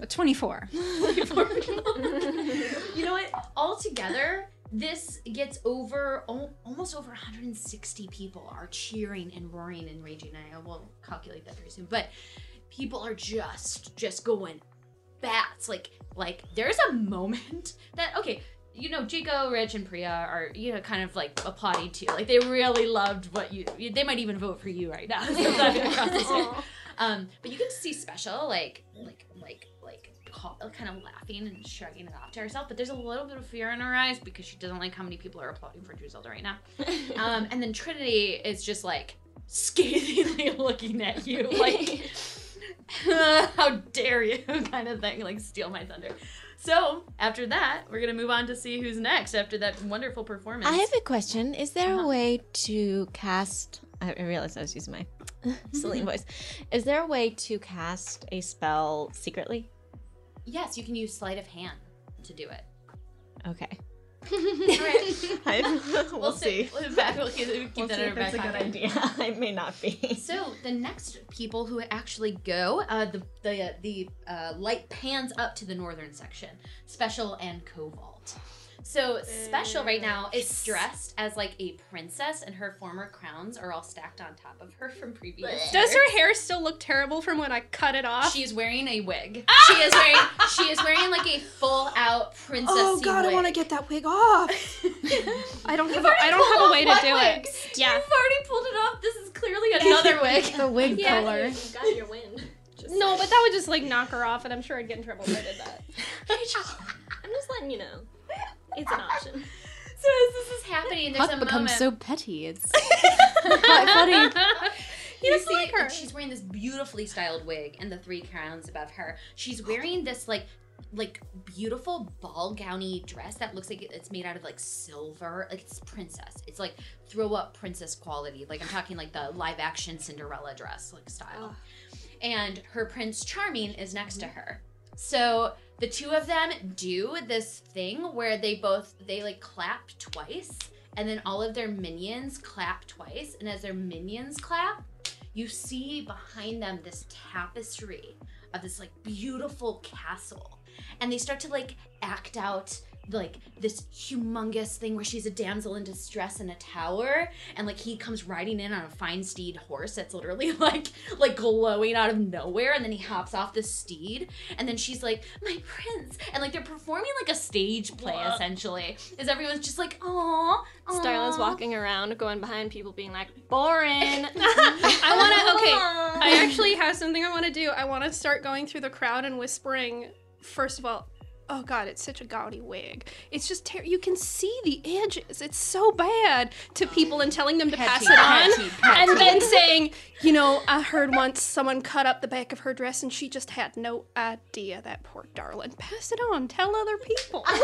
A 0.00 0.06
24. 0.06 0.68
you 0.72 3.04
know 3.04 3.12
what? 3.12 3.50
All 3.56 3.76
together, 3.76 4.48
this 4.72 5.20
gets 5.32 5.60
over 5.64 6.24
almost 6.26 6.96
over 6.96 7.08
160 7.08 8.08
people 8.08 8.48
are 8.50 8.66
cheering 8.68 9.32
and 9.36 9.52
roaring 9.52 9.88
and 9.88 10.02
raging. 10.02 10.32
I 10.34 10.58
will 10.58 10.90
calculate 11.06 11.44
that 11.44 11.56
very 11.56 11.70
soon, 11.70 11.86
but 11.88 12.08
people 12.70 13.00
are 13.00 13.14
just 13.14 13.94
just 13.96 14.24
going 14.24 14.60
bats. 15.20 15.68
Like 15.68 15.90
like 16.16 16.42
there's 16.54 16.78
a 16.90 16.94
moment 16.94 17.74
that 17.94 18.16
okay. 18.18 18.42
You 18.74 18.88
know, 18.88 19.02
Jico, 19.02 19.50
Rich, 19.50 19.74
and 19.74 19.86
Priya 19.86 20.26
are 20.30 20.50
you 20.54 20.72
know 20.72 20.80
kind 20.80 21.02
of 21.02 21.14
like 21.14 21.40
applauding 21.44 21.90
too. 21.90 22.06
Like 22.06 22.26
they 22.26 22.38
really 22.38 22.86
loved 22.86 23.26
what 23.34 23.52
you. 23.52 23.64
They 23.78 24.04
might 24.04 24.18
even 24.18 24.38
vote 24.38 24.60
for 24.60 24.68
you 24.68 24.90
right 24.90 25.08
now. 25.08 25.24
since 25.24 25.58
I've 25.58 25.74
been 25.74 25.86
across 25.86 26.10
the 26.10 26.20
street. 26.20 26.48
Um, 26.98 27.28
but 27.40 27.50
you 27.50 27.58
get 27.58 27.70
to 27.70 27.76
see 27.76 27.92
special 27.92 28.48
like 28.48 28.84
like 28.94 29.26
like 29.40 29.68
like 29.82 30.10
kind 30.72 30.88
of 30.88 31.02
laughing 31.02 31.46
and 31.46 31.66
shrugging 31.66 32.06
it 32.06 32.12
off 32.14 32.32
to 32.32 32.40
herself. 32.40 32.68
But 32.68 32.76
there's 32.76 32.90
a 32.90 32.94
little 32.94 33.26
bit 33.26 33.36
of 33.36 33.46
fear 33.46 33.70
in 33.70 33.80
her 33.80 33.94
eyes 33.94 34.18
because 34.18 34.44
she 34.44 34.56
doesn't 34.56 34.78
like 34.78 34.94
how 34.94 35.02
many 35.02 35.16
people 35.16 35.40
are 35.40 35.50
applauding 35.50 35.82
for 35.82 35.94
Druzelda 35.94 36.28
right 36.28 36.42
now. 36.42 36.56
Um, 37.16 37.46
and 37.50 37.62
then 37.62 37.72
Trinity 37.72 38.40
is 38.44 38.64
just 38.64 38.84
like 38.84 39.16
scathingly 39.46 40.50
looking 40.58 41.02
at 41.02 41.26
you 41.26 41.48
like 41.50 42.10
how 43.56 43.76
dare 43.92 44.22
you 44.22 44.38
kind 44.70 44.88
of 44.88 45.00
thing 45.00 45.20
like 45.20 45.40
steal 45.40 45.68
my 45.68 45.84
thunder 45.84 46.08
so 46.64 47.02
after 47.18 47.44
that 47.46 47.82
we're 47.90 48.00
gonna 48.00 48.14
move 48.14 48.30
on 48.30 48.46
to 48.46 48.54
see 48.54 48.80
who's 48.80 48.98
next 48.98 49.34
after 49.34 49.58
that 49.58 49.80
wonderful 49.84 50.22
performance 50.24 50.66
I 50.66 50.76
have 50.76 50.92
a 50.96 51.00
question. 51.00 51.54
Is 51.54 51.70
there 51.72 51.94
Uh-huh. 51.94 52.04
a 52.04 52.08
way 52.08 52.40
to 52.66 53.06
cast? 53.12 53.80
I 54.00 54.12
realized 54.14 54.56
I 54.58 54.62
was 54.62 54.74
using 54.74 54.92
my 54.92 55.06
Celine 55.72 56.04
voice. 56.12 56.24
Is 56.70 56.84
there 56.84 57.02
a 57.02 57.06
way 57.06 57.30
to 57.30 57.58
cast 57.58 58.24
a 58.32 58.40
spell 58.40 59.10
secretly? 59.12 59.70
yes 60.44 60.76
you 60.76 60.82
can 60.84 60.94
use 60.96 61.16
sleight 61.16 61.38
of 61.38 61.46
hand 61.46 61.78
to 62.24 62.32
do 62.32 62.48
it 62.48 62.62
Okay. 63.46 63.78
Alright. 64.32 65.64
we'll, 65.92 66.20
we'll 66.20 66.32
see. 66.32 66.70
We'll, 66.72 66.94
back, 66.94 67.16
we'll 67.16 67.30
keep, 67.30 67.48
we'll 67.48 67.56
keep 67.68 67.76
We'll 67.76 67.88
that 67.88 67.96
see 67.96 68.02
if 68.02 68.16
it's 68.16 68.34
a 68.34 68.38
good 68.38 68.54
idea. 68.54 68.90
I 68.94 69.30
may 69.38 69.52
not 69.52 69.80
be. 69.80 70.14
So 70.20 70.52
the 70.62 70.72
next 70.72 71.18
people 71.30 71.66
who 71.66 71.80
actually 71.90 72.38
go, 72.44 72.82
uh, 72.88 73.06
the 73.06 73.22
the 73.42 73.62
uh, 73.62 73.68
the 73.82 74.08
uh, 74.26 74.52
light 74.56 74.88
pans 74.88 75.32
up 75.38 75.54
to 75.56 75.64
the 75.64 75.74
northern 75.74 76.12
section, 76.12 76.50
Special 76.86 77.34
and 77.34 77.64
Cobalt. 77.64 78.36
So 78.84 79.20
Special 79.22 79.84
right 79.84 80.02
now 80.02 80.28
is 80.32 80.64
dressed 80.64 81.14
as 81.16 81.36
like 81.36 81.54
a 81.58 81.72
princess, 81.90 82.42
and 82.42 82.54
her 82.54 82.76
former 82.78 83.08
crowns 83.10 83.56
are 83.56 83.72
all 83.72 83.82
stacked 83.82 84.20
on 84.20 84.34
top 84.34 84.56
of 84.60 84.72
her 84.74 84.88
from 84.90 85.12
previous. 85.12 85.70
Does 85.70 85.94
her 85.94 86.10
hair 86.10 86.34
still 86.34 86.62
look 86.62 86.80
terrible 86.80 87.22
from 87.22 87.38
when 87.38 87.52
I 87.52 87.60
cut 87.60 87.94
it 87.94 88.04
off? 88.04 88.32
She's 88.32 88.52
wearing 88.52 88.88
a 88.88 89.00
wig. 89.00 89.44
Ah! 89.48 89.64
She 89.68 89.74
is 89.82 89.92
wearing 89.94 90.16
she 90.56 90.62
is 90.72 90.82
wearing 90.84 91.10
like 91.10 91.26
a 91.26 91.38
full 91.38 91.90
out 91.96 92.34
princess. 92.34 92.74
Oh 92.76 93.00
god, 93.00 93.24
I 93.24 93.32
want 93.32 93.46
to 93.46 93.52
get 93.52 93.68
that 93.70 93.88
wig 93.88 94.04
off. 94.04 94.50
I 95.64 95.76
don't 95.76 95.92
have 95.94 96.04
a, 96.04 96.08
I 96.20 96.30
don't 96.30 96.60
have 96.60 96.68
a 96.68 96.72
way 96.72 96.84
to 96.84 97.00
do 97.00 97.14
wig. 97.14 97.46
it. 97.46 97.72
Yeah. 97.76 97.94
You've 97.94 98.02
already 98.02 98.48
pulled 98.48 98.66
it 98.66 98.74
off. 98.76 99.00
This 99.02 99.16
is 99.16 99.28
clearly 99.30 99.72
another 99.80 100.20
wig. 100.20 100.44
The 100.56 100.68
wig 100.68 100.98
Yeah. 100.98 101.20
puller. 101.20 101.46
You 101.46 101.54
got 101.72 101.96
your 101.96 102.06
wind. 102.06 102.42
Just, 102.78 102.94
No, 102.94 103.16
but 103.16 103.30
that 103.30 103.40
would 103.44 103.52
just 103.52 103.68
like 103.68 103.84
knock 103.84 104.08
her 104.10 104.24
off, 104.24 104.44
and 104.44 104.52
I'm 104.52 104.60
sure 104.62 104.76
I'd 104.78 104.88
get 104.88 104.98
in 104.98 105.04
trouble 105.04 105.24
if 105.24 105.30
I 105.38 105.42
did 105.42 105.58
that. 105.58 105.82
I'm 107.24 107.30
just 107.30 107.50
letting 107.50 107.70
you 107.70 107.78
know. 107.78 108.00
It's 108.76 108.90
an 108.90 109.00
option. 109.00 109.44
So 110.02 110.08
as 110.08 110.34
this 110.34 110.58
is 110.58 110.64
happening, 110.64 111.12
there's 111.12 111.30
Huck 111.30 111.36
a 111.36 111.44
becomes 111.44 111.70
moment. 111.70 111.78
so 111.78 111.92
petty. 111.92 112.46
It's 112.46 112.68
Quite 113.42 113.88
funny. 113.88 114.42
you 115.22 115.38
see, 115.46 115.54
like 115.54 115.70
her. 115.70 115.88
she's 115.88 116.12
wearing 116.12 116.28
this 116.28 116.40
beautifully 116.40 117.06
styled 117.06 117.46
wig 117.46 117.76
and 117.78 117.92
the 117.92 117.98
three 117.98 118.22
crowns 118.22 118.68
above 118.68 118.90
her. 118.90 119.16
She's 119.36 119.64
wearing 119.64 120.02
this 120.02 120.26
like 120.26 120.46
like 120.92 121.20
beautiful 121.44 122.12
ball 122.20 122.52
gowny 122.52 123.04
dress 123.06 123.36
that 123.36 123.54
looks 123.54 123.70
like 123.70 123.80
it's 123.80 124.10
made 124.10 124.26
out 124.26 124.34
of 124.34 124.42
like 124.42 124.58
silver. 124.58 125.46
Like 125.48 125.60
it's 125.60 125.78
princess. 125.78 126.42
It's 126.48 126.58
like 126.58 126.74
throw 127.06 127.34
up 127.34 127.56
princess 127.56 127.94
quality. 127.94 128.44
Like 128.48 128.60
I'm 128.60 128.68
talking 128.68 128.96
like 128.96 129.12
the 129.12 129.30
live 129.34 129.60
action 129.60 130.00
Cinderella 130.00 130.52
dress 130.56 130.92
like 130.92 131.08
style. 131.08 131.54
And 132.20 132.60
her 132.72 132.86
prince 132.86 133.24
charming 133.24 133.74
is 133.74 133.94
next 133.94 134.16
to 134.16 134.26
mm-hmm. 134.26 134.36
her. 134.36 134.62
So 134.96 135.52
the 135.82 135.88
two 135.88 136.12
of 136.12 136.26
them 136.26 136.50
do 136.76 137.18
this 137.26 137.58
thing 137.58 137.98
where 138.14 138.38
they 138.38 138.54
both 138.54 138.94
they 139.06 139.22
like 139.22 139.40
clap 139.40 139.90
twice 139.98 140.56
and 140.96 141.06
then 141.08 141.20
all 141.26 141.42
of 141.42 141.54
their 141.54 141.68
minions 141.68 142.38
clap 142.38 142.86
twice 142.86 143.36
and 143.40 143.48
as 143.48 143.62
their 143.62 143.74
minions 143.74 144.38
clap 144.38 144.84
you 145.34 145.48
see 145.48 146.02
behind 146.02 146.62
them 146.62 146.78
this 146.82 147.06
tapestry 147.08 148.16
of 148.54 148.62
this 148.62 148.78
like 148.78 148.90
beautiful 149.02 149.80
castle. 149.82 150.58
And 151.00 151.10
they 151.10 151.18
start 151.18 151.40
to 151.40 151.48
like 151.48 151.76
act 152.02 152.36
out 152.36 152.78
like 153.10 153.36
this 153.58 153.82
humongous 153.92 154.76
thing 154.76 154.94
where 154.94 155.04
she's 155.04 155.26
a 155.26 155.30
damsel 155.30 155.74
in 155.74 155.84
distress 155.84 156.40
in 156.40 156.50
a 156.50 156.54
tower 156.56 157.28
and 157.56 157.66
like 157.66 157.78
he 157.78 157.96
comes 157.96 158.24
riding 158.24 158.60
in 158.60 158.72
on 158.72 158.84
a 158.84 158.90
fine 158.90 159.22
steed 159.22 159.56
horse 159.56 159.94
that's 159.94 160.14
literally 160.14 160.52
like 160.58 160.88
like 161.18 161.36
glowing 161.36 161.94
out 161.94 162.10
of 162.10 162.18
nowhere 162.18 162.72
and 162.74 162.84
then 162.84 162.92
he 162.92 163.02
hops 163.02 163.34
off 163.34 163.52
the 163.54 163.62
steed 163.62 164.30
and 164.58 164.68
then 164.68 164.76
she's 164.76 165.02
like 165.02 165.22
my 165.42 165.56
prince 165.66 166.16
and 166.32 166.42
like 166.42 166.52
they're 166.52 166.62
performing 166.62 167.10
like 167.20 167.34
a 167.34 167.38
stage 167.38 167.96
play 167.96 168.16
essentially 168.32 168.96
is 169.18 169.28
everyone's 169.28 169.64
just 169.64 169.78
like 169.78 169.98
oh 170.02 170.64
Starla's 170.88 171.38
walking 171.38 171.74
around, 171.74 172.16
going 172.18 172.40
behind 172.40 172.70
people, 172.70 172.92
being 172.92 173.12
like, 173.12 173.28
boring. 173.48 173.90
I 174.36 175.14
want 175.16 175.32
to. 175.32 175.54
Okay, 175.56 175.72
I 175.72 176.42
actually 176.44 176.74
have 176.74 176.96
something 176.96 177.24
I 177.24 177.30
want 177.30 177.44
to 177.46 177.52
do. 177.52 177.70
I 177.70 177.84
want 177.84 178.04
to 178.04 178.12
start 178.12 178.42
going 178.42 178.66
through 178.66 178.82
the 178.82 178.90
crowd 178.90 179.24
and 179.24 179.38
whispering. 179.38 180.10
First 180.40 180.78
of 180.80 180.84
all, 180.84 181.08
oh 181.52 181.62
god, 181.62 181.86
it's 181.86 182.02
such 182.02 182.20
a 182.22 182.24
gaudy 182.24 182.60
wig. 182.60 183.04
It's 183.30 183.46
just 183.46 183.66
ter- 183.66 183.82
you 183.82 183.98
can 183.98 184.16
see 184.16 184.52
the 184.64 184.80
edges. 184.84 185.42
It's 185.42 185.58
so 185.58 185.92
bad 185.92 186.54
to 186.74 186.86
people 186.86 187.20
and 187.20 187.30
telling 187.30 187.58
them 187.58 187.70
to 187.70 187.76
pass 187.76 188.02
it 188.02 188.18
on, 188.18 188.50
petty, 188.50 188.70
petty. 188.80 189.10
and 189.10 189.20
then 189.20 189.40
saying, 189.40 189.90
you 190.22 190.32
know, 190.32 190.62
I 190.66 190.80
heard 190.80 191.14
once 191.14 191.42
someone 191.42 191.82
cut 191.82 192.06
up 192.06 192.22
the 192.22 192.28
back 192.28 192.52
of 192.54 192.60
her 192.60 192.72
dress 192.72 193.02
and 193.02 193.12
she 193.12 193.28
just 193.28 193.50
had 193.50 193.76
no 193.76 194.06
idea. 194.16 194.80
That 194.82 195.02
poor 195.02 195.26
darling. 195.34 195.72
Pass 195.76 196.10
it 196.10 196.20
on. 196.32 196.48
Tell 196.48 196.74
other 196.74 196.96
people. 196.98 197.44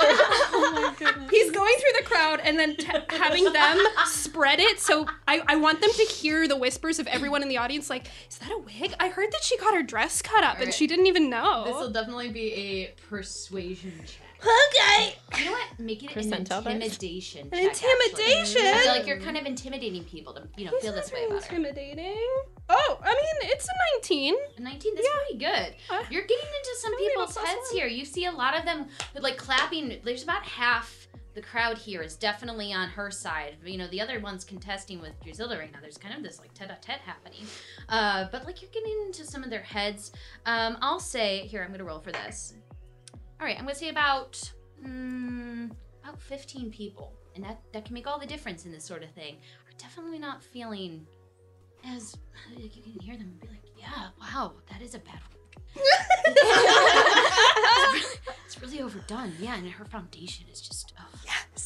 Oh 0.50 0.94
He's 1.30 1.50
going 1.50 1.74
through 1.76 2.00
the 2.00 2.04
crowd 2.04 2.40
and 2.42 2.58
then 2.58 2.76
t- 2.76 2.86
having 3.10 3.44
them 3.52 3.78
spread 4.06 4.60
it. 4.60 4.80
So 4.80 5.06
I, 5.26 5.42
I 5.46 5.56
want 5.56 5.80
them 5.80 5.90
to 5.90 6.02
hear 6.04 6.48
the 6.48 6.56
whispers 6.56 6.98
of 6.98 7.06
everyone 7.06 7.42
in 7.42 7.48
the 7.48 7.58
audience 7.58 7.88
like, 7.90 8.06
is 8.28 8.38
that 8.38 8.50
a 8.50 8.58
wig? 8.58 8.94
I 8.98 9.08
heard 9.08 9.30
that 9.32 9.42
she 9.42 9.56
got 9.58 9.74
her 9.74 9.82
dress 9.82 10.22
cut 10.22 10.44
up 10.44 10.60
and 10.60 10.72
she 10.72 10.86
didn't 10.86 11.06
even 11.06 11.30
know. 11.30 11.64
this 11.64 11.74
will 11.74 11.90
definitely 11.90 12.30
be 12.30 12.52
a 12.54 12.94
persuasion 13.08 13.77
check 14.06 14.22
Okay. 14.40 15.16
you 15.38 15.44
know 15.46 15.50
what 15.52 15.78
make 15.80 16.02
it 16.04 16.14
an 16.14 16.22
Percentile 16.22 16.62
dice? 16.62 16.66
intimidation 16.74 17.48
An 17.52 17.58
check, 17.58 17.66
actually. 17.66 18.24
intimidation? 18.24 18.62
I 18.66 18.78
feel 18.82 18.92
like 18.92 19.06
you're 19.06 19.18
kind 19.20 19.36
of 19.36 19.46
intimidating 19.46 20.04
people 20.04 20.32
to 20.34 20.46
you 20.56 20.64
know 20.66 20.72
feel 20.80 20.92
this 20.92 21.12
way 21.12 21.24
about 21.24 21.42
her 21.44 21.56
intimidating. 21.56 22.16
Oh, 22.68 23.00
I 23.02 23.08
mean, 23.08 23.50
it's 23.50 23.66
a 23.66 23.72
19. 23.96 24.34
A 24.58 24.60
19 24.60 24.94
that's 24.94 25.08
pretty 25.26 25.38
good 25.44 25.74
Uh, 25.90 26.02
you're 26.10 26.22
getting 26.22 26.36
into 26.46 26.76
some 26.80 26.96
people's 26.98 27.36
heads 27.36 27.58
one. 27.70 27.76
here 27.76 27.86
you 27.88 28.04
see 28.04 28.26
a 28.26 28.32
lot 28.32 28.56
of 28.56 28.64
them 28.64 28.86
like 29.20 29.36
clapping 29.38 29.98
there's 30.04 30.22
about 30.22 30.44
half 30.44 31.08
the 31.34 31.42
crowd 31.42 31.78
here 31.78 32.02
is 32.02 32.16
definitely 32.16 32.72
on 32.72 32.88
her 32.88 33.10
side 33.10 33.56
you 33.64 33.78
know 33.78 33.86
the 33.88 34.00
other 34.00 34.18
ones 34.20 34.44
contesting 34.44 35.00
with 35.00 35.12
Drusilla 35.22 35.56
right 35.58 35.72
now 35.72 35.78
there's 35.80 35.98
kind 35.98 36.14
of 36.16 36.22
this 36.22 36.38
like 36.40 36.52
tete-a-tete 36.54 36.98
happening 37.00 37.44
uh, 37.88 38.26
but 38.32 38.44
like 38.44 38.60
you're 38.62 38.70
getting 38.72 38.96
into 39.06 39.24
some 39.24 39.42
of 39.44 39.50
their 39.50 39.62
heads 39.62 40.12
um, 40.46 40.76
i'll 40.80 40.98
say 41.00 41.38
here 41.46 41.62
i'm 41.62 41.70
gonna 41.70 41.84
roll 41.84 42.00
for 42.00 42.10
this 42.12 42.54
all 43.40 43.46
right 43.46 43.56
i'm 43.58 43.64
gonna 43.64 43.74
say 43.74 43.88
about 43.88 44.40
mm, 44.84 45.70
about 46.08 46.20
15 46.20 46.70
people. 46.70 47.12
And 47.34 47.44
that 47.44 47.60
that 47.72 47.84
can 47.84 47.94
make 47.94 48.06
all 48.06 48.18
the 48.18 48.26
difference 48.26 48.64
in 48.64 48.72
this 48.72 48.84
sort 48.84 49.02
of 49.02 49.10
thing. 49.10 49.36
Are 49.66 49.78
definitely 49.78 50.18
not 50.18 50.42
feeling 50.42 51.06
as 51.84 52.16
like 52.56 52.76
you 52.76 52.82
can 52.82 52.92
hear 53.00 53.16
them 53.16 53.28
and 53.28 53.40
be 53.40 53.46
like 53.46 53.62
yeah 53.78 54.08
wow 54.20 54.52
that 54.68 54.82
is 54.82 54.96
a 54.96 54.98
bad 54.98 55.20
it's, 56.26 57.92
really, 57.92 58.02
it's 58.44 58.60
really 58.60 58.82
overdone. 58.82 59.32
Yeah 59.38 59.54
and 59.54 59.70
her 59.70 59.84
foundation 59.84 60.46
is 60.50 60.60
just 60.60 60.92
oh, 60.98 61.04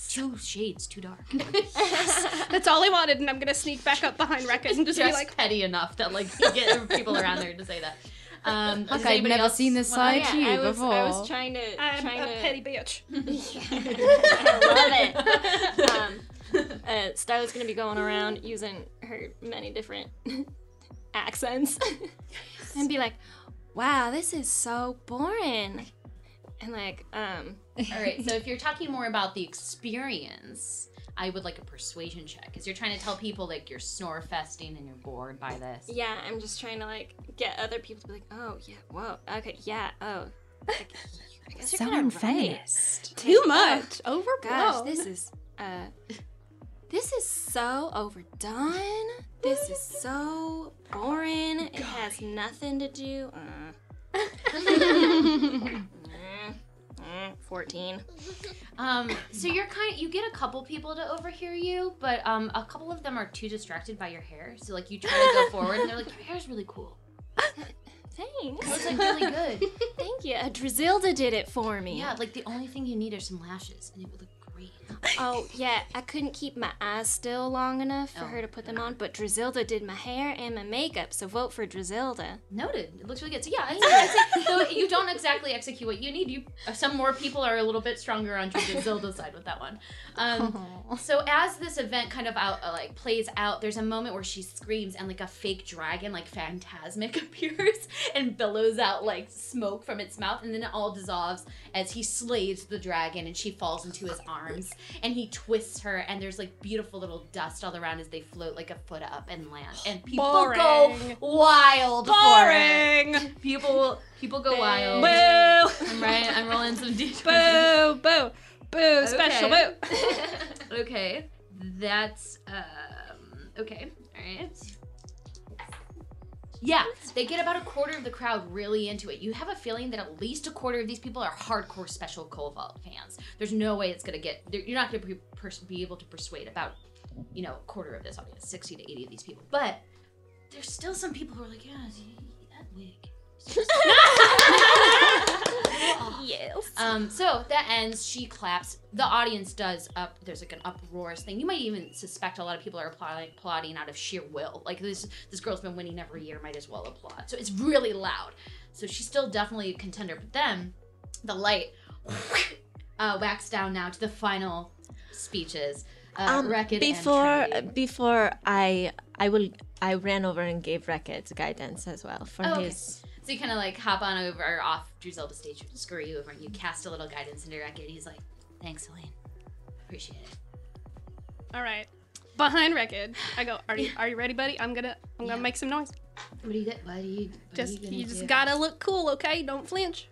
two 0.09 0.37
shades 0.37 0.87
too 0.87 1.01
dark. 1.01 1.27
That's 2.51 2.69
all 2.69 2.85
I 2.85 2.91
wanted, 2.91 3.21
and 3.21 3.31
I'm 3.31 3.39
gonna 3.39 3.55
sneak 3.55 3.83
back 3.83 4.05
up 4.05 4.19
behind 4.19 4.47
Rekka 4.47 4.77
and 4.77 4.85
just, 4.85 4.99
be 4.99 5.11
like, 5.11 5.35
petty 5.35 5.63
enough 5.63 5.97
that 5.97 6.13
like 6.13 6.27
you 6.39 6.53
get 6.53 6.89
people 6.91 7.17
around 7.17 7.39
there 7.39 7.55
to 7.55 7.65
say 7.65 7.81
that 7.81 7.97
um 8.45 8.83
does 8.85 8.91
Huck, 8.91 9.07
I'd 9.07 9.13
anybody 9.13 9.29
never 9.31 9.43
else 9.45 9.55
seen 9.55 9.75
this 9.75 9.91
wanna- 9.91 10.03
side 10.03 10.17
yeah, 10.23 10.31
to 10.33 10.39
you 10.39 10.49
I 10.49 10.59
was, 10.59 10.77
before. 10.77 10.93
I 10.95 11.03
was 11.05 11.29
trying 11.29 11.55
to. 11.55 11.81
I'm 11.83 12.01
trying 12.03 12.21
a 12.21 12.27
to 12.27 12.41
petty 12.41 12.61
bitch. 12.63 13.03
I 14.33 15.15
love 15.15 15.79
it. 15.79 15.91
Um, 15.91 16.21
uh, 16.87 17.13
Starla's 17.15 17.53
gonna 17.53 17.65
be 17.67 17.75
going 17.75 17.99
around 17.99 18.43
using 18.45 18.85
her 19.03 19.29
many 19.41 19.71
different 19.73 20.11
accents 21.15 21.79
and 22.77 22.89
be 22.89 22.99
like, 22.99 23.15
"Wow, 23.75 24.11
this 24.11 24.33
is 24.33 24.51
so 24.51 24.97
boring," 25.07 25.87
and 26.63 26.73
like, 26.73 27.05
um, 27.13 27.57
All 27.79 28.01
right. 28.01 28.25
So 28.27 28.35
if 28.35 28.47
you're 28.47 28.57
talking 28.57 28.91
more 28.91 29.07
about 29.07 29.35
the 29.35 29.43
experience, 29.43 30.89
I 31.17 31.29
would 31.31 31.45
like 31.45 31.59
a 31.59 31.65
persuasion 31.65 32.25
check 32.27 32.47
because 32.47 32.67
you're 32.67 32.77
trying 32.77 32.97
to 32.97 33.05
tell 33.05 33.17
people 33.17 33.47
like 33.47 33.69
you're 33.69 33.79
snore 33.79 34.23
festing 34.23 34.77
and 34.79 34.87
you're 34.87 34.97
bored 34.97 35.39
by 35.39 35.55
this. 35.59 35.85
yeah, 35.89 36.17
I'm 36.27 36.41
just 36.41 36.61
trying 36.61 36.79
to 36.81 36.87
like 36.87 37.15
get 37.37 37.59
other 37.59 37.79
people 37.79 38.01
to 38.03 38.07
be 38.09 38.13
like, 38.15 38.25
"Oh 38.31 38.57
yeah, 38.67 38.77
whoa, 38.91 39.17
okay, 39.39 39.57
yeah, 39.65 39.91
oh." 40.01 40.27
Like, 40.69 40.93
I 41.49 41.53
guess 41.55 41.73
you're 41.73 41.79
So 41.79 41.91
kinda 41.91 42.17
right. 42.23 43.11
Too 43.17 43.43
Like, 43.47 43.49
much. 43.83 44.01
oh, 44.05 44.19
Overblown. 44.21 44.41
Gosh, 44.43 44.83
this 44.85 45.07
is 45.07 45.33
uh 45.59 45.87
this 46.89 47.13
is 47.13 47.27
so 47.27 47.91
overdone. 47.95 49.09
This 49.43 49.69
is 49.71 49.79
so 49.81 50.73
boring. 50.93 51.61
It 51.61 51.77
has 51.81 52.21
nothing 52.21 52.79
to 52.79 52.89
do. 52.89 53.31
Uh. 53.35 53.73
Mm, 57.13 57.33
mm, 57.33 57.33
14. 57.41 58.01
Um, 58.79 59.11
so 59.31 59.49
you're 59.49 59.67
kind 59.67 59.93
of 59.93 59.99
you 59.99 60.09
get 60.09 60.25
a 60.27 60.35
couple 60.37 60.63
people 60.63 60.95
to 60.95 61.11
overhear 61.13 61.53
you, 61.53 61.95
but 62.01 62.27
um, 62.27 62.51
a 62.55 62.65
couple 62.65 62.91
of 62.91 63.03
them 63.03 63.19
are 63.19 63.27
too 63.27 63.49
distracted 63.49 63.99
by 63.99 64.09
your 64.09 64.21
hair. 64.21 64.55
So 64.57 64.73
like 64.75 64.91
you 64.91 64.99
try 64.99 65.11
to 65.11 65.33
go 65.35 65.51
forward, 65.59 65.81
and 65.81 65.89
they're 65.89 65.97
like, 65.97 66.07
"Your 66.07 66.25
hair's 66.25 66.49
really 66.49 66.65
cool. 66.67 66.97
Thanks. 68.17 68.33
It 68.43 68.53
looks 68.53 68.87
like 68.87 68.99
really 68.99 69.31
good." 69.31 69.71
Thank 69.97 70.25
you. 70.25 70.35
Drizilda 70.35 71.15
did 71.15 71.33
it 71.33 71.49
for 71.49 71.81
me. 71.81 71.99
Yeah, 71.99 72.15
like 72.19 72.33
the 72.33 72.43
only 72.47 72.67
thing 72.67 72.87
you 72.87 72.97
need 72.97 73.15
are 73.15 73.21
some 73.21 73.41
lashes, 73.41 73.93
and 73.95 74.05
it 74.05 74.11
would 74.11 74.21
look. 74.21 74.31
Oh, 75.19 75.47
yeah. 75.55 75.81
I 75.95 76.01
couldn't 76.01 76.33
keep 76.35 76.57
my 76.57 76.71
eyes 76.81 77.09
still 77.09 77.49
long 77.51 77.81
enough 77.81 78.11
for 78.11 78.25
Oh. 78.25 78.29
her 78.29 78.41
to 78.43 78.49
put 78.49 78.65
them 78.67 78.79
on, 78.79 78.95
but 78.95 79.13
Drizilda 79.15 79.67
did 79.67 79.83
my 79.83 79.95
hair 79.95 80.35
and 80.37 80.55
my 80.55 80.63
makeup, 80.63 81.13
so 81.13 81.27
vote 81.27 81.53
for 81.53 81.67
Drizilda. 81.67 82.39
Noted. 82.51 82.93
It 83.01 83.07
looks 83.07 83.23
really 83.23 83.35
good. 83.35 83.45
So 83.45 83.51
yeah, 83.53 83.69
say 83.77 84.75
you 84.75 84.89
don't 84.89 85.09
exactly 85.09 85.53
execute 85.53 85.87
what 85.87 86.03
you 86.03 86.11
need. 86.13 86.31
You 86.31 86.45
uh, 86.67 86.73
some 86.73 86.97
more 86.97 87.13
people 87.13 87.43
are 87.43 87.57
a 87.59 87.63
little 87.63 87.81
bit 87.81 87.99
stronger 87.99 88.37
on 88.37 88.51
Zilda's 88.51 89.17
side 89.17 89.35
with 89.35 89.45
that 89.45 89.61
one. 89.61 89.79
Um, 90.17 90.67
so 90.99 91.23
as 91.29 91.57
this 91.57 91.79
event 91.79 92.11
kind 92.11 92.27
of 92.27 92.37
out 92.37 92.61
uh, 92.63 92.73
like 92.73 92.95
plays 92.95 93.29
out, 93.37 93.61
there's 93.61 93.77
a 93.77 93.83
moment 93.83 94.15
where 94.15 94.25
she 94.25 94.43
screams 94.43 94.95
and 94.95 95.09
like 95.09 95.21
a 95.21 95.27
fake 95.27 95.67
dragon, 95.67 96.13
like 96.13 96.27
phantasmic, 96.27 97.17
appears 97.23 97.89
and 98.15 98.37
billows 98.37 98.79
out 98.79 99.05
like 99.05 99.29
smoke 99.31 99.85
from 99.85 100.01
its 100.01 100.19
mouth, 100.19 100.43
and 100.43 100.55
then 100.55 100.63
it 100.63 100.71
all 100.73 100.93
dissolves 100.93 101.45
as 101.75 101.91
he 101.93 102.03
slays 102.03 102.65
the 102.67 102.79
dragon 102.79 103.27
and 103.27 103.37
she 103.37 103.51
falls 103.53 103.85
into 103.87 104.07
his 104.07 104.21
arms 104.29 104.71
and 105.03 105.15
he 105.15 105.29
twists 105.29 105.81
her 105.81 105.99
and 105.99 106.21
there's 106.21 106.39
like 106.39 106.61
beautiful 106.61 107.01
little 107.01 107.27
dust 107.33 107.65
all 107.65 107.77
around 107.77 108.01
as 108.01 108.09
they 108.09 108.21
float 108.21 108.57
like 108.57 108.71
a 108.71 108.77
foot 108.87 109.03
up 109.03 109.29
and 109.29 109.51
land 109.51 109.77
and 109.87 110.05
people 110.05 110.25
Boring. 110.25 110.59
go 110.59 110.97
wild 111.21 112.07
for 112.07 112.15
it. 112.15 113.13
Boring. 113.13 113.35
People 113.41 114.01
people 114.21 114.41
go 114.41 114.59
wild. 114.59 115.03
Boo. 115.03 115.87
I'm 115.89 116.03
right. 116.03 116.37
I'm 116.37 116.49
rolling 116.49 116.77
some 116.77 116.93
d 116.95 117.15
Boo. 117.25 117.95
Boo. 118.03 118.31
Boo. 118.71 119.07
Special 119.07 119.49
boo. 119.49 119.75
okay, 120.81 121.27
that's 121.79 122.39
um 122.47 123.51
okay. 123.59 123.91
All 124.17 124.23
right. 124.23 124.77
Yeah, 126.65 126.85
they 127.17 127.27
get 127.27 127.41
about 127.41 127.57
a 127.57 127.61
quarter 127.63 127.97
of 127.97 128.05
the 128.05 128.11
crowd 128.11 128.51
really 128.53 128.89
into 128.89 129.11
it. 129.11 129.19
You 129.19 129.33
have 129.33 129.49
a 129.49 129.55
feeling 129.57 129.91
that 129.91 129.99
at 129.99 130.21
least 130.21 130.47
a 130.47 130.53
quarter 130.53 130.81
of 130.81 130.87
these 130.87 131.01
people 131.01 131.21
are 131.21 131.33
hardcore 131.33 131.89
Special 131.89 132.25
Cobalt 132.27 132.81
fans. 132.85 133.19
There's 133.39 133.53
no 133.53 133.75
way 133.77 133.91
it's 133.91 134.05
gonna 134.05 134.19
get. 134.19 134.43
You're 134.53 134.79
not 134.79 134.93
gonna 134.93 135.05
be 135.67 135.83
able 135.83 135.97
to 135.97 136.05
persuade 136.05 136.47
about, 136.47 136.73
you 137.35 137.43
know, 137.43 137.55
a 137.55 137.67
quarter 137.67 137.95
of 137.95 138.05
this 138.05 138.17
audience, 138.17 138.49
sixty 138.49 138.77
to 138.77 138.83
eighty 138.83 139.05
of 139.05 139.11
these 139.11 139.25
people. 139.25 139.43
But 139.51 139.81
there's 140.53 140.71
still 140.71 140.95
some 140.95 141.13
people 141.13 141.37
who 141.37 141.45
are 141.45 141.49
like, 141.49 141.67
yeah, 141.67 141.89
that 142.53 142.67
wig. 142.77 142.95
Yes. 146.25 146.71
Um, 146.77 147.09
so 147.11 147.45
that 147.49 147.67
ends. 147.71 148.05
She 148.07 148.27
claps. 148.27 148.79
The 148.93 149.05
audience 149.05 149.53
does 149.53 149.89
up. 149.97 150.19
There's 150.25 150.41
like 150.41 150.53
an 150.53 150.61
uproarious 150.65 151.23
thing. 151.23 151.39
You 151.41 151.47
might 151.47 151.61
even 151.61 151.93
suspect 151.95 152.39
a 152.39 152.45
lot 152.45 152.57
of 152.57 152.63
people 152.65 152.79
are 152.81 152.89
applauding, 152.89 153.31
applauding 153.37 153.77
out 153.77 153.89
of 153.89 153.97
sheer 153.97 154.23
will. 154.31 154.63
Like 154.65 154.81
this, 154.81 155.07
this 155.31 155.41
girl's 155.41 155.61
been 155.61 155.77
winning 155.77 155.99
every 155.99 156.25
year. 156.25 156.41
Might 156.43 156.57
as 156.57 156.69
well 156.69 156.85
applaud. 156.85 157.25
So 157.27 157.37
it's 157.37 157.51
really 157.51 157.93
loud. 157.93 158.33
So 158.73 158.87
she's 158.87 159.07
still 159.07 159.29
definitely 159.29 159.71
a 159.71 159.75
contender. 159.75 160.17
But 160.17 160.33
then, 160.33 160.75
the 161.25 161.35
light 161.35 161.73
uh, 162.99 163.19
whacks 163.19 163.49
down 163.51 163.73
now 163.73 163.89
to 163.91 164.01
the 164.01 164.09
final 164.09 164.73
speeches. 165.11 165.85
Uh, 166.17 166.27
Um, 166.39 166.49
Rekid 166.49 166.81
before 166.81 167.47
Trinity. 167.49 167.69
before 167.75 168.33
I 168.45 168.93
I 169.19 169.29
will 169.31 169.49
I 169.81 169.95
ran 169.95 170.25
over 170.27 170.43
and 170.43 170.63
gave 170.63 170.87
Rekid 170.87 171.35
guidance 171.35 171.87
as 171.87 172.05
well 172.05 172.25
for 172.27 172.45
Oh, 172.47 172.53
okay. 172.61 172.75
So 173.25 173.33
you 173.33 173.39
kind 173.39 173.53
of 173.53 173.57
like 173.57 173.79
hop 173.79 174.03
on 174.03 174.23
over 174.25 174.43
or 174.43 174.61
off 174.63 174.93
Druzelda's 175.01 175.39
stage, 175.39 175.63
scurry 175.75 176.17
over, 176.17 176.31
and 176.33 176.41
you 176.41 176.51
cast 176.51 176.87
a 176.87 176.91
little 176.91 177.09
guidance 177.09 177.45
into 177.45 177.57
Rekid. 177.57 177.89
He's 177.89 178.05
like, 178.07 178.19
"Thanks, 178.61 178.89
Elaine. 178.89 179.09
Appreciate 179.87 180.19
it." 180.23 180.37
All 181.55 181.63
right. 181.63 181.87
Behind 182.37 182.75
Rekid, 182.75 183.15
I 183.37 183.45
go. 183.45 183.59
Are 183.69 183.77
you 183.77 183.91
Are 183.97 184.09
you 184.09 184.17
ready, 184.17 184.33
buddy? 184.33 184.59
I'm 184.59 184.75
gonna 184.75 184.97
I'm 185.21 185.27
gonna 185.27 185.37
Yeah. 185.37 185.43
make 185.43 185.57
some 185.57 185.69
noise. 185.69 185.93
What 186.43 186.53
do 186.53 186.59
you 186.59 186.65
get? 186.65 186.85
What 186.85 186.97
do 186.97 187.03
you? 187.03 187.29
What 187.29 187.55
Just 187.55 187.83
you, 187.83 187.99
you 187.99 188.05
just 188.07 188.21
do? 188.23 188.27
gotta 188.27 188.57
look 188.57 188.81
cool, 188.81 189.09
okay? 189.11 189.43
Don't 189.45 189.69
flinch. 189.69 190.09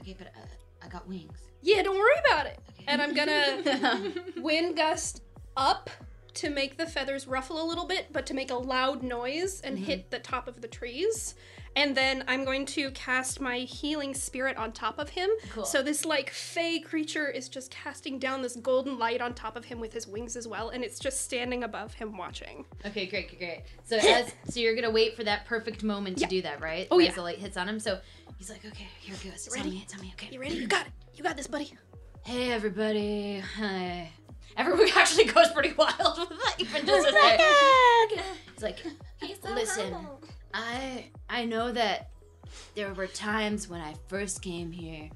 Okay, 0.00 0.14
but 0.16 0.28
uh, 0.28 0.46
I 0.84 0.88
got 0.88 1.08
wings. 1.08 1.38
Yeah, 1.62 1.82
don't 1.82 1.98
worry 1.98 2.14
about 2.30 2.46
it. 2.46 2.60
Okay. 2.74 2.84
And 2.86 3.02
I'm 3.02 3.12
gonna 3.14 4.12
wind 4.36 4.76
gust 4.76 5.22
up 5.56 5.90
to 6.34 6.48
make 6.50 6.76
the 6.78 6.86
feathers 6.86 7.26
ruffle 7.26 7.62
a 7.62 7.66
little 7.66 7.86
bit, 7.86 8.06
but 8.12 8.24
to 8.26 8.34
make 8.34 8.50
a 8.52 8.54
loud 8.56 9.02
noise 9.02 9.60
and 9.62 9.76
Mm-hmm. 9.76 9.84
hit 9.84 10.10
the 10.12 10.18
top 10.20 10.46
of 10.46 10.60
the 10.60 10.68
trees. 10.68 11.34
And 11.74 11.96
then 11.96 12.22
I'm 12.28 12.44
going 12.44 12.66
to 12.66 12.90
cast 12.90 13.40
my 13.40 13.58
healing 13.60 14.12
spirit 14.12 14.56
on 14.58 14.72
top 14.72 14.98
of 14.98 15.08
him. 15.08 15.30
Cool. 15.50 15.64
So 15.64 15.82
this 15.82 16.04
like 16.04 16.28
fey 16.30 16.80
creature 16.80 17.28
is 17.30 17.48
just 17.48 17.70
casting 17.70 18.18
down 18.18 18.42
this 18.42 18.56
golden 18.56 18.98
light 18.98 19.22
on 19.22 19.32
top 19.32 19.56
of 19.56 19.64
him 19.64 19.80
with 19.80 19.92
his 19.92 20.06
wings 20.06 20.36
as 20.36 20.46
well, 20.46 20.68
and 20.68 20.84
it's 20.84 20.98
just 20.98 21.22
standing 21.22 21.64
above 21.64 21.94
him 21.94 22.16
watching. 22.18 22.66
Okay, 22.84 23.06
great, 23.06 23.28
great, 23.28 23.38
great. 23.38 23.62
So 23.84 23.96
as 23.96 24.32
so 24.50 24.60
you're 24.60 24.74
gonna 24.74 24.90
wait 24.90 25.16
for 25.16 25.24
that 25.24 25.46
perfect 25.46 25.82
moment 25.82 26.18
to 26.18 26.22
Yeah. 26.24 26.28
do 26.28 26.42
that, 26.42 26.60
right? 26.60 26.88
Oh, 26.90 26.98
as 27.00 27.06
yeah. 27.06 27.12
the 27.12 27.22
light 27.22 27.38
hits 27.38 27.56
on 27.56 27.68
him. 27.68 27.80
So 27.80 27.98
he's 28.36 28.50
like, 28.50 28.64
okay, 28.66 28.88
here 29.00 29.14
it 29.14 29.30
goes. 29.30 29.44
Tell 29.46 29.54
ready? 29.54 29.70
me, 29.70 29.86
tell 29.88 30.00
me. 30.02 30.12
Okay. 30.16 30.28
You 30.30 30.40
ready? 30.40 30.56
You 30.56 30.66
got 30.66 30.86
it. 30.86 30.92
You 31.14 31.24
got 31.24 31.36
this, 31.38 31.46
buddy. 31.46 31.72
Hey 32.24 32.52
everybody. 32.52 33.38
Hi. 33.56 34.10
Everyone 34.58 34.88
actually 34.96 35.24
goes 35.24 35.50
pretty 35.52 35.72
wild 35.72 36.18
with 36.28 36.28
that. 36.38 36.54
Even 36.58 36.84
just 36.86 37.08
as 37.08 37.14
I- 37.16 38.22
He's 38.54 38.62
like, 38.62 38.78
listen, 39.54 39.94
I 40.54 41.10
I 41.28 41.44
know 41.44 41.72
that 41.72 42.10
there 42.74 42.92
were 42.94 43.06
times 43.06 43.68
when 43.68 43.80
I 43.80 43.94
first 44.08 44.42
came 44.42 44.70
here 44.70 45.08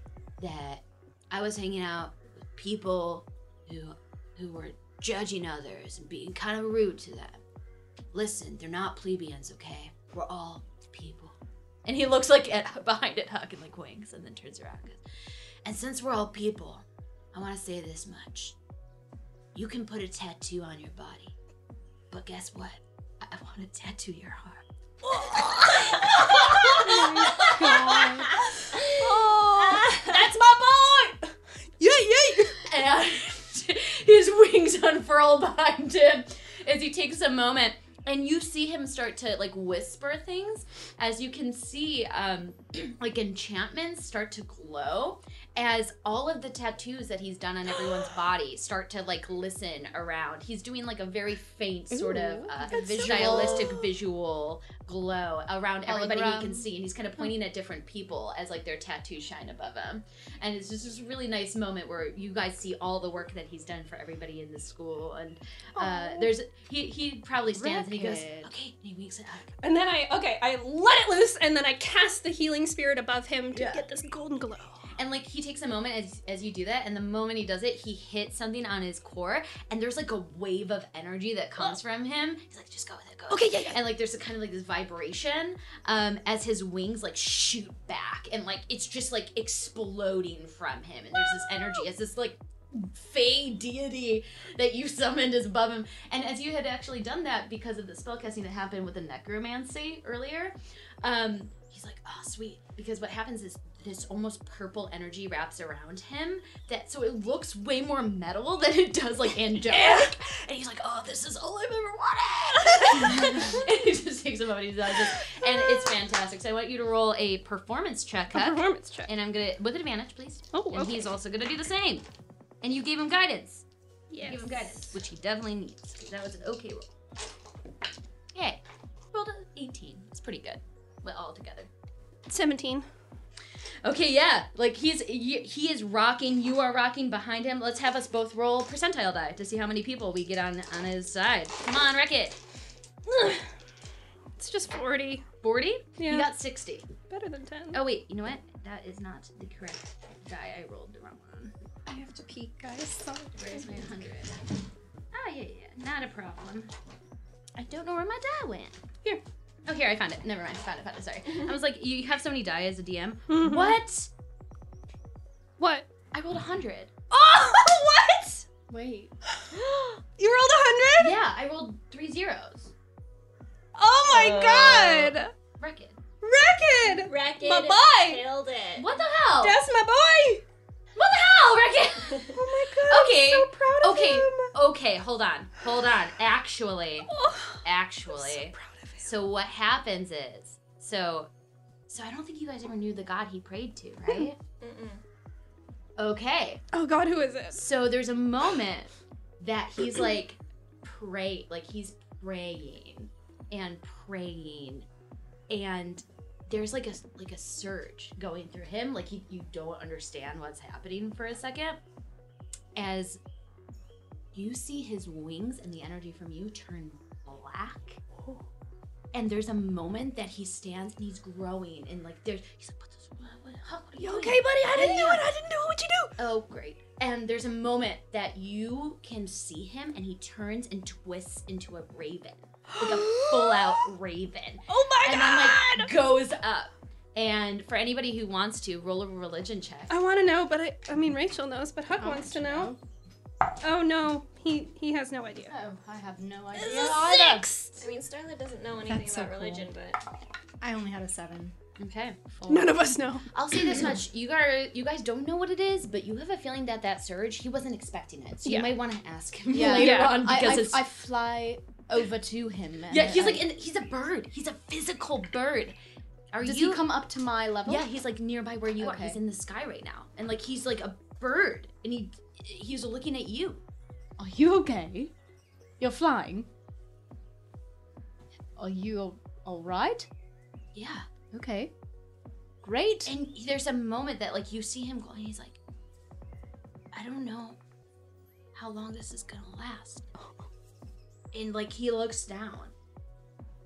that 0.42 0.82
I 1.30 1.42
was 1.42 1.56
hanging 1.56 1.82
out 1.82 2.14
with 2.34 2.56
people 2.56 3.26
who 3.70 3.82
who 4.38 4.52
were 4.52 4.70
judging 5.00 5.46
others 5.46 5.98
and 5.98 6.08
being 6.08 6.32
kind 6.32 6.58
of 6.58 6.66
rude 6.66 6.98
to 6.98 7.10
them. 7.12 7.26
Listen, 8.12 8.56
they're 8.56 8.68
not 8.68 8.96
plebeians, 8.96 9.52
okay? 9.52 9.90
We're 10.14 10.24
all 10.24 10.62
people. 10.92 11.30
And 11.86 11.96
he 11.96 12.06
looks 12.06 12.30
like 12.30 12.52
at 12.52 12.84
behind 12.84 13.18
it, 13.18 13.28
Huck, 13.28 13.52
and 13.52 13.62
like 13.62 13.76
winks, 13.78 14.12
and 14.12 14.24
then 14.24 14.34
turns 14.34 14.60
around. 14.60 14.78
and 15.64 15.76
since 15.76 16.02
we're 16.02 16.12
all 16.12 16.28
people, 16.28 16.80
I 17.34 17.40
want 17.40 17.54
to 17.54 17.60
say 17.60 17.80
this 17.80 18.06
much: 18.06 18.54
you 19.54 19.68
can 19.68 19.84
put 19.84 20.02
a 20.02 20.08
tattoo 20.08 20.62
on 20.62 20.78
your 20.80 20.90
body, 20.90 21.34
but 22.10 22.26
guess 22.26 22.54
what? 22.54 22.70
I 23.20 23.36
want 23.42 23.72
to 23.72 23.80
tattoo 23.80 24.12
your 24.12 24.30
heart. 24.30 24.65
That's 30.06 30.38
my 30.38 30.54
boy! 31.20 31.28
Yay, 31.78 31.88
yay! 31.88 32.44
and 32.74 33.04
his 34.06 34.30
wings 34.38 34.74
unfurl 34.82 35.38
behind 35.38 35.92
him 35.92 36.24
as 36.66 36.80
he 36.80 36.90
takes 36.90 37.20
a 37.20 37.30
moment 37.30 37.74
and 38.06 38.26
you 38.26 38.40
see 38.40 38.66
him 38.66 38.86
start 38.86 39.16
to 39.18 39.36
like 39.36 39.52
whisper 39.54 40.14
things 40.24 40.64
as 40.98 41.20
you 41.20 41.30
can 41.30 41.52
see 41.52 42.04
um 42.06 42.52
like 43.00 43.18
enchantments 43.18 44.04
start 44.04 44.32
to 44.32 44.42
glow 44.42 45.20
as 45.56 45.92
all 46.04 46.28
of 46.28 46.42
the 46.42 46.50
tattoos 46.50 47.08
that 47.08 47.20
he's 47.20 47.38
done 47.38 47.56
on 47.56 47.66
everyone's 47.68 48.08
body 48.10 48.56
start 48.56 48.90
to 48.90 49.02
like 49.02 49.28
listen 49.30 49.88
around 49.94 50.42
he's 50.42 50.62
doing 50.62 50.84
like 50.84 51.00
a 51.00 51.06
very 51.06 51.34
faint 51.34 51.88
sort 51.88 52.16
of 52.16 52.44
uh, 52.50 52.68
stylistic 52.84 53.70
visual 53.80 54.60
glow 54.86 55.40
around 55.50 55.84
everybody 55.84 56.20
he 56.20 56.40
can 56.40 56.54
see 56.54 56.74
and 56.76 56.82
he's 56.82 56.92
kind 56.94 57.08
of 57.08 57.16
pointing 57.16 57.42
at 57.42 57.52
different 57.54 57.84
people 57.86 58.32
as 58.38 58.50
like 58.50 58.64
their 58.64 58.76
tattoos 58.76 59.22
shine 59.22 59.48
above 59.48 59.74
him 59.74 60.02
and 60.42 60.54
it's 60.54 60.68
just 60.68 60.84
this 60.84 61.00
really 61.00 61.26
nice 61.26 61.56
moment 61.56 61.88
where 61.88 62.08
you 62.08 62.30
guys 62.30 62.56
see 62.56 62.74
all 62.80 63.00
the 63.00 63.10
work 63.10 63.32
that 63.32 63.46
he's 63.46 63.64
done 63.64 63.82
for 63.84 63.96
everybody 63.96 64.42
in 64.42 64.52
the 64.52 64.60
school 64.60 65.14
and 65.14 65.36
uh, 65.76 66.10
there's 66.20 66.40
he 66.70 66.86
he 66.86 67.16
probably 67.24 67.54
stands 67.54 67.86
and 67.86 67.94
he 67.94 68.02
goes 68.02 68.18
okay 68.46 68.74
and 68.82 68.82
he 68.82 68.94
winks. 68.96 69.20
And 69.62 69.74
then 69.76 69.88
I 69.88 70.08
okay, 70.12 70.38
I 70.42 70.56
let 70.64 70.98
it 71.00 71.08
loose, 71.10 71.36
and 71.36 71.56
then 71.56 71.64
I 71.64 71.74
cast 71.74 72.22
the 72.22 72.30
healing 72.30 72.66
spirit 72.66 72.98
above 72.98 73.26
him 73.26 73.52
to 73.54 73.62
Yeah. 73.62 73.74
get 73.74 73.88
this 73.88 74.02
golden 74.02 74.38
glow. 74.38 74.56
And 74.98 75.10
like 75.10 75.22
he 75.22 75.42
takes 75.42 75.62
a 75.62 75.68
moment 75.68 75.94
as 75.94 76.22
as 76.26 76.42
you 76.42 76.52
do 76.52 76.64
that, 76.64 76.86
and 76.86 76.96
the 76.96 77.00
moment 77.00 77.38
he 77.38 77.46
does 77.46 77.62
it, 77.62 77.74
he 77.74 77.92
hits 77.92 78.36
something 78.36 78.64
on 78.64 78.82
his 78.82 78.98
core, 78.98 79.42
and 79.70 79.80
there's 79.80 79.96
like 79.96 80.10
a 80.10 80.24
wave 80.36 80.70
of 80.70 80.84
energy 80.94 81.34
that 81.34 81.50
comes 81.50 81.82
from 81.82 82.04
him. 82.04 82.36
He's 82.36 82.56
like, 82.56 82.68
just 82.70 82.88
go 82.88 82.94
with 82.96 83.12
it, 83.12 83.18
go. 83.18 83.34
Okay, 83.34 83.48
yeah, 83.52 83.60
yeah. 83.60 83.72
And 83.74 83.84
like 83.84 83.98
there's 83.98 84.14
a 84.14 84.18
kind 84.18 84.36
of 84.36 84.40
like 84.40 84.52
this 84.52 84.62
vibration, 84.62 85.56
um, 85.86 86.18
as 86.26 86.44
his 86.44 86.64
wings 86.64 87.02
like 87.02 87.16
shoot 87.16 87.68
back, 87.86 88.28
and 88.32 88.44
like 88.46 88.60
it's 88.68 88.86
just 88.86 89.12
like 89.12 89.30
exploding 89.36 90.46
from 90.46 90.82
him, 90.82 91.04
and 91.04 91.14
there's 91.14 91.32
this 91.32 91.46
energy 91.50 91.88
as 91.88 91.96
this 91.96 92.16
like 92.16 92.38
fey 92.94 93.50
deity 93.50 94.24
that 94.58 94.74
you 94.74 94.88
summoned 94.88 95.34
is 95.34 95.46
above 95.46 95.70
him. 95.70 95.84
And 96.12 96.24
as 96.24 96.40
you 96.40 96.52
had 96.52 96.66
actually 96.66 97.00
done 97.00 97.24
that 97.24 97.48
because 97.48 97.78
of 97.78 97.86
the 97.86 97.94
spellcasting 97.94 98.42
that 98.42 98.50
happened 98.50 98.84
with 98.84 98.94
the 98.94 99.00
necromancy 99.00 100.02
earlier, 100.06 100.52
um, 101.02 101.48
he's 101.68 101.84
like, 101.84 101.96
oh 102.06 102.20
sweet. 102.22 102.58
Because 102.76 103.00
what 103.00 103.10
happens 103.10 103.42
is 103.42 103.56
this 103.86 104.04
almost 104.06 104.44
purple 104.44 104.90
energy 104.92 105.26
wraps 105.28 105.60
around 105.60 106.00
him 106.00 106.40
that 106.68 106.90
so 106.90 107.02
it 107.02 107.24
looks 107.24 107.56
way 107.56 107.80
more 107.80 108.02
metal 108.02 108.56
than 108.58 108.72
it 108.72 108.92
does 108.92 109.18
like 109.18 109.38
angelic. 109.38 109.76
And 110.48 110.56
he's 110.56 110.66
like, 110.68 110.80
oh, 110.84 111.02
this 111.06 111.26
is 111.26 111.36
all 111.36 111.58
I've 111.58 111.72
ever 111.72 113.02
wanted. 113.32 113.42
and 113.68 113.78
he 113.84 113.92
just 113.92 114.24
takes 114.24 114.38
a 114.40 114.46
moment, 114.46 114.66
he 114.66 114.72
does 114.72 114.96
this. 114.96 115.08
And 115.46 115.60
it's 115.66 115.90
fantastic. 115.90 116.40
So 116.40 116.50
I 116.50 116.52
want 116.52 116.70
you 116.70 116.78
to 116.78 116.84
roll 116.84 117.14
a 117.18 117.38
performance 117.38 118.04
check. 118.04 118.32
A 118.34 118.50
performance 118.50 118.90
check. 118.90 119.06
And 119.08 119.20
I'm 119.20 119.32
gonna 119.32 119.52
with 119.60 119.74
an 119.74 119.80
advantage, 119.80 120.14
please. 120.14 120.42
Oh, 120.54 120.62
And 120.72 120.82
okay. 120.82 120.92
he's 120.92 121.06
also 121.06 121.30
gonna 121.30 121.46
do 121.46 121.56
the 121.56 121.64
same. 121.64 122.00
And 122.62 122.72
you 122.72 122.82
gave 122.82 122.98
him 123.00 123.08
guidance. 123.08 123.64
Yeah. 124.10 124.30
Gave 124.30 124.42
him 124.42 124.48
guidance, 124.48 124.94
which 124.94 125.08
he 125.08 125.16
definitely 125.16 125.56
needs. 125.56 126.10
That 126.10 126.22
was 126.22 126.34
an 126.36 126.42
okay 126.46 126.70
roll. 126.72 126.82
Okay. 128.36 128.62
Rolled 129.12 129.28
an 129.28 129.44
18. 129.56 129.96
It's 130.10 130.20
pretty 130.20 130.38
good. 130.38 130.60
Well, 131.04 131.16
all 131.18 131.32
together. 131.32 131.62
17. 132.28 132.82
Okay, 133.86 134.12
yeah. 134.12 134.44
Like 134.56 134.76
he's 134.76 135.00
he, 135.02 135.70
is 135.70 135.84
rocking. 135.84 136.42
You 136.42 136.58
are 136.60 136.72
rocking 136.72 137.08
behind 137.08 137.44
him. 137.44 137.60
Let's 137.60 137.78
have 137.78 137.94
us 137.94 138.06
both 138.06 138.34
roll 138.34 138.62
percentile 138.62 139.14
die 139.14 139.32
to 139.32 139.44
see 139.44 139.56
how 139.56 139.66
many 139.66 139.82
people 139.82 140.12
we 140.12 140.24
get 140.24 140.38
on 140.38 140.60
on 140.76 140.84
his 140.84 141.10
side. 141.10 141.48
Come 141.64 141.76
on, 141.76 141.94
wreck 141.94 142.12
it. 142.12 142.34
It's 144.36 144.50
just 144.50 144.72
40. 144.74 145.22
40? 145.42 145.72
Yeah. 145.98 146.12
You 146.12 146.18
got 146.18 146.38
60. 146.38 146.82
Better 147.10 147.28
than 147.28 147.44
10. 147.44 147.74
Oh 147.74 147.84
wait, 147.84 148.06
you 148.08 148.16
know 148.16 148.24
what? 148.24 148.38
That 148.64 148.84
is 148.84 149.00
not 149.00 149.28
the 149.38 149.46
correct 149.46 149.94
die. 150.28 150.54
I 150.58 150.70
rolled 150.70 150.92
the 150.92 151.00
wrong 151.00 151.16
one. 151.32 151.52
I 151.86 151.92
have 151.92 152.12
to 152.14 152.22
peek, 152.24 152.52
guys. 152.60 152.82
Sorry. 152.82 153.16
Where's 153.42 153.66
my 153.66 153.74
100? 153.74 154.10
Oh, 154.50 154.56
ah, 155.14 155.32
yeah, 155.34 155.42
yeah, 155.42 155.84
not 155.84 156.02
a 156.02 156.08
problem. 156.08 156.64
I 157.56 157.62
don't 157.62 157.86
know 157.86 157.94
where 157.94 158.04
my 158.04 158.18
die 158.42 158.48
went. 158.48 158.78
Here. 159.04 159.20
Oh, 159.68 159.72
here, 159.74 159.88
I 159.88 159.96
found 159.96 160.12
it. 160.12 160.24
Never 160.24 160.42
mind. 160.42 160.56
Found 160.58 160.78
it, 160.78 160.84
found 160.84 160.96
it. 160.98 161.04
Sorry. 161.04 161.22
I 161.48 161.52
was 161.52 161.62
like, 161.62 161.84
you 161.84 162.06
have 162.06 162.20
so 162.20 162.30
many 162.30 162.42
die 162.42 162.64
as 162.66 162.78
a 162.78 162.82
DM. 162.82 163.16
Mhm. 163.28 163.52
What? 163.54 164.08
What? 165.58 165.86
I 166.14 166.20
rolled 166.20 166.36
100. 166.36 166.74
Oh, 167.10 167.52
what? 168.22 168.46
Wait. 168.72 169.12
You 170.18 170.28
rolled 170.34 170.50
a 170.50 170.60
100? 171.04 171.10
Yeah, 171.10 171.34
I 171.36 171.48
rolled 171.52 171.74
three 171.90 172.10
zeros. 172.10 172.68
Oh 173.78 174.10
my 174.14 174.30
god! 174.40 175.26
Reckon. 175.60 175.86
Reckon! 176.22 177.10
Reckon 177.10 177.48
My 177.50 177.60
boy! 177.60 178.14
killed 178.22 178.48
it. 178.48 178.80
What 178.82 178.96
the 178.96 179.04
hell? 179.04 179.44
That's 179.44 179.68
my 179.74 179.82
boy! 179.82 180.42
what 180.96 181.10
the 181.12 181.20
hell, 181.22 181.56
Reckon? 181.56 182.22
Oh 182.38 182.46
my 182.46 182.64
god. 182.74 183.10
Okay, 183.10 183.30
I'm 183.34 183.40
so 183.40 183.46
proud 183.58 183.92
of 183.92 183.98
okay, 183.98 184.12
him. 184.14 184.20
okay, 184.56 184.68
okay, 184.70 184.96
hold 184.96 185.20
on. 185.20 185.48
Hold 185.64 185.84
on. 185.84 186.06
Actually, 186.18 187.06
Oh, 187.10 187.36
actually. 187.66 188.54
Proud 189.10 189.18
of 189.18 189.24
him. 189.24 189.26
So 189.26 189.30
what 189.30 189.44
happens 189.46 190.10
is, 190.10 190.58
so, 190.78 191.26
so 191.86 192.04
I 192.04 192.10
don't 192.10 192.26
think 192.26 192.40
you 192.40 192.46
guys 192.46 192.64
ever 192.64 192.76
knew 192.76 192.92
the 192.92 193.04
god 193.04 193.28
he 193.28 193.40
prayed 193.40 193.76
to, 193.76 193.88
hmm. 193.88 194.10
right? 194.10 194.38
Okay. 195.98 196.60
Oh 196.72 196.86
god, 196.86 197.08
who 197.08 197.20
is 197.20 197.34
it? 197.34 197.54
So 197.54 197.88
there's 197.88 198.10
a 198.10 198.14
moment 198.14 198.84
that 199.46 199.70
he's 199.74 199.98
like 199.98 200.36
pray, 200.82 201.46
like 201.50 201.64
he's 201.64 201.94
praying 202.22 203.08
and 203.52 203.78
praying, 204.06 204.84
and 205.50 206.02
there's 206.50 206.72
like 206.72 206.86
a 206.86 206.92
like 207.18 207.32
a 207.32 207.38
surge 207.38 208.10
going 208.18 208.48
through 208.48 208.64
him, 208.64 208.92
like 208.92 209.08
he, 209.08 209.24
you 209.30 209.40
don't 209.52 209.80
understand 209.80 210.38
what's 210.38 210.60
happening 210.60 211.12
for 211.12 211.26
a 211.26 211.34
second, 211.34 211.76
as 212.76 213.18
you 214.34 214.52
see 214.52 214.82
his 214.82 215.08
wings 215.08 215.60
and 215.60 215.72
the 215.72 215.82
energy 215.82 216.12
from 216.12 216.30
you 216.30 216.50
turn 216.50 216.90
black. 217.24 217.96
And 219.16 219.30
there's 219.30 219.48
a 219.48 219.54
moment 219.54 220.14
that 220.16 220.28
he 220.28 220.44
stands 220.44 220.94
and 220.94 221.02
he's 221.04 221.18
growing 221.18 221.86
and 221.90 222.02
like 222.04 222.22
there's 222.24 222.40
he's 222.58 222.68
like, 222.70 222.80
what, 222.80 222.90
the- 222.90 223.16
what, 223.16 223.30
what, 223.42 223.54
how, 223.66 223.76
what 223.78 223.94
are 223.94 224.02
you 224.02 224.10
You 224.10 224.18
okay, 224.18 224.40
buddy? 224.42 224.60
I 224.66 224.74
didn't 224.76 224.96
do 224.98 225.06
it. 225.06 225.18
I 225.22 225.32
didn't 225.32 225.50
do. 225.50 225.56
What'd 225.66 225.80
you 225.80 225.88
do? 225.88 226.14
Oh, 226.18 226.44
great. 226.50 226.76
And 227.00 227.26
there's 227.26 227.46
a 227.46 227.50
moment 227.50 227.96
that 228.12 228.36
you 228.36 228.98
can 229.02 229.26
see 229.26 229.64
him 229.64 229.94
and 229.96 230.04
he 230.04 230.16
turns 230.16 230.68
and 230.70 230.84
twists 230.86 231.44
into 231.48 231.76
a 231.78 231.82
raven. 231.96 232.32
Like 232.82 232.92
a 232.92 232.96
full 233.30 233.50
out 233.52 233.76
raven. 233.98 234.60
Oh 234.68 234.86
my 234.90 235.06
god! 235.06 235.12
and 235.12 235.20
god! 235.20 235.48
then 235.78 235.78
like 235.78 235.90
goes 235.90 236.32
up. 236.42 236.70
And 237.16 237.64
for 237.66 237.76
anybody 237.76 238.18
who 238.18 238.26
wants 238.26 238.60
to, 238.62 238.78
roll 238.80 239.02
a 239.02 239.06
religion 239.08 239.62
check. 239.62 239.86
I 239.90 239.98
want 240.02 240.20
to 240.20 240.26
know, 240.26 240.44
but 240.46 240.60
I, 240.60 240.76
I 240.90 240.94
mean, 240.94 241.14
Rachel 241.14 241.46
knows, 241.46 241.72
but 241.72 241.86
Huck 241.86 242.04
wants 242.04 242.30
to 242.32 242.40
you 242.40 242.44
know. 242.44 242.76
Oh 243.64 243.80
no, 243.80 244.24
he 244.46 244.68
he 244.80 244.92
has 244.92 245.12
no 245.12 245.24
idea. 245.24 245.48
Oh, 245.54 245.72
I 245.88 245.96
have 245.96 246.20
no 246.20 246.46
idea. 246.46 246.62
Six. 247.42 247.84
I 247.84 247.88
mean, 247.88 248.00
Starla 248.00 248.38
doesn't 248.38 248.62
know 248.62 248.78
anything 248.78 248.98
That's 248.98 249.12
so 249.14 249.22
about 249.22 249.32
religion, 249.32 249.68
but 249.74 250.04
I 250.62 250.74
only 250.74 250.90
had 250.90 251.02
a 251.02 251.08
seven. 251.08 251.52
Okay. 251.82 252.14
None 252.48 252.68
of 252.70 252.78
us 252.78 252.96
know. 252.96 253.20
I'll 253.34 253.48
say 253.48 253.64
this 253.64 253.82
much: 253.82 254.14
you 254.14 254.28
guys, 254.28 254.70
you 254.72 254.84
guys 254.84 255.02
don't 255.02 255.26
know 255.26 255.36
what 255.36 255.50
it 255.50 255.60
is, 255.60 255.86
but 255.86 256.04
you 256.04 256.16
have 256.16 256.30
a 256.30 256.36
feeling 256.38 256.66
that 256.66 256.82
that 256.82 257.04
surge, 257.04 257.36
he 257.38 257.48
wasn't 257.48 257.74
expecting 257.74 258.22
it. 258.22 258.40
So 258.40 258.48
Yeah. 258.50 258.58
you 258.58 258.62
might 258.62 258.76
want 258.78 258.92
to 258.92 259.06
ask 259.08 259.34
him 259.34 259.52
Yeah. 259.52 259.72
later 259.74 259.92
Yeah. 259.92 260.08
on 260.08 260.26
I, 260.26 260.40
because 260.40 260.58
I, 260.58 260.60
it's 260.62 260.74
I 260.74 260.82
fly 260.84 261.58
over 261.90 262.18
to 262.18 262.48
him. 262.48 262.82
and 262.84 262.94
yeah. 262.96 263.06
He's 263.08 263.24
I- 263.24 263.26
like, 263.26 263.42
and 263.42 263.52
he's 263.52 263.76
a 263.76 263.82
bird. 263.82 264.28
He's 264.32 264.46
a 264.48 264.54
physical 264.68 265.24
bird. 265.32 265.74
Are 266.32 266.44
Does 266.44 266.58
you 266.58 266.70
he 266.70 266.74
come 266.76 266.90
up 266.90 267.08
to 267.10 267.20
my 267.20 267.48
level? 267.48 267.72
Yeah, 267.72 267.84
he's 267.84 268.04
like 268.04 268.20
nearby 268.20 268.56
where 268.56 268.70
you 268.70 268.88
are. 268.88 268.94
Okay. 268.94 269.04
He's 269.08 269.16
in 269.16 269.26
the 269.26 269.32
sky 269.32 269.64
right 269.66 269.84
now, 269.84 270.04
and 270.16 270.28
like 270.28 270.40
he's 270.40 270.64
like 270.66 270.80
a 270.80 270.94
bird, 271.20 271.66
and 271.84 271.92
he 271.92 272.10
he's 272.42 272.84
looking 272.84 273.14
at 273.16 273.28
you. 273.28 273.54
Are 274.18 274.28
you 274.36 274.58
okay? 274.60 275.12
You're 275.80 275.90
flying. 275.90 276.44
Are 278.58 278.68
you 278.70 279.14
all 279.44 279.62
right? 279.62 280.06
Yeah, 280.74 281.00
Okay. 281.34 281.72
Great. 282.62 283.08
and 283.08 283.28
there's 283.46 283.66
a 283.68 283.72
moment 283.72 284.18
that 284.20 284.32
like 284.32 284.52
you 284.52 284.60
see 284.60 284.82
him 284.84 284.98
go, 285.00 285.10
and 285.10 285.18
he's 285.24 285.38
like, 285.38 285.60
I 286.98 287.04
don't 287.04 287.24
know 287.24 287.56
how 288.54 288.70
long 288.70 288.92
this 288.92 289.12
is 289.12 289.22
gonna 289.22 289.42
last. 289.56 290.02
And 291.38 291.52
like 291.54 291.70
he 291.70 291.90
looks 291.90 292.24
down, 292.24 292.60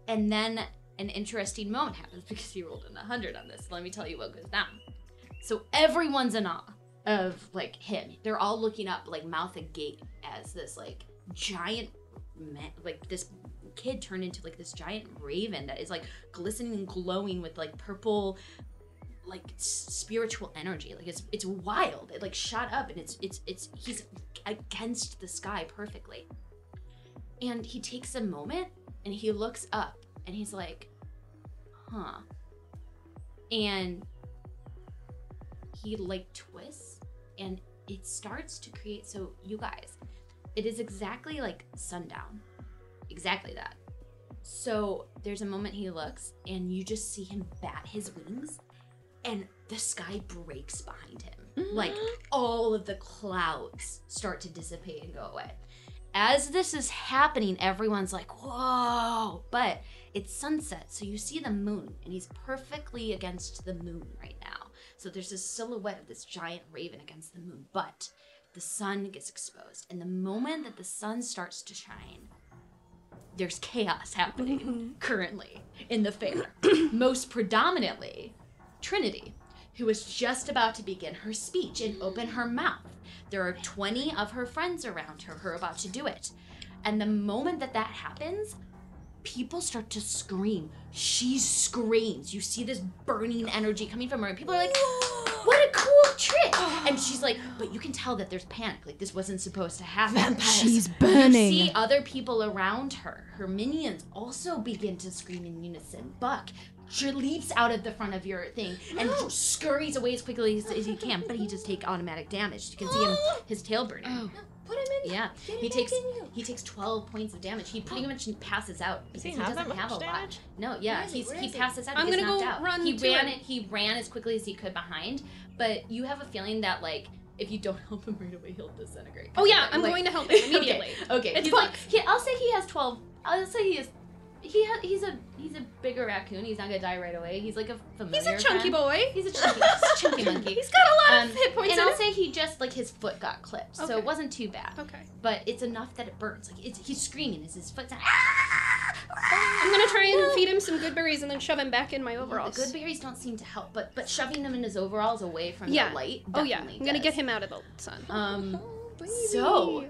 and 0.08 0.30
then 0.30 0.60
an 0.98 1.08
interesting 1.08 1.70
moment 1.70 1.96
happens 1.96 2.24
because 2.28 2.50
he 2.50 2.62
rolled 2.64 2.84
in 2.90 2.96
a 2.96 3.00
hundred 3.00 3.36
on 3.36 3.46
this. 3.46 3.68
Let 3.70 3.84
me 3.84 3.90
tell 3.90 4.08
you 4.08 4.18
what 4.18 4.34
goes 4.34 4.46
down. 4.46 4.66
So 5.40 5.62
everyone's 5.72 6.34
in 6.34 6.46
awe 6.46 6.64
of 7.06 7.42
like 7.52 7.76
him. 7.76 8.10
They're 8.22 8.38
all 8.38 8.60
looking 8.60 8.88
up, 8.88 9.02
like 9.06 9.24
mouth 9.24 9.56
agape, 9.56 10.02
as 10.24 10.52
this 10.52 10.76
like 10.76 11.04
giant, 11.32 11.90
man, 12.38 12.70
like 12.84 13.08
this 13.08 13.26
kid 13.76 14.02
turned 14.02 14.24
into 14.24 14.42
like 14.42 14.58
this 14.58 14.72
giant 14.72 15.08
raven 15.20 15.66
that 15.66 15.80
is 15.80 15.90
like 15.90 16.02
glistening 16.32 16.74
and 16.74 16.86
glowing 16.86 17.40
with 17.40 17.56
like 17.56 17.76
purple 17.78 18.36
like 19.26 19.44
spiritual 19.56 20.52
energy. 20.56 20.94
Like 20.94 21.06
it's 21.06 21.22
it's 21.32 21.44
wild. 21.44 22.10
It 22.14 22.20
like 22.20 22.34
shot 22.34 22.72
up 22.72 22.90
and 22.90 22.98
it's 22.98 23.16
it's 23.22 23.40
it's 23.46 23.68
he's 23.76 24.04
against 24.46 25.20
the 25.20 25.28
sky 25.28 25.66
perfectly. 25.74 26.26
And 27.40 27.64
he 27.64 27.80
takes 27.80 28.16
a 28.16 28.20
moment 28.20 28.68
and 29.04 29.14
he 29.14 29.32
looks 29.32 29.66
up 29.72 29.96
and 30.26 30.34
he's 30.34 30.52
like 30.52 30.88
huh. 31.90 32.18
And 33.52 34.04
he 35.82 35.96
like 35.96 36.32
twists 36.32 36.79
and 37.40 37.60
it 37.88 38.06
starts 38.06 38.58
to 38.58 38.70
create 38.70 39.06
so 39.06 39.32
you 39.44 39.58
guys 39.58 39.96
it 40.54 40.66
is 40.66 40.78
exactly 40.78 41.40
like 41.40 41.64
sundown 41.74 42.40
exactly 43.10 43.54
that 43.54 43.74
so 44.42 45.06
there's 45.22 45.42
a 45.42 45.46
moment 45.46 45.74
he 45.74 45.90
looks 45.90 46.32
and 46.46 46.72
you 46.72 46.84
just 46.84 47.12
see 47.12 47.24
him 47.24 47.44
bat 47.60 47.82
his 47.84 48.12
wings 48.14 48.58
and 49.24 49.46
the 49.68 49.78
sky 49.78 50.20
breaks 50.28 50.80
behind 50.80 51.22
him. 51.22 51.34
Like 51.72 51.92
mm-hmm. 51.92 52.14
all 52.32 52.74
of 52.74 52.86
the 52.86 52.94
clouds 52.94 54.00
start 54.08 54.40
to 54.42 54.48
dissipate 54.48 55.04
and 55.04 55.14
go 55.14 55.30
away. 55.32 55.50
As 56.14 56.48
this 56.48 56.74
is 56.74 56.90
happening, 56.90 57.56
everyone's 57.60 58.12
like, 58.12 58.42
whoa. 58.42 59.44
But 59.50 59.82
it's 60.14 60.34
sunset, 60.34 60.86
so 60.88 61.04
you 61.04 61.18
see 61.18 61.38
the 61.38 61.50
moon, 61.50 61.94
and 62.02 62.12
he's 62.12 62.28
perfectly 62.46 63.12
against 63.12 63.64
the 63.64 63.74
moon 63.74 64.04
right 64.20 64.34
now. 64.42 64.59
So 65.00 65.08
there's 65.08 65.30
this 65.30 65.48
silhouette 65.48 65.98
of 65.98 66.08
this 66.08 66.26
giant 66.26 66.60
raven 66.70 67.00
against 67.00 67.32
the 67.32 67.40
moon, 67.40 67.64
but 67.72 68.10
the 68.52 68.60
sun 68.60 69.08
gets 69.08 69.30
exposed. 69.30 69.86
And 69.88 69.98
the 69.98 70.04
moment 70.04 70.64
that 70.64 70.76
the 70.76 70.84
sun 70.84 71.22
starts 71.22 71.62
to 71.62 71.72
shine, 71.72 72.28
there's 73.38 73.58
chaos 73.60 74.12
happening 74.12 74.60
mm-hmm. 74.60 74.88
currently 74.98 75.62
in 75.88 76.02
the 76.02 76.12
fair. 76.12 76.52
Most 76.92 77.30
predominantly, 77.30 78.34
Trinity, 78.82 79.32
who 79.76 79.88
is 79.88 80.04
just 80.04 80.50
about 80.50 80.74
to 80.74 80.82
begin 80.82 81.14
her 81.14 81.32
speech 81.32 81.80
and 81.80 81.96
open 82.02 82.28
her 82.28 82.44
mouth. 82.44 82.84
There 83.30 83.40
are 83.40 83.54
20 83.54 84.14
of 84.18 84.32
her 84.32 84.44
friends 84.44 84.84
around 84.84 85.22
her 85.22 85.32
who 85.32 85.48
are 85.48 85.54
about 85.54 85.78
to 85.78 85.88
do 85.88 86.04
it. 86.04 86.32
And 86.84 87.00
the 87.00 87.06
moment 87.06 87.58
that 87.60 87.72
that 87.72 87.86
happens, 87.86 88.54
people 89.22 89.60
start 89.60 89.90
to 89.90 90.00
scream. 90.00 90.70
She 90.92 91.38
screams. 91.38 92.34
You 92.34 92.40
see 92.40 92.64
this 92.64 92.80
burning 93.06 93.48
energy 93.50 93.86
coming 93.86 94.08
from 94.08 94.22
her, 94.22 94.28
and 94.28 94.38
people 94.38 94.54
are 94.54 94.58
like, 94.58 94.76
What 95.44 95.68
a 95.68 95.70
cool 95.72 96.14
trick! 96.16 96.54
And 96.86 96.98
she's 96.98 97.22
like, 97.22 97.38
But 97.58 97.72
you 97.72 97.80
can 97.80 97.92
tell 97.92 98.16
that 98.16 98.30
there's 98.30 98.46
panic. 98.46 98.80
Like, 98.84 98.98
this 98.98 99.14
wasn't 99.14 99.40
supposed 99.40 99.78
to 99.78 99.84
happen. 99.84 100.38
She's 100.40 100.88
burning. 100.88 101.52
You 101.52 101.66
see 101.66 101.72
other 101.74 102.02
people 102.02 102.42
around 102.42 102.94
her, 102.94 103.24
her 103.36 103.46
minions, 103.46 104.04
also 104.12 104.58
begin 104.58 104.96
to 104.98 105.10
scream 105.10 105.44
in 105.44 105.62
unison. 105.62 106.12
Buck 106.20 106.50
she 106.90 107.12
leaps 107.12 107.52
out 107.56 107.70
of 107.70 107.84
the 107.84 107.92
front 107.92 108.14
of 108.14 108.26
your 108.26 108.46
thing 108.46 108.76
and 108.98 109.10
scurries 109.28 109.96
away 109.96 110.12
as 110.12 110.22
quickly 110.22 110.58
as, 110.58 110.66
as 110.70 110.84
he 110.84 110.96
can, 110.96 111.22
but 111.26 111.36
he 111.36 111.46
just 111.46 111.64
take 111.64 111.86
automatic 111.86 112.28
damage. 112.28 112.70
You 112.72 112.76
can 112.76 112.88
see 112.88 113.04
him, 113.04 113.16
his 113.46 113.62
tail 113.62 113.86
burning. 113.86 114.06
Oh. 114.08 114.30
Put 114.70 114.78
him 114.78 114.86
in. 115.04 115.12
Yeah, 115.12 115.28
Get 115.46 115.58
he 115.58 115.68
takes 115.68 115.90
back 115.92 116.00
in 116.00 116.16
you. 116.16 116.28
he 116.32 116.42
takes 116.44 116.62
twelve 116.62 117.06
points 117.10 117.34
of 117.34 117.40
damage. 117.40 117.70
He 117.70 117.80
pretty 117.80 118.06
much 118.06 118.28
passes 118.38 118.80
out 118.80 119.04
because 119.06 119.22
he 119.24 119.30
he, 119.30 119.36
doesn't 119.36 119.56
have 119.56 119.90
a 119.90 119.94
lot. 119.94 120.00
damage? 120.00 120.38
No, 120.58 120.76
yeah, 120.80 121.06
he? 121.06 121.18
he's 121.22 121.32
he 121.32 121.48
he? 121.48 121.58
passes 121.58 121.88
out. 121.88 121.96
I'm 121.98 122.06
he 122.06 122.12
gonna 122.12 122.22
go 122.26 122.38
knocked 122.38 122.44
out. 122.58 122.62
run 122.62 122.86
he 122.86 122.96
to 122.96 123.04
ran 123.08 123.26
him. 123.26 123.38
it. 123.40 123.44
He 123.44 123.66
ran 123.70 123.96
as 123.96 124.08
quickly 124.08 124.36
as 124.36 124.44
he 124.44 124.54
could 124.54 124.72
behind, 124.72 125.22
but 125.58 125.90
you 125.90 126.04
have 126.04 126.22
a 126.22 126.24
feeling 126.26 126.60
that 126.60 126.82
like 126.82 127.08
if 127.38 127.50
you 127.50 127.58
don't 127.58 127.78
help 127.88 128.04
him 128.06 128.16
right 128.20 128.32
away, 128.34 128.52
he'll 128.52 128.68
disintegrate. 128.68 129.30
Oh 129.36 129.44
yeah, 129.44 129.68
I'm 129.72 129.82
Like- 129.82 129.90
going 129.92 130.04
to 130.04 130.10
help 130.12 130.30
him 130.30 130.36
immediately. 130.54 130.88
Okay, 131.10 131.14
okay. 131.14 131.32
It's 131.34 131.46
He's 131.46 131.52
like, 131.52 131.74
he, 131.88 132.00
I'll 132.06 132.20
say 132.20 132.34
he 132.36 132.52
has 132.52 132.66
twelve. 132.66 133.00
I'll 133.24 133.44
say 133.46 133.64
he 133.72 133.78
is. 133.78 133.88
He 134.42 134.64
ha- 134.64 134.80
he's 134.82 135.02
a 135.02 135.16
he's 135.38 135.54
a 135.54 135.60
bigger 135.82 136.06
raccoon. 136.06 136.44
He's 136.44 136.58
not 136.58 136.68
gonna 136.68 136.80
die 136.80 136.98
right 136.98 137.14
away. 137.14 137.40
He's 137.40 137.56
like 137.56 137.68
a 137.68 137.76
familiar. 137.98 138.18
He's 138.32 138.40
a 138.42 138.42
chunky 138.42 138.70
friend. 138.70 138.84
boy. 138.84 139.00
He's 139.12 139.26
a 139.26 139.30
chunky, 139.32 139.60
he's 139.60 139.82
a 139.92 139.96
chunky 139.96 140.24
monkey. 140.32 140.54
He's 140.54 140.70
got 140.70 140.80
a 140.88 140.94
lot 141.14 141.22
Um, 141.24 141.28
of 141.30 141.34
hit 141.36 141.54
points 141.54 141.72
and 141.72 141.80
I'll 141.82 141.90
him. 141.90 141.96
say 141.96 142.10
he 142.12 142.32
just 142.32 142.58
like 142.60 142.72
his 142.72 142.90
foot 142.90 143.20
got 143.20 143.42
clipped, 143.42 143.76
so 143.76 143.84
Okay. 143.84 143.94
it 143.98 144.04
wasn't 144.04 144.32
too 144.32 144.48
bad. 144.48 144.72
Okay. 144.78 144.98
But 145.22 145.42
it's 145.46 145.62
enough 145.62 145.94
that 145.96 146.08
it 146.08 146.18
burns. 146.18 146.50
Like 146.50 146.64
it's, 146.64 146.78
he's 146.86 147.00
screaming 147.00 147.44
as 147.44 147.54
his 147.54 147.70
foot's. 147.70 147.92
I'm 147.92 149.70
gonna 149.70 149.86
try 149.88 150.06
and 150.06 150.32
feed 150.32 150.48
him 150.48 150.60
some 150.60 150.78
good 150.78 150.94
berries 150.94 151.22
and 151.22 151.30
then 151.30 151.40
shove 151.40 151.58
him 151.58 151.70
back 151.70 151.92
in 151.92 152.02
my 152.02 152.16
The 152.16 152.22
overalls. 152.22 152.56
good 152.56 152.72
berries 152.72 153.00
don't 153.00 153.16
seem 153.18 153.36
to 153.36 153.44
help, 153.44 153.72
but 153.72 153.94
but 153.94 154.08
shoving 154.08 154.42
him 154.44 154.54
in 154.54 154.62
his 154.62 154.76
overalls 154.76 155.22
away 155.22 155.52
from 155.52 155.68
Yeah. 155.72 155.90
the 155.90 155.94
light. 155.94 156.22
oh 156.34 156.42
yeah, 156.42 156.60
I'm 156.60 156.84
gonna 156.84 156.98
get 156.98 157.14
him 157.14 157.28
out 157.28 157.42
of 157.42 157.50
the 157.50 157.60
sun. 157.76 158.04
Um, 158.10 158.58
so 159.30 159.84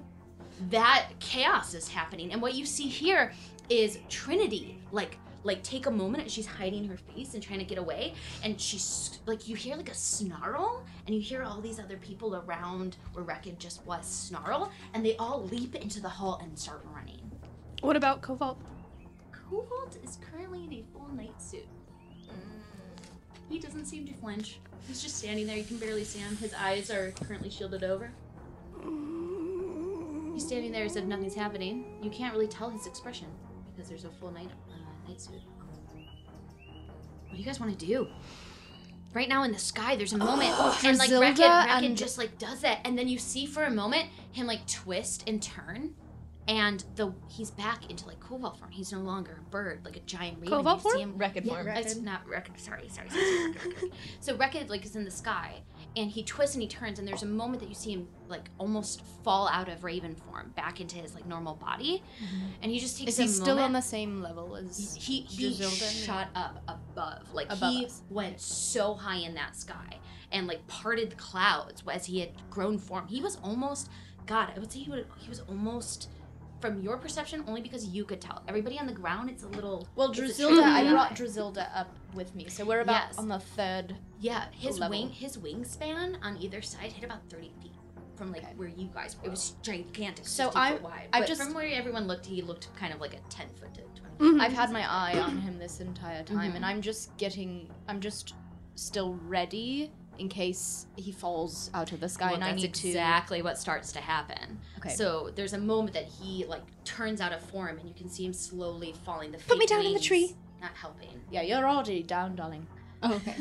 that 0.70 1.06
chaos 1.20 1.74
is 1.74 1.88
happening, 1.88 2.32
and 2.32 2.42
what 2.42 2.54
you 2.54 2.66
see 2.66 2.86
here 2.88 3.32
is 3.70 3.98
Trinity 4.08 4.78
like 4.92 5.16
like 5.42 5.62
take 5.62 5.86
a 5.86 5.90
moment 5.90 6.24
and 6.24 6.30
she's 6.30 6.46
hiding 6.46 6.86
her 6.86 6.96
face 6.96 7.32
and 7.32 7.42
trying 7.42 7.60
to 7.60 7.64
get 7.64 7.78
away, 7.78 8.14
and 8.42 8.60
she's 8.60 9.20
like 9.26 9.48
you 9.48 9.56
hear 9.56 9.76
like 9.76 9.90
a 9.90 9.94
snarl, 9.94 10.84
and 11.06 11.14
you 11.14 11.20
hear 11.20 11.42
all 11.42 11.60
these 11.60 11.80
other 11.80 11.96
people 11.96 12.36
around 12.36 12.96
where 13.14 13.24
Rekid 13.24 13.58
just 13.58 13.84
was 13.86 14.06
snarl, 14.06 14.70
and 14.92 15.04
they 15.04 15.16
all 15.16 15.44
leap 15.44 15.74
into 15.74 16.00
the 16.00 16.08
hall 16.08 16.38
and 16.42 16.58
start 16.58 16.84
running. 16.92 17.30
What 17.80 17.96
about 17.96 18.20
Cobalt? 18.20 18.58
Cobalt 19.32 19.96
is 20.04 20.18
currently 20.30 20.64
in 20.64 20.72
a 20.74 20.84
full 20.92 21.08
knight 21.14 21.40
suit. 21.40 21.66
He 23.48 23.58
doesn't 23.58 23.86
seem 23.86 24.06
to 24.06 24.14
flinch. 24.14 24.58
He's 24.86 25.02
just 25.02 25.16
standing 25.16 25.46
there. 25.46 25.56
You 25.56 25.64
can 25.64 25.78
barely 25.78 26.04
see 26.04 26.20
him. 26.20 26.36
His 26.36 26.54
eyes 26.54 26.90
are 26.90 27.12
currently 27.12 27.50
shielded 27.50 27.82
over. 27.82 28.12
He's 30.34 30.46
standing 30.46 30.70
there 30.70 30.84
as 30.84 30.96
if 30.96 31.04
nothing's 31.04 31.34
happening. 31.34 31.98
You 32.00 32.10
can't 32.10 32.32
really 32.32 32.46
tell 32.46 32.70
his 32.70 32.86
expression 32.86 33.26
because 33.80 33.88
there's 33.88 34.04
a 34.04 34.14
full 34.18 34.30
knight 34.30 34.50
uh, 34.70 35.08
knight 35.08 35.20
suit. 35.20 35.40
What 37.26 37.32
do 37.32 37.38
you 37.38 37.44
guys 37.44 37.58
want 37.58 37.78
to 37.78 37.86
do? 37.86 38.08
Right 39.14 39.28
now 39.28 39.42
in 39.42 39.52
the 39.52 39.58
sky, 39.58 39.96
there's 39.96 40.12
a 40.12 40.18
moment, 40.18 40.52
and 40.84 40.98
like 40.98 41.10
Rekid 41.10 41.40
and- 41.40 41.96
just 41.96 42.18
like 42.18 42.38
does 42.38 42.60
that, 42.60 42.80
and 42.84 42.98
then 42.98 43.08
you 43.08 43.18
see 43.18 43.46
for 43.46 43.64
a 43.64 43.70
moment 43.70 44.08
him 44.32 44.46
like 44.46 44.66
twist 44.66 45.24
and 45.26 45.42
turn, 45.42 45.94
and 46.46 46.84
the 46.96 47.12
he's 47.28 47.50
back 47.50 47.90
into 47.90 48.06
like 48.06 48.20
cobalt 48.20 48.58
form. 48.58 48.70
He's 48.70 48.92
no 48.92 49.00
longer 49.00 49.40
a 49.40 49.50
bird, 49.50 49.80
like 49.84 49.96
a 49.96 50.00
giant 50.00 50.38
raven. 50.40 50.58
Cobalt 50.58 50.78
you 50.78 50.82
form? 50.82 50.96
See 50.96 51.02
him, 51.02 51.14
Rekid 51.14 51.46
yeah, 51.46 51.54
form. 51.54 51.68
It's 51.68 51.96
not 51.96 52.26
Rekid. 52.26 52.60
Sorry, 52.60 52.88
sorry, 52.88 53.08
sorry. 53.08 53.22
sorry 53.22 53.52
Rekid, 53.54 53.74
Rekid. 53.74 53.92
So 54.20 54.36
Rekid 54.36 54.68
like 54.68 54.84
is 54.84 54.94
in 54.94 55.04
the 55.04 55.10
sky, 55.10 55.62
and 55.96 56.10
he 56.10 56.22
twists 56.22 56.54
and 56.54 56.62
he 56.62 56.68
turns, 56.68 56.98
and 56.98 57.06
there's 57.06 57.22
a 57.22 57.26
moment 57.26 57.60
that 57.60 57.68
you 57.68 57.74
see 57.74 57.92
him 57.92 58.08
like 58.28 58.48
almost 58.58 59.02
fall 59.24 59.48
out 59.48 59.68
of 59.68 59.82
raven 59.84 60.14
form 60.14 60.52
back 60.56 60.80
into 60.80 60.96
his 60.96 61.14
like 61.14 61.26
normal 61.26 61.54
body, 61.54 62.02
mm-hmm. 62.22 62.46
and 62.62 62.70
he 62.70 62.78
just 62.78 62.98
takes 62.98 63.12
Is 63.12 63.18
he 63.18 63.26
still 63.26 63.58
on 63.58 63.72
the 63.72 63.80
same 63.80 64.22
level 64.22 64.56
as 64.56 64.96
he 64.98 65.22
he 65.22 65.50
Drizilda? 65.50 66.06
shot 66.06 66.28
up 66.34 66.62
above 66.68 67.32
like 67.32 67.52
Above 67.52 67.72
he 67.72 67.86
us. 67.86 68.02
went 68.10 68.40
so 68.40 68.94
high 68.94 69.16
in 69.18 69.34
that 69.34 69.56
sky 69.56 69.98
and 70.32 70.46
like 70.46 70.66
parted 70.68 71.10
the 71.10 71.16
clouds 71.16 71.82
as 71.90 72.06
he 72.06 72.20
had 72.20 72.30
grown 72.50 72.78
form 72.78 73.06
he 73.08 73.20
was 73.20 73.36
almost 73.42 73.90
god 74.26 74.52
i 74.54 74.58
would 74.58 74.70
say 74.70 74.78
he, 74.80 74.90
would, 74.90 75.06
he 75.18 75.28
was 75.28 75.40
almost 75.40 76.08
from 76.60 76.80
your 76.80 76.96
perception 76.98 77.42
only 77.46 77.60
because 77.60 77.86
you 77.86 78.04
could 78.04 78.20
tell 78.20 78.42
everybody 78.48 78.78
on 78.78 78.86
the 78.86 78.92
ground 78.92 79.30
it's 79.30 79.42
a 79.44 79.48
little 79.48 79.88
Well, 79.96 80.12
Drizilda, 80.12 80.62
I 80.62 80.90
brought 80.90 81.14
Drizilda 81.16 81.68
up 81.74 81.88
with 82.14 82.34
me, 82.34 82.48
so 82.48 82.64
we're 82.64 82.80
about 82.80 83.08
Yes. 83.08 83.18
on 83.18 83.28
the 83.28 83.38
third. 83.38 83.96
yeah 84.18 84.46
his 84.52 84.78
level. 84.78 84.98
wing 84.98 85.10
his 85.10 85.36
wingspan 85.38 86.16
on 86.22 86.36
either 86.38 86.60
side 86.62 86.92
hit 86.92 87.04
about 87.04 87.20
30 87.30 87.52
feet 87.62 87.72
from 88.16 88.32
like 88.32 88.54
where 88.56 88.68
you 88.68 88.88
guys 88.92 89.16
were 89.18 89.26
it 89.26 89.30
was 89.30 89.54
gigantic 89.62 90.26
So 90.26 90.44
60 90.44 90.58
I- 90.60 90.74
wide 90.76 91.08
I've 91.12 91.22
but 91.22 91.28
just- 91.28 91.42
from 91.42 91.54
where 91.54 91.66
everyone 91.72 92.06
looked 92.06 92.26
he 92.26 92.42
looked 92.42 92.68
kind 92.76 92.92
of 92.92 93.00
like 93.00 93.14
a 93.14 93.20
10 93.30 93.48
foot 93.58 93.72
to 93.74 93.80
20 93.80 93.90
Mm-hmm. 94.20 94.40
I've 94.42 94.52
had 94.52 94.70
my 94.70 94.82
eye 94.86 95.18
on 95.18 95.38
him 95.46 95.58
this 95.58 95.80
entire 95.80 96.22
time, 96.22 96.52
Mhm. 96.52 96.56
and 96.56 96.66
I'm 96.66 96.82
just 96.82 97.16
getting. 97.16 97.70
I'm 97.88 98.00
just 98.00 98.34
still 98.74 99.14
ready 99.26 99.90
in 100.20 100.28
case 100.28 100.86
he 100.96 101.10
falls 101.10 101.70
out 101.74 101.92
of 101.92 102.00
the 102.00 102.08
sky, 102.08 102.26
Well, 102.26 102.34
and 102.36 102.44
I 102.44 102.50
that's 102.50 102.62
need 102.62 102.74
to. 102.74 102.88
exactly 102.88 103.42
what 103.42 103.58
starts 103.58 103.90
to 103.92 104.00
happen. 104.00 104.60
Okay. 104.78 104.90
So 104.90 105.30
there's 105.34 105.54
a 105.54 105.58
moment 105.58 105.94
that 105.94 106.04
he 106.04 106.44
like 106.44 106.62
turns 106.84 107.20
out 107.20 107.32
of 107.32 107.40
form, 107.40 107.78
and 107.78 107.88
you 107.88 107.94
can 107.94 108.08
see 108.08 108.24
him 108.26 108.32
slowly 108.32 108.94
falling. 109.04 109.32
The 109.32 109.38
Put 109.38 109.58
me 109.58 109.66
down 109.66 109.84
in 109.86 109.94
the 109.94 110.00
tree. 110.00 110.36
Not 110.60 110.72
helping. 110.76 111.20
Yeah, 111.30 111.42
you're 111.42 111.66
already 111.66 112.02
down, 112.02 112.36
darling. 112.36 112.66
Oh, 113.02 113.14
okay. 113.14 113.34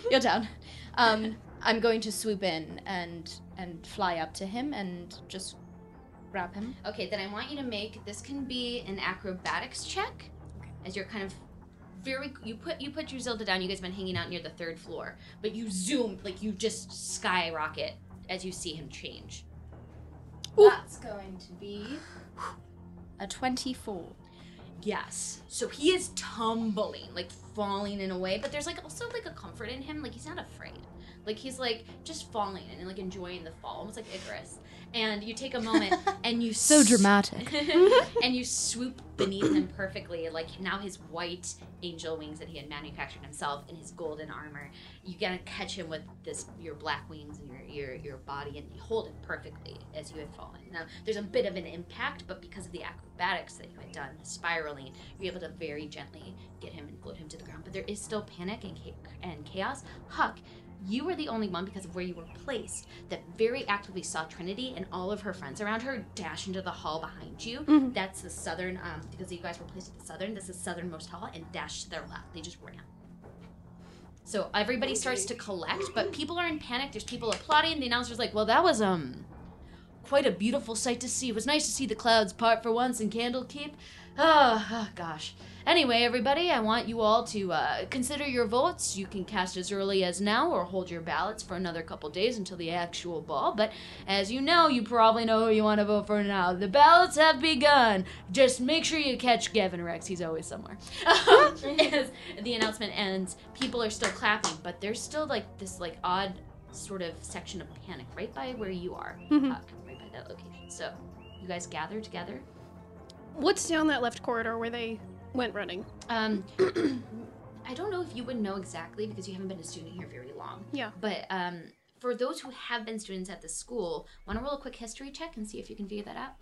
you're 0.10 0.20
down. 0.20 0.46
Um, 0.96 1.36
I'm 1.60 1.80
going 1.80 2.00
to 2.02 2.12
swoop 2.12 2.42
in 2.42 2.80
and 2.86 3.32
and 3.58 3.84
fly 3.86 4.18
up 4.18 4.32
to 4.34 4.46
him 4.46 4.72
and 4.72 5.16
just 5.28 5.56
grab 6.30 6.54
him. 6.54 6.74
Okay, 6.86 7.08
then 7.10 7.20
I 7.20 7.32
want 7.32 7.50
you 7.50 7.56
to 7.56 7.64
make 7.64 8.04
this 8.04 8.20
can 8.20 8.44
be 8.44 8.84
an 8.86 8.98
acrobatics 9.00 9.84
check, 9.84 10.30
as 10.84 10.94
you're 10.94 11.04
kind 11.04 11.24
of 11.24 11.34
very 12.04 12.32
you 12.44 12.56
put 12.56 12.80
you 12.80 12.90
put 12.90 13.10
your 13.12 13.20
Zilda 13.20 13.44
down. 13.44 13.62
You 13.62 13.68
guys 13.68 13.78
have 13.78 13.82
been 13.82 13.92
hanging 13.92 14.16
out 14.16 14.28
near 14.28 14.40
the 14.40 14.50
third 14.50 14.78
floor, 14.78 15.16
but 15.42 15.54
you 15.54 15.70
zoom 15.70 16.18
like 16.22 16.42
you 16.42 16.52
just 16.52 17.14
skyrocket 17.14 17.94
as 18.28 18.44
you 18.44 18.52
see 18.52 18.74
him 18.74 18.88
change. 18.88 19.44
That's 20.56 20.98
going 20.98 21.36
to 21.38 21.52
be 21.54 21.98
a 23.18 23.26
24. 23.26 24.04
Yes. 24.82 25.40
So 25.48 25.68
he 25.68 25.90
is 25.90 26.10
tumbling, 26.14 27.08
like 27.14 27.30
falling 27.54 28.00
in 28.00 28.10
a 28.10 28.18
way, 28.18 28.38
but 28.40 28.52
there's 28.52 28.66
like 28.66 28.82
also 28.84 29.08
like 29.08 29.26
a 29.26 29.30
comfort 29.30 29.68
in 29.68 29.82
him. 29.82 30.02
Like 30.02 30.12
he's 30.12 30.26
not 30.26 30.38
afraid. 30.38 30.78
Like 31.26 31.36
he's 31.36 31.58
like 31.58 31.84
just 32.04 32.30
falling 32.32 32.64
and 32.78 32.86
like 32.86 32.98
enjoying 32.98 33.44
the 33.44 33.52
fall, 33.62 33.76
almost 33.78 33.96
like 33.96 34.06
Icarus. 34.14 34.58
And 34.92 35.24
you 35.24 35.34
take 35.34 35.54
a 35.54 35.60
moment 35.60 35.92
and 36.24 36.40
you 36.42 36.52
So 36.52 36.78
s- 36.80 36.88
dramatic. 36.88 37.52
and 38.22 38.34
you 38.34 38.44
swoop 38.44 39.00
beneath 39.16 39.52
him 39.52 39.66
perfectly. 39.76 40.28
Like 40.28 40.60
now 40.60 40.78
his 40.78 40.96
white 41.10 41.52
angel 41.82 42.16
wings 42.16 42.38
that 42.38 42.48
he 42.48 42.58
had 42.58 42.68
manufactured 42.68 43.22
himself 43.22 43.64
in 43.68 43.74
his 43.76 43.90
golden 43.90 44.30
armor. 44.30 44.70
You 45.04 45.16
gotta 45.18 45.38
catch 45.38 45.74
him 45.76 45.88
with 45.88 46.02
this 46.22 46.46
your 46.60 46.74
black 46.74 47.08
wings 47.10 47.38
and 47.40 47.48
your 47.50 47.62
your 47.62 47.94
your 47.96 48.16
body 48.18 48.58
and 48.58 48.66
you 48.72 48.80
hold 48.80 49.08
him 49.08 49.14
perfectly 49.22 49.76
as 49.96 50.12
you 50.12 50.18
had 50.18 50.32
fallen. 50.34 50.60
Now 50.72 50.82
there's 51.04 51.16
a 51.16 51.22
bit 51.22 51.46
of 51.46 51.56
an 51.56 51.66
impact, 51.66 52.24
but 52.28 52.40
because 52.40 52.66
of 52.66 52.72
the 52.72 52.82
acrobatics 52.84 53.54
that 53.54 53.70
you 53.72 53.78
had 53.80 53.90
done, 53.92 54.10
the 54.22 54.26
spiraling, 54.28 54.92
you're 55.18 55.32
able 55.32 55.40
to 55.40 55.48
very 55.48 55.86
gently 55.86 56.36
get 56.60 56.72
him 56.72 56.86
and 56.86 57.00
float 57.02 57.16
him 57.16 57.28
to 57.28 57.36
the 57.36 57.44
ground. 57.44 57.62
But 57.64 57.72
there 57.72 57.84
is 57.88 58.00
still 58.00 58.22
panic 58.22 58.62
and 58.64 58.78
and 59.22 59.44
chaos. 59.44 59.82
Huck, 60.08 60.38
you 60.86 61.04
were 61.04 61.14
the 61.14 61.28
only 61.28 61.48
one 61.48 61.64
because 61.64 61.84
of 61.84 61.94
where 61.94 62.04
you 62.04 62.14
were 62.14 62.26
placed 62.44 62.88
that 63.08 63.20
very 63.36 63.66
actively 63.68 64.02
saw 64.02 64.24
Trinity 64.24 64.74
and 64.76 64.86
all 64.92 65.10
of 65.10 65.20
her 65.20 65.32
friends 65.32 65.60
around 65.60 65.82
her 65.82 66.04
dash 66.14 66.46
into 66.46 66.62
the 66.62 66.70
hall 66.70 67.00
behind 67.00 67.44
you. 67.44 67.92
That's 67.94 68.20
the 68.22 68.30
southern, 68.30 68.76
um, 68.78 69.00
because 69.10 69.32
you 69.32 69.38
guys 69.38 69.58
were 69.58 69.66
placed 69.66 69.92
at 69.92 70.00
the 70.00 70.06
southern. 70.06 70.34
That's 70.34 70.48
the 70.48 70.54
southernmost 70.54 71.08
hall, 71.08 71.30
and 71.34 71.50
dash 71.52 71.84
to 71.84 71.90
their 71.90 72.04
left. 72.10 72.32
They 72.34 72.40
just 72.40 72.58
ran. 72.62 72.80
So 74.24 74.48
everybody 74.54 74.94
starts 74.94 75.24
to 75.26 75.34
collect, 75.34 75.84
but 75.94 76.12
people 76.12 76.38
are 76.38 76.46
in 76.46 76.58
panic. 76.58 76.92
There's 76.92 77.04
people 77.04 77.30
applauding. 77.30 77.80
The 77.80 77.86
announcer's 77.86 78.18
like, 78.18 78.34
"Well, 78.34 78.46
that 78.46 78.64
was 78.64 78.80
um, 78.80 79.26
quite 80.02 80.26
a 80.26 80.30
beautiful 80.30 80.74
sight 80.74 81.00
to 81.00 81.08
see. 81.08 81.28
It 81.28 81.34
was 81.34 81.46
nice 81.46 81.66
to 81.66 81.72
see 81.72 81.86
the 81.86 81.94
clouds 81.94 82.32
part 82.32 82.62
for 82.62 82.72
once 82.72 83.00
and 83.00 83.10
Candlekeep." 83.10 83.72
Oh, 84.16 84.66
oh, 84.70 84.88
gosh. 84.94 85.34
Anyway, 85.66 86.02
everybody, 86.02 86.50
I 86.50 86.60
want 86.60 86.86
you 86.86 87.00
all 87.00 87.24
to 87.24 87.52
uh, 87.52 87.86
consider 87.86 88.26
your 88.26 88.46
votes. 88.46 88.96
You 88.96 89.06
can 89.06 89.24
cast 89.24 89.56
as 89.56 89.72
early 89.72 90.04
as 90.04 90.20
now 90.20 90.50
or 90.50 90.64
hold 90.64 90.90
your 90.90 91.00
ballots 91.00 91.42
for 91.42 91.56
another 91.56 91.82
couple 91.82 92.10
days 92.10 92.36
until 92.36 92.58
the 92.58 92.70
actual 92.70 93.22
ball. 93.22 93.54
But 93.56 93.72
as 94.06 94.30
you 94.30 94.40
know, 94.42 94.68
you 94.68 94.82
probably 94.82 95.24
know 95.24 95.46
who 95.46 95.50
you 95.52 95.64
want 95.64 95.78
to 95.80 95.86
vote 95.86 96.06
for 96.06 96.22
now. 96.22 96.52
The 96.52 96.68
ballots 96.68 97.16
have 97.16 97.40
begun. 97.40 98.04
Just 98.30 98.60
make 98.60 98.84
sure 98.84 98.98
you 98.98 99.16
catch 99.16 99.52
Gavin 99.54 99.82
Rex. 99.82 100.06
He's 100.06 100.20
always 100.22 100.46
somewhere. 100.46 100.76
As 101.06 102.10
the 102.42 102.54
announcement 102.54 102.92
ends, 102.96 103.36
people 103.58 103.82
are 103.82 103.90
still 103.90 104.10
clapping, 104.10 104.58
but 104.62 104.80
there's 104.82 105.00
still 105.00 105.26
like 105.26 105.58
this 105.58 105.80
like 105.80 105.96
odd 106.04 106.34
sort 106.72 107.02
of 107.02 107.14
section 107.22 107.60
of 107.62 107.68
panic 107.86 108.06
right 108.16 108.32
by 108.34 108.52
where 108.52 108.70
you 108.70 108.94
are, 108.94 109.16
Huck, 109.30 109.64
right 109.86 109.98
by 109.98 110.08
that 110.12 110.28
location. 110.28 110.68
So 110.68 110.92
you 111.40 111.48
guys 111.48 111.66
gather 111.66 112.00
together. 112.00 112.40
What's 113.36 113.68
down 113.68 113.86
that 113.88 114.02
left 114.02 114.22
corridor 114.22 114.58
where 114.58 114.70
they 114.70 115.00
went 115.32 115.54
running? 115.54 115.84
Um, 116.08 116.44
I 117.66 117.74
don't 117.74 117.90
know 117.90 118.00
if 118.00 118.14
you 118.14 118.24
would 118.24 118.40
know 118.40 118.56
exactly 118.56 119.06
because 119.06 119.26
you 119.26 119.34
haven't 119.34 119.48
been 119.48 119.58
a 119.58 119.64
student 119.64 119.94
here 119.94 120.06
very 120.06 120.32
long. 120.36 120.64
Yeah. 120.72 120.90
But 121.00 121.26
um, 121.30 121.64
for 121.98 122.14
those 122.14 122.40
who 122.40 122.50
have 122.50 122.84
been 122.84 122.98
students 122.98 123.30
at 123.30 123.42
the 123.42 123.48
school, 123.48 124.06
want 124.26 124.38
to 124.38 124.44
roll 124.44 124.54
a 124.54 124.60
quick 124.60 124.76
history 124.76 125.10
check 125.10 125.36
and 125.36 125.48
see 125.48 125.58
if 125.58 125.68
you 125.68 125.76
can 125.76 125.88
figure 125.88 126.04
that 126.04 126.16
out? 126.16 126.32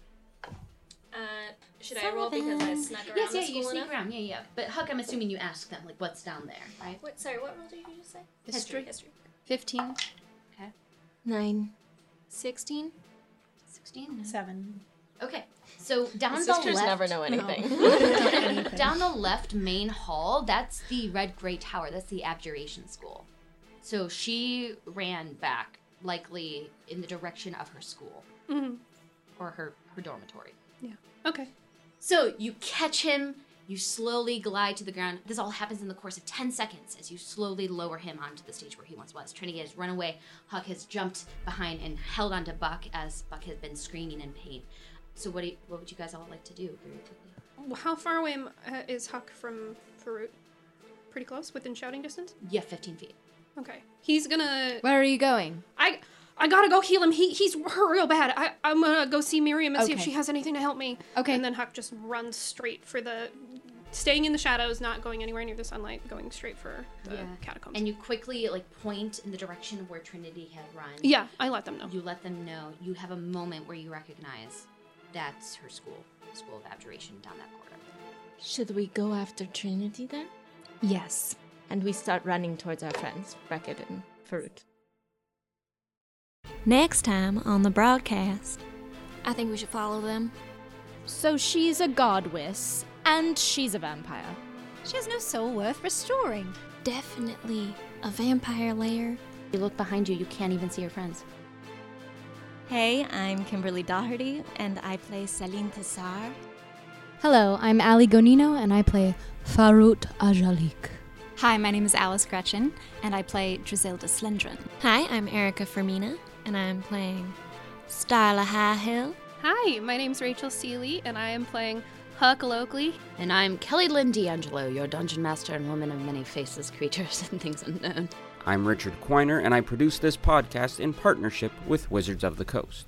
Uh, 1.15 1.53
should 1.81 1.99
I 1.99 2.13
roll 2.15 2.31
because 2.31 2.63
I 2.63 2.75
snuck 2.75 3.07
around 3.09 3.17
yes, 3.17 3.33
the 3.33 3.39
yeah, 3.39 3.45
school 3.45 3.57
you 3.57 3.63
sneak 3.65 3.77
enough? 3.77 3.91
around. 3.91 4.13
Yeah, 4.13 4.19
yeah. 4.21 4.41
But 4.55 4.69
Huck, 4.69 4.89
I'm 4.91 4.99
assuming 4.99 5.29
you 5.29 5.37
asked 5.37 5.71
them 5.71 5.83
like 5.85 5.97
what's 5.99 6.23
down 6.23 6.47
there, 6.47 6.57
right? 6.81 6.99
Wait, 7.03 7.21
sorry, 7.21 7.37
what 7.39 7.57
roll 7.59 7.69
did 7.69 7.81
you 7.81 7.97
just 7.99 8.13
say? 8.13 8.21
History. 8.47 8.85
History. 8.85 9.11
15. 9.45 9.81
Okay. 9.81 10.71
Nine. 11.27 11.71
16. 12.29 12.93
16. 13.67 14.25
Seven. 14.25 14.81
Okay. 15.23 15.45
So 15.83 16.07
down 16.17 16.37
the 16.37 16.43
Sisters 16.43 16.77
left, 16.77 16.87
never 16.87 17.09
know 17.09 17.23
anything. 17.23 17.69
down 18.77 18.99
the 18.99 19.09
left 19.09 19.53
main 19.55 19.89
hall, 19.89 20.43
that's 20.43 20.81
the 20.89 21.09
Red 21.11 21.37
Gray 21.37 21.57
Tower. 21.57 21.91
That's 21.91 22.07
the 22.09 22.23
abjuration 22.25 22.89
school. 22.89 23.27
So 23.81 24.09
she 24.09 24.75
ran 24.87 25.33
back, 25.35 25.81
likely 26.03 26.71
in 26.89 27.01
the 27.01 27.07
direction 27.07 27.55
of 27.57 27.69
her 27.71 27.81
school 27.81 28.23
Mhm. 28.49 28.77
or 29.39 29.51
her 29.51 29.75
her 29.97 30.01
dormitory. 30.03 30.55
Yeah. 30.81 30.93
Okay. 31.27 31.49
So 31.99 32.35
you 32.39 32.55
catch 32.61 33.03
him, 33.03 33.35
you 33.67 33.77
slowly 33.77 34.39
glide 34.39 34.77
to 34.79 34.85
the 34.85 34.93
ground. 34.93 35.21
This 35.27 35.39
all 35.39 35.51
happens 35.51 35.83
in 35.83 35.89
the 35.89 35.95
course 35.95 36.17
of 36.17 36.25
10 36.27 36.51
seconds 36.51 36.97
as 36.99 37.11
you 37.11 37.19
slowly 37.19 37.69
lower 37.69 37.99
him 37.99 38.19
onto 38.21 38.43
the 38.45 38.53
stage 38.53 38.77
where 38.79 38.87
he 38.87 38.95
once 38.95 39.15
was. 39.15 39.33
Trinity 39.33 39.59
has 39.59 39.77
run 39.77 39.89
away. 39.91 40.19
Huck 40.47 40.67
has 40.67 40.85
jumped 40.85 41.25
behind 41.45 41.81
and 41.81 41.99
held 41.99 42.33
onto 42.33 42.53
Buck 42.53 42.85
as 42.93 43.23
Buck 43.23 43.45
has 43.45 43.57
been 43.59 43.77
screaming 43.77 44.21
in 44.21 44.33
pain. 44.33 44.63
So 45.15 45.31
what 45.31 45.43
do 45.43 45.49
you, 45.49 45.57
what 45.69 45.81
would 45.81 45.91
you 45.91 45.97
guys 45.97 46.15
all 46.15 46.27
like 46.31 46.45
to 46.45 46.55
do 46.55 46.71
very 46.85 46.99
quickly? 46.99 47.77
How 47.83 47.95
far 47.95 48.17
away 48.17 48.33
am- 48.33 48.51
uh, 48.67 48.83
is 48.89 49.07
Huck 49.09 49.31
from 49.31 49.77
Farut? 50.05 50.29
Pretty 51.11 51.25
close, 51.27 51.53
within 51.55 51.75
shouting 51.75 52.03
distance. 52.03 52.35
Yeah, 52.51 52.63
15 52.63 52.97
feet. 52.97 53.15
Okay. 53.59 53.83
He's 54.01 54.27
gonna. 54.27 54.79
Where 54.81 54.99
are 54.99 55.05
you 55.05 55.19
going? 55.19 55.63
I 55.77 56.01
I 56.39 56.49
gotta 56.49 56.71
go 56.71 56.81
heal 56.81 57.03
him. 57.03 57.13
He 57.13 57.31
he's 57.33 57.55
hurt 57.55 57.93
real 57.93 58.07
bad. 58.07 58.33
I 58.37 58.53
I'm 58.65 58.81
gonna 58.83 59.07
go 59.07 59.21
see 59.21 59.39
Miriam 59.41 59.77
and 59.77 59.85
see 59.85 59.93
if 59.93 60.01
she 60.01 60.13
has 60.13 60.29
anything 60.31 60.55
to 60.55 60.61
help 60.61 60.79
me. 60.79 60.97
Okay. 61.19 61.35
And 61.35 61.45
then 61.45 61.53
Huck 61.55 61.75
just 61.75 61.93
runs 62.03 62.35
straight 62.35 62.83
for 62.85 63.03
the, 63.03 63.29
staying 63.91 64.25
in 64.25 64.33
the 64.33 64.39
shadows, 64.39 64.81
not 64.81 65.03
going 65.03 65.23
anywhere 65.23 65.45
near 65.45 65.55
the 65.55 65.65
sunlight, 65.65 66.01
going 66.09 66.31
straight 66.31 66.57
for 66.57 66.87
the 67.05 67.17
Yeah. 67.17 67.27
catacombs. 67.43 67.77
And 67.79 67.87
you 67.87 67.93
quickly 67.95 68.49
like 68.49 68.65
point 68.83 69.19
in 69.23 69.31
the 69.31 69.37
direction 69.37 69.79
of 69.81 69.91
where 69.91 70.01
Trinity 70.01 70.51
had 70.55 70.65
run. 70.75 70.89
yeah, 71.03 71.27
I 71.39 71.51
let 71.51 71.67
them 71.67 71.77
know. 71.77 71.89
You 71.93 72.01
let 72.01 72.23
them 72.23 72.47
know. 72.47 72.73
You 72.81 72.95
have 72.95 73.11
a 73.11 73.17
moment 73.17 73.69
where 73.69 73.77
you 73.77 73.93
recognize 73.93 74.67
that's 75.13 75.55
her 75.57 75.69
school, 75.69 76.05
School 76.33 76.57
of 76.57 76.73
Abjuration 76.73 77.17
down 77.23 77.35
that 77.39 77.51
corridor. 77.53 77.77
Should 78.41 78.75
we 78.75 78.87
go 78.89 79.13
after 79.13 79.47
Trinity 79.47 80.07
then? 80.07 80.27
Yes. 80.81 81.37
And 81.71 81.83
we 81.83 81.93
start 81.93 82.25
running 82.25 82.57
towards 82.57 82.83
our 82.83 82.91
friends, 82.93 83.37
Beckett 83.49 83.79
and 83.89 84.03
Farut. 84.31 84.65
Next 86.65 87.03
time 87.03 87.39
on 87.45 87.63
the 87.63 87.71
broadcast. 87.71 88.61
I 89.25 89.33
think 89.33 89.51
we 89.51 89.57
should 89.57 89.69
follow 89.69 90.01
them. 90.01 90.33
So 91.07 91.37
she's 91.37 91.81
a 91.81 91.89
godwess, 91.89 92.85
and 93.05 93.39
she's 93.39 93.75
a 93.75 93.79
vampire. 93.79 94.37
She 94.85 94.97
has 94.97 95.09
no 95.09 95.19
soul 95.19 95.53
worth 95.53 95.83
restoring. 95.83 96.53
Definitely 96.85 97.75
a 98.03 98.11
vampire 98.11 98.75
lair. 98.75 99.17
You 99.53 99.59
look 99.59 99.77
behind 99.77 100.09
you, 100.09 100.17
you 100.17 100.27
can't 100.27 100.53
even 100.53 100.71
see 100.71 100.83
your 100.83 100.91
friends. 100.91 101.25
Hey, 102.69 103.05
I'm 103.05 103.45
Kimberly 103.45 103.83
Doherty, 103.83 104.43
and 104.57 104.81
I 104.83 104.97
play 104.97 105.27
Celine 105.27 105.71
Tassar. 105.71 106.33
Hello, 107.21 107.59
I'm 107.61 107.81
Ali 107.81 108.07
Gonino, 108.07 108.59
and 108.59 108.73
I 108.73 108.83
play 108.83 109.15
Farut 109.45 110.07
Ajalik. 110.19 110.91
Hi, 111.37 111.59
my 111.59 111.71
name 111.71 111.85
is 111.85 111.95
Alice 111.95 112.25
Gretchen, 112.25 112.73
and 113.03 113.15
I 113.15 113.23
play 113.23 113.59
Drizilda 113.59 114.05
Slendron. 114.05 114.57
Hi, 114.81 115.03
I'm 115.15 115.29
Erica 115.29 115.67
Fermina, 115.67 116.17
and 116.47 116.57
I'm 116.57 116.83
playing 116.83 117.33
Starla 117.89 118.45
Highhill. 118.45 119.15
Hi, 119.43 119.81
my 119.81 119.97
name's 119.97 120.23
Rachel 120.23 120.49
Seeley, 120.49 121.03
and 121.05 121.19
I 121.19 121.29
am 121.31 121.45
playing 121.45 121.83
Huck 122.17 122.41
Lokley. 122.41 122.95
And 123.19 123.33
I'm 123.33 123.59
Kelly 123.59 123.89
Lynn 123.89 124.13
D'Angelo, 124.13 124.69
your 124.69 124.87
dungeon 124.87 125.21
master 125.21 125.55
and 125.55 125.69
woman 125.69 125.91
of 125.91 126.01
many 126.01 126.25
faces, 126.25 126.71
creatures, 126.71 127.29
and 127.33 127.41
things 127.41 127.63
unknown. 127.63 128.09
I'm 128.45 128.67
Richard 128.67 129.01
Quiner, 129.01 129.41
and 129.43 129.55
I 129.55 129.61
produce 129.61 130.01
this 130.01 130.17
podcast 130.17 130.81
in 130.81 130.95
partnership 130.95 131.53
with 131.67 131.91
Wizards 131.93 132.25
of 132.25 132.39
the 132.39 132.45
Coast. 132.45 132.87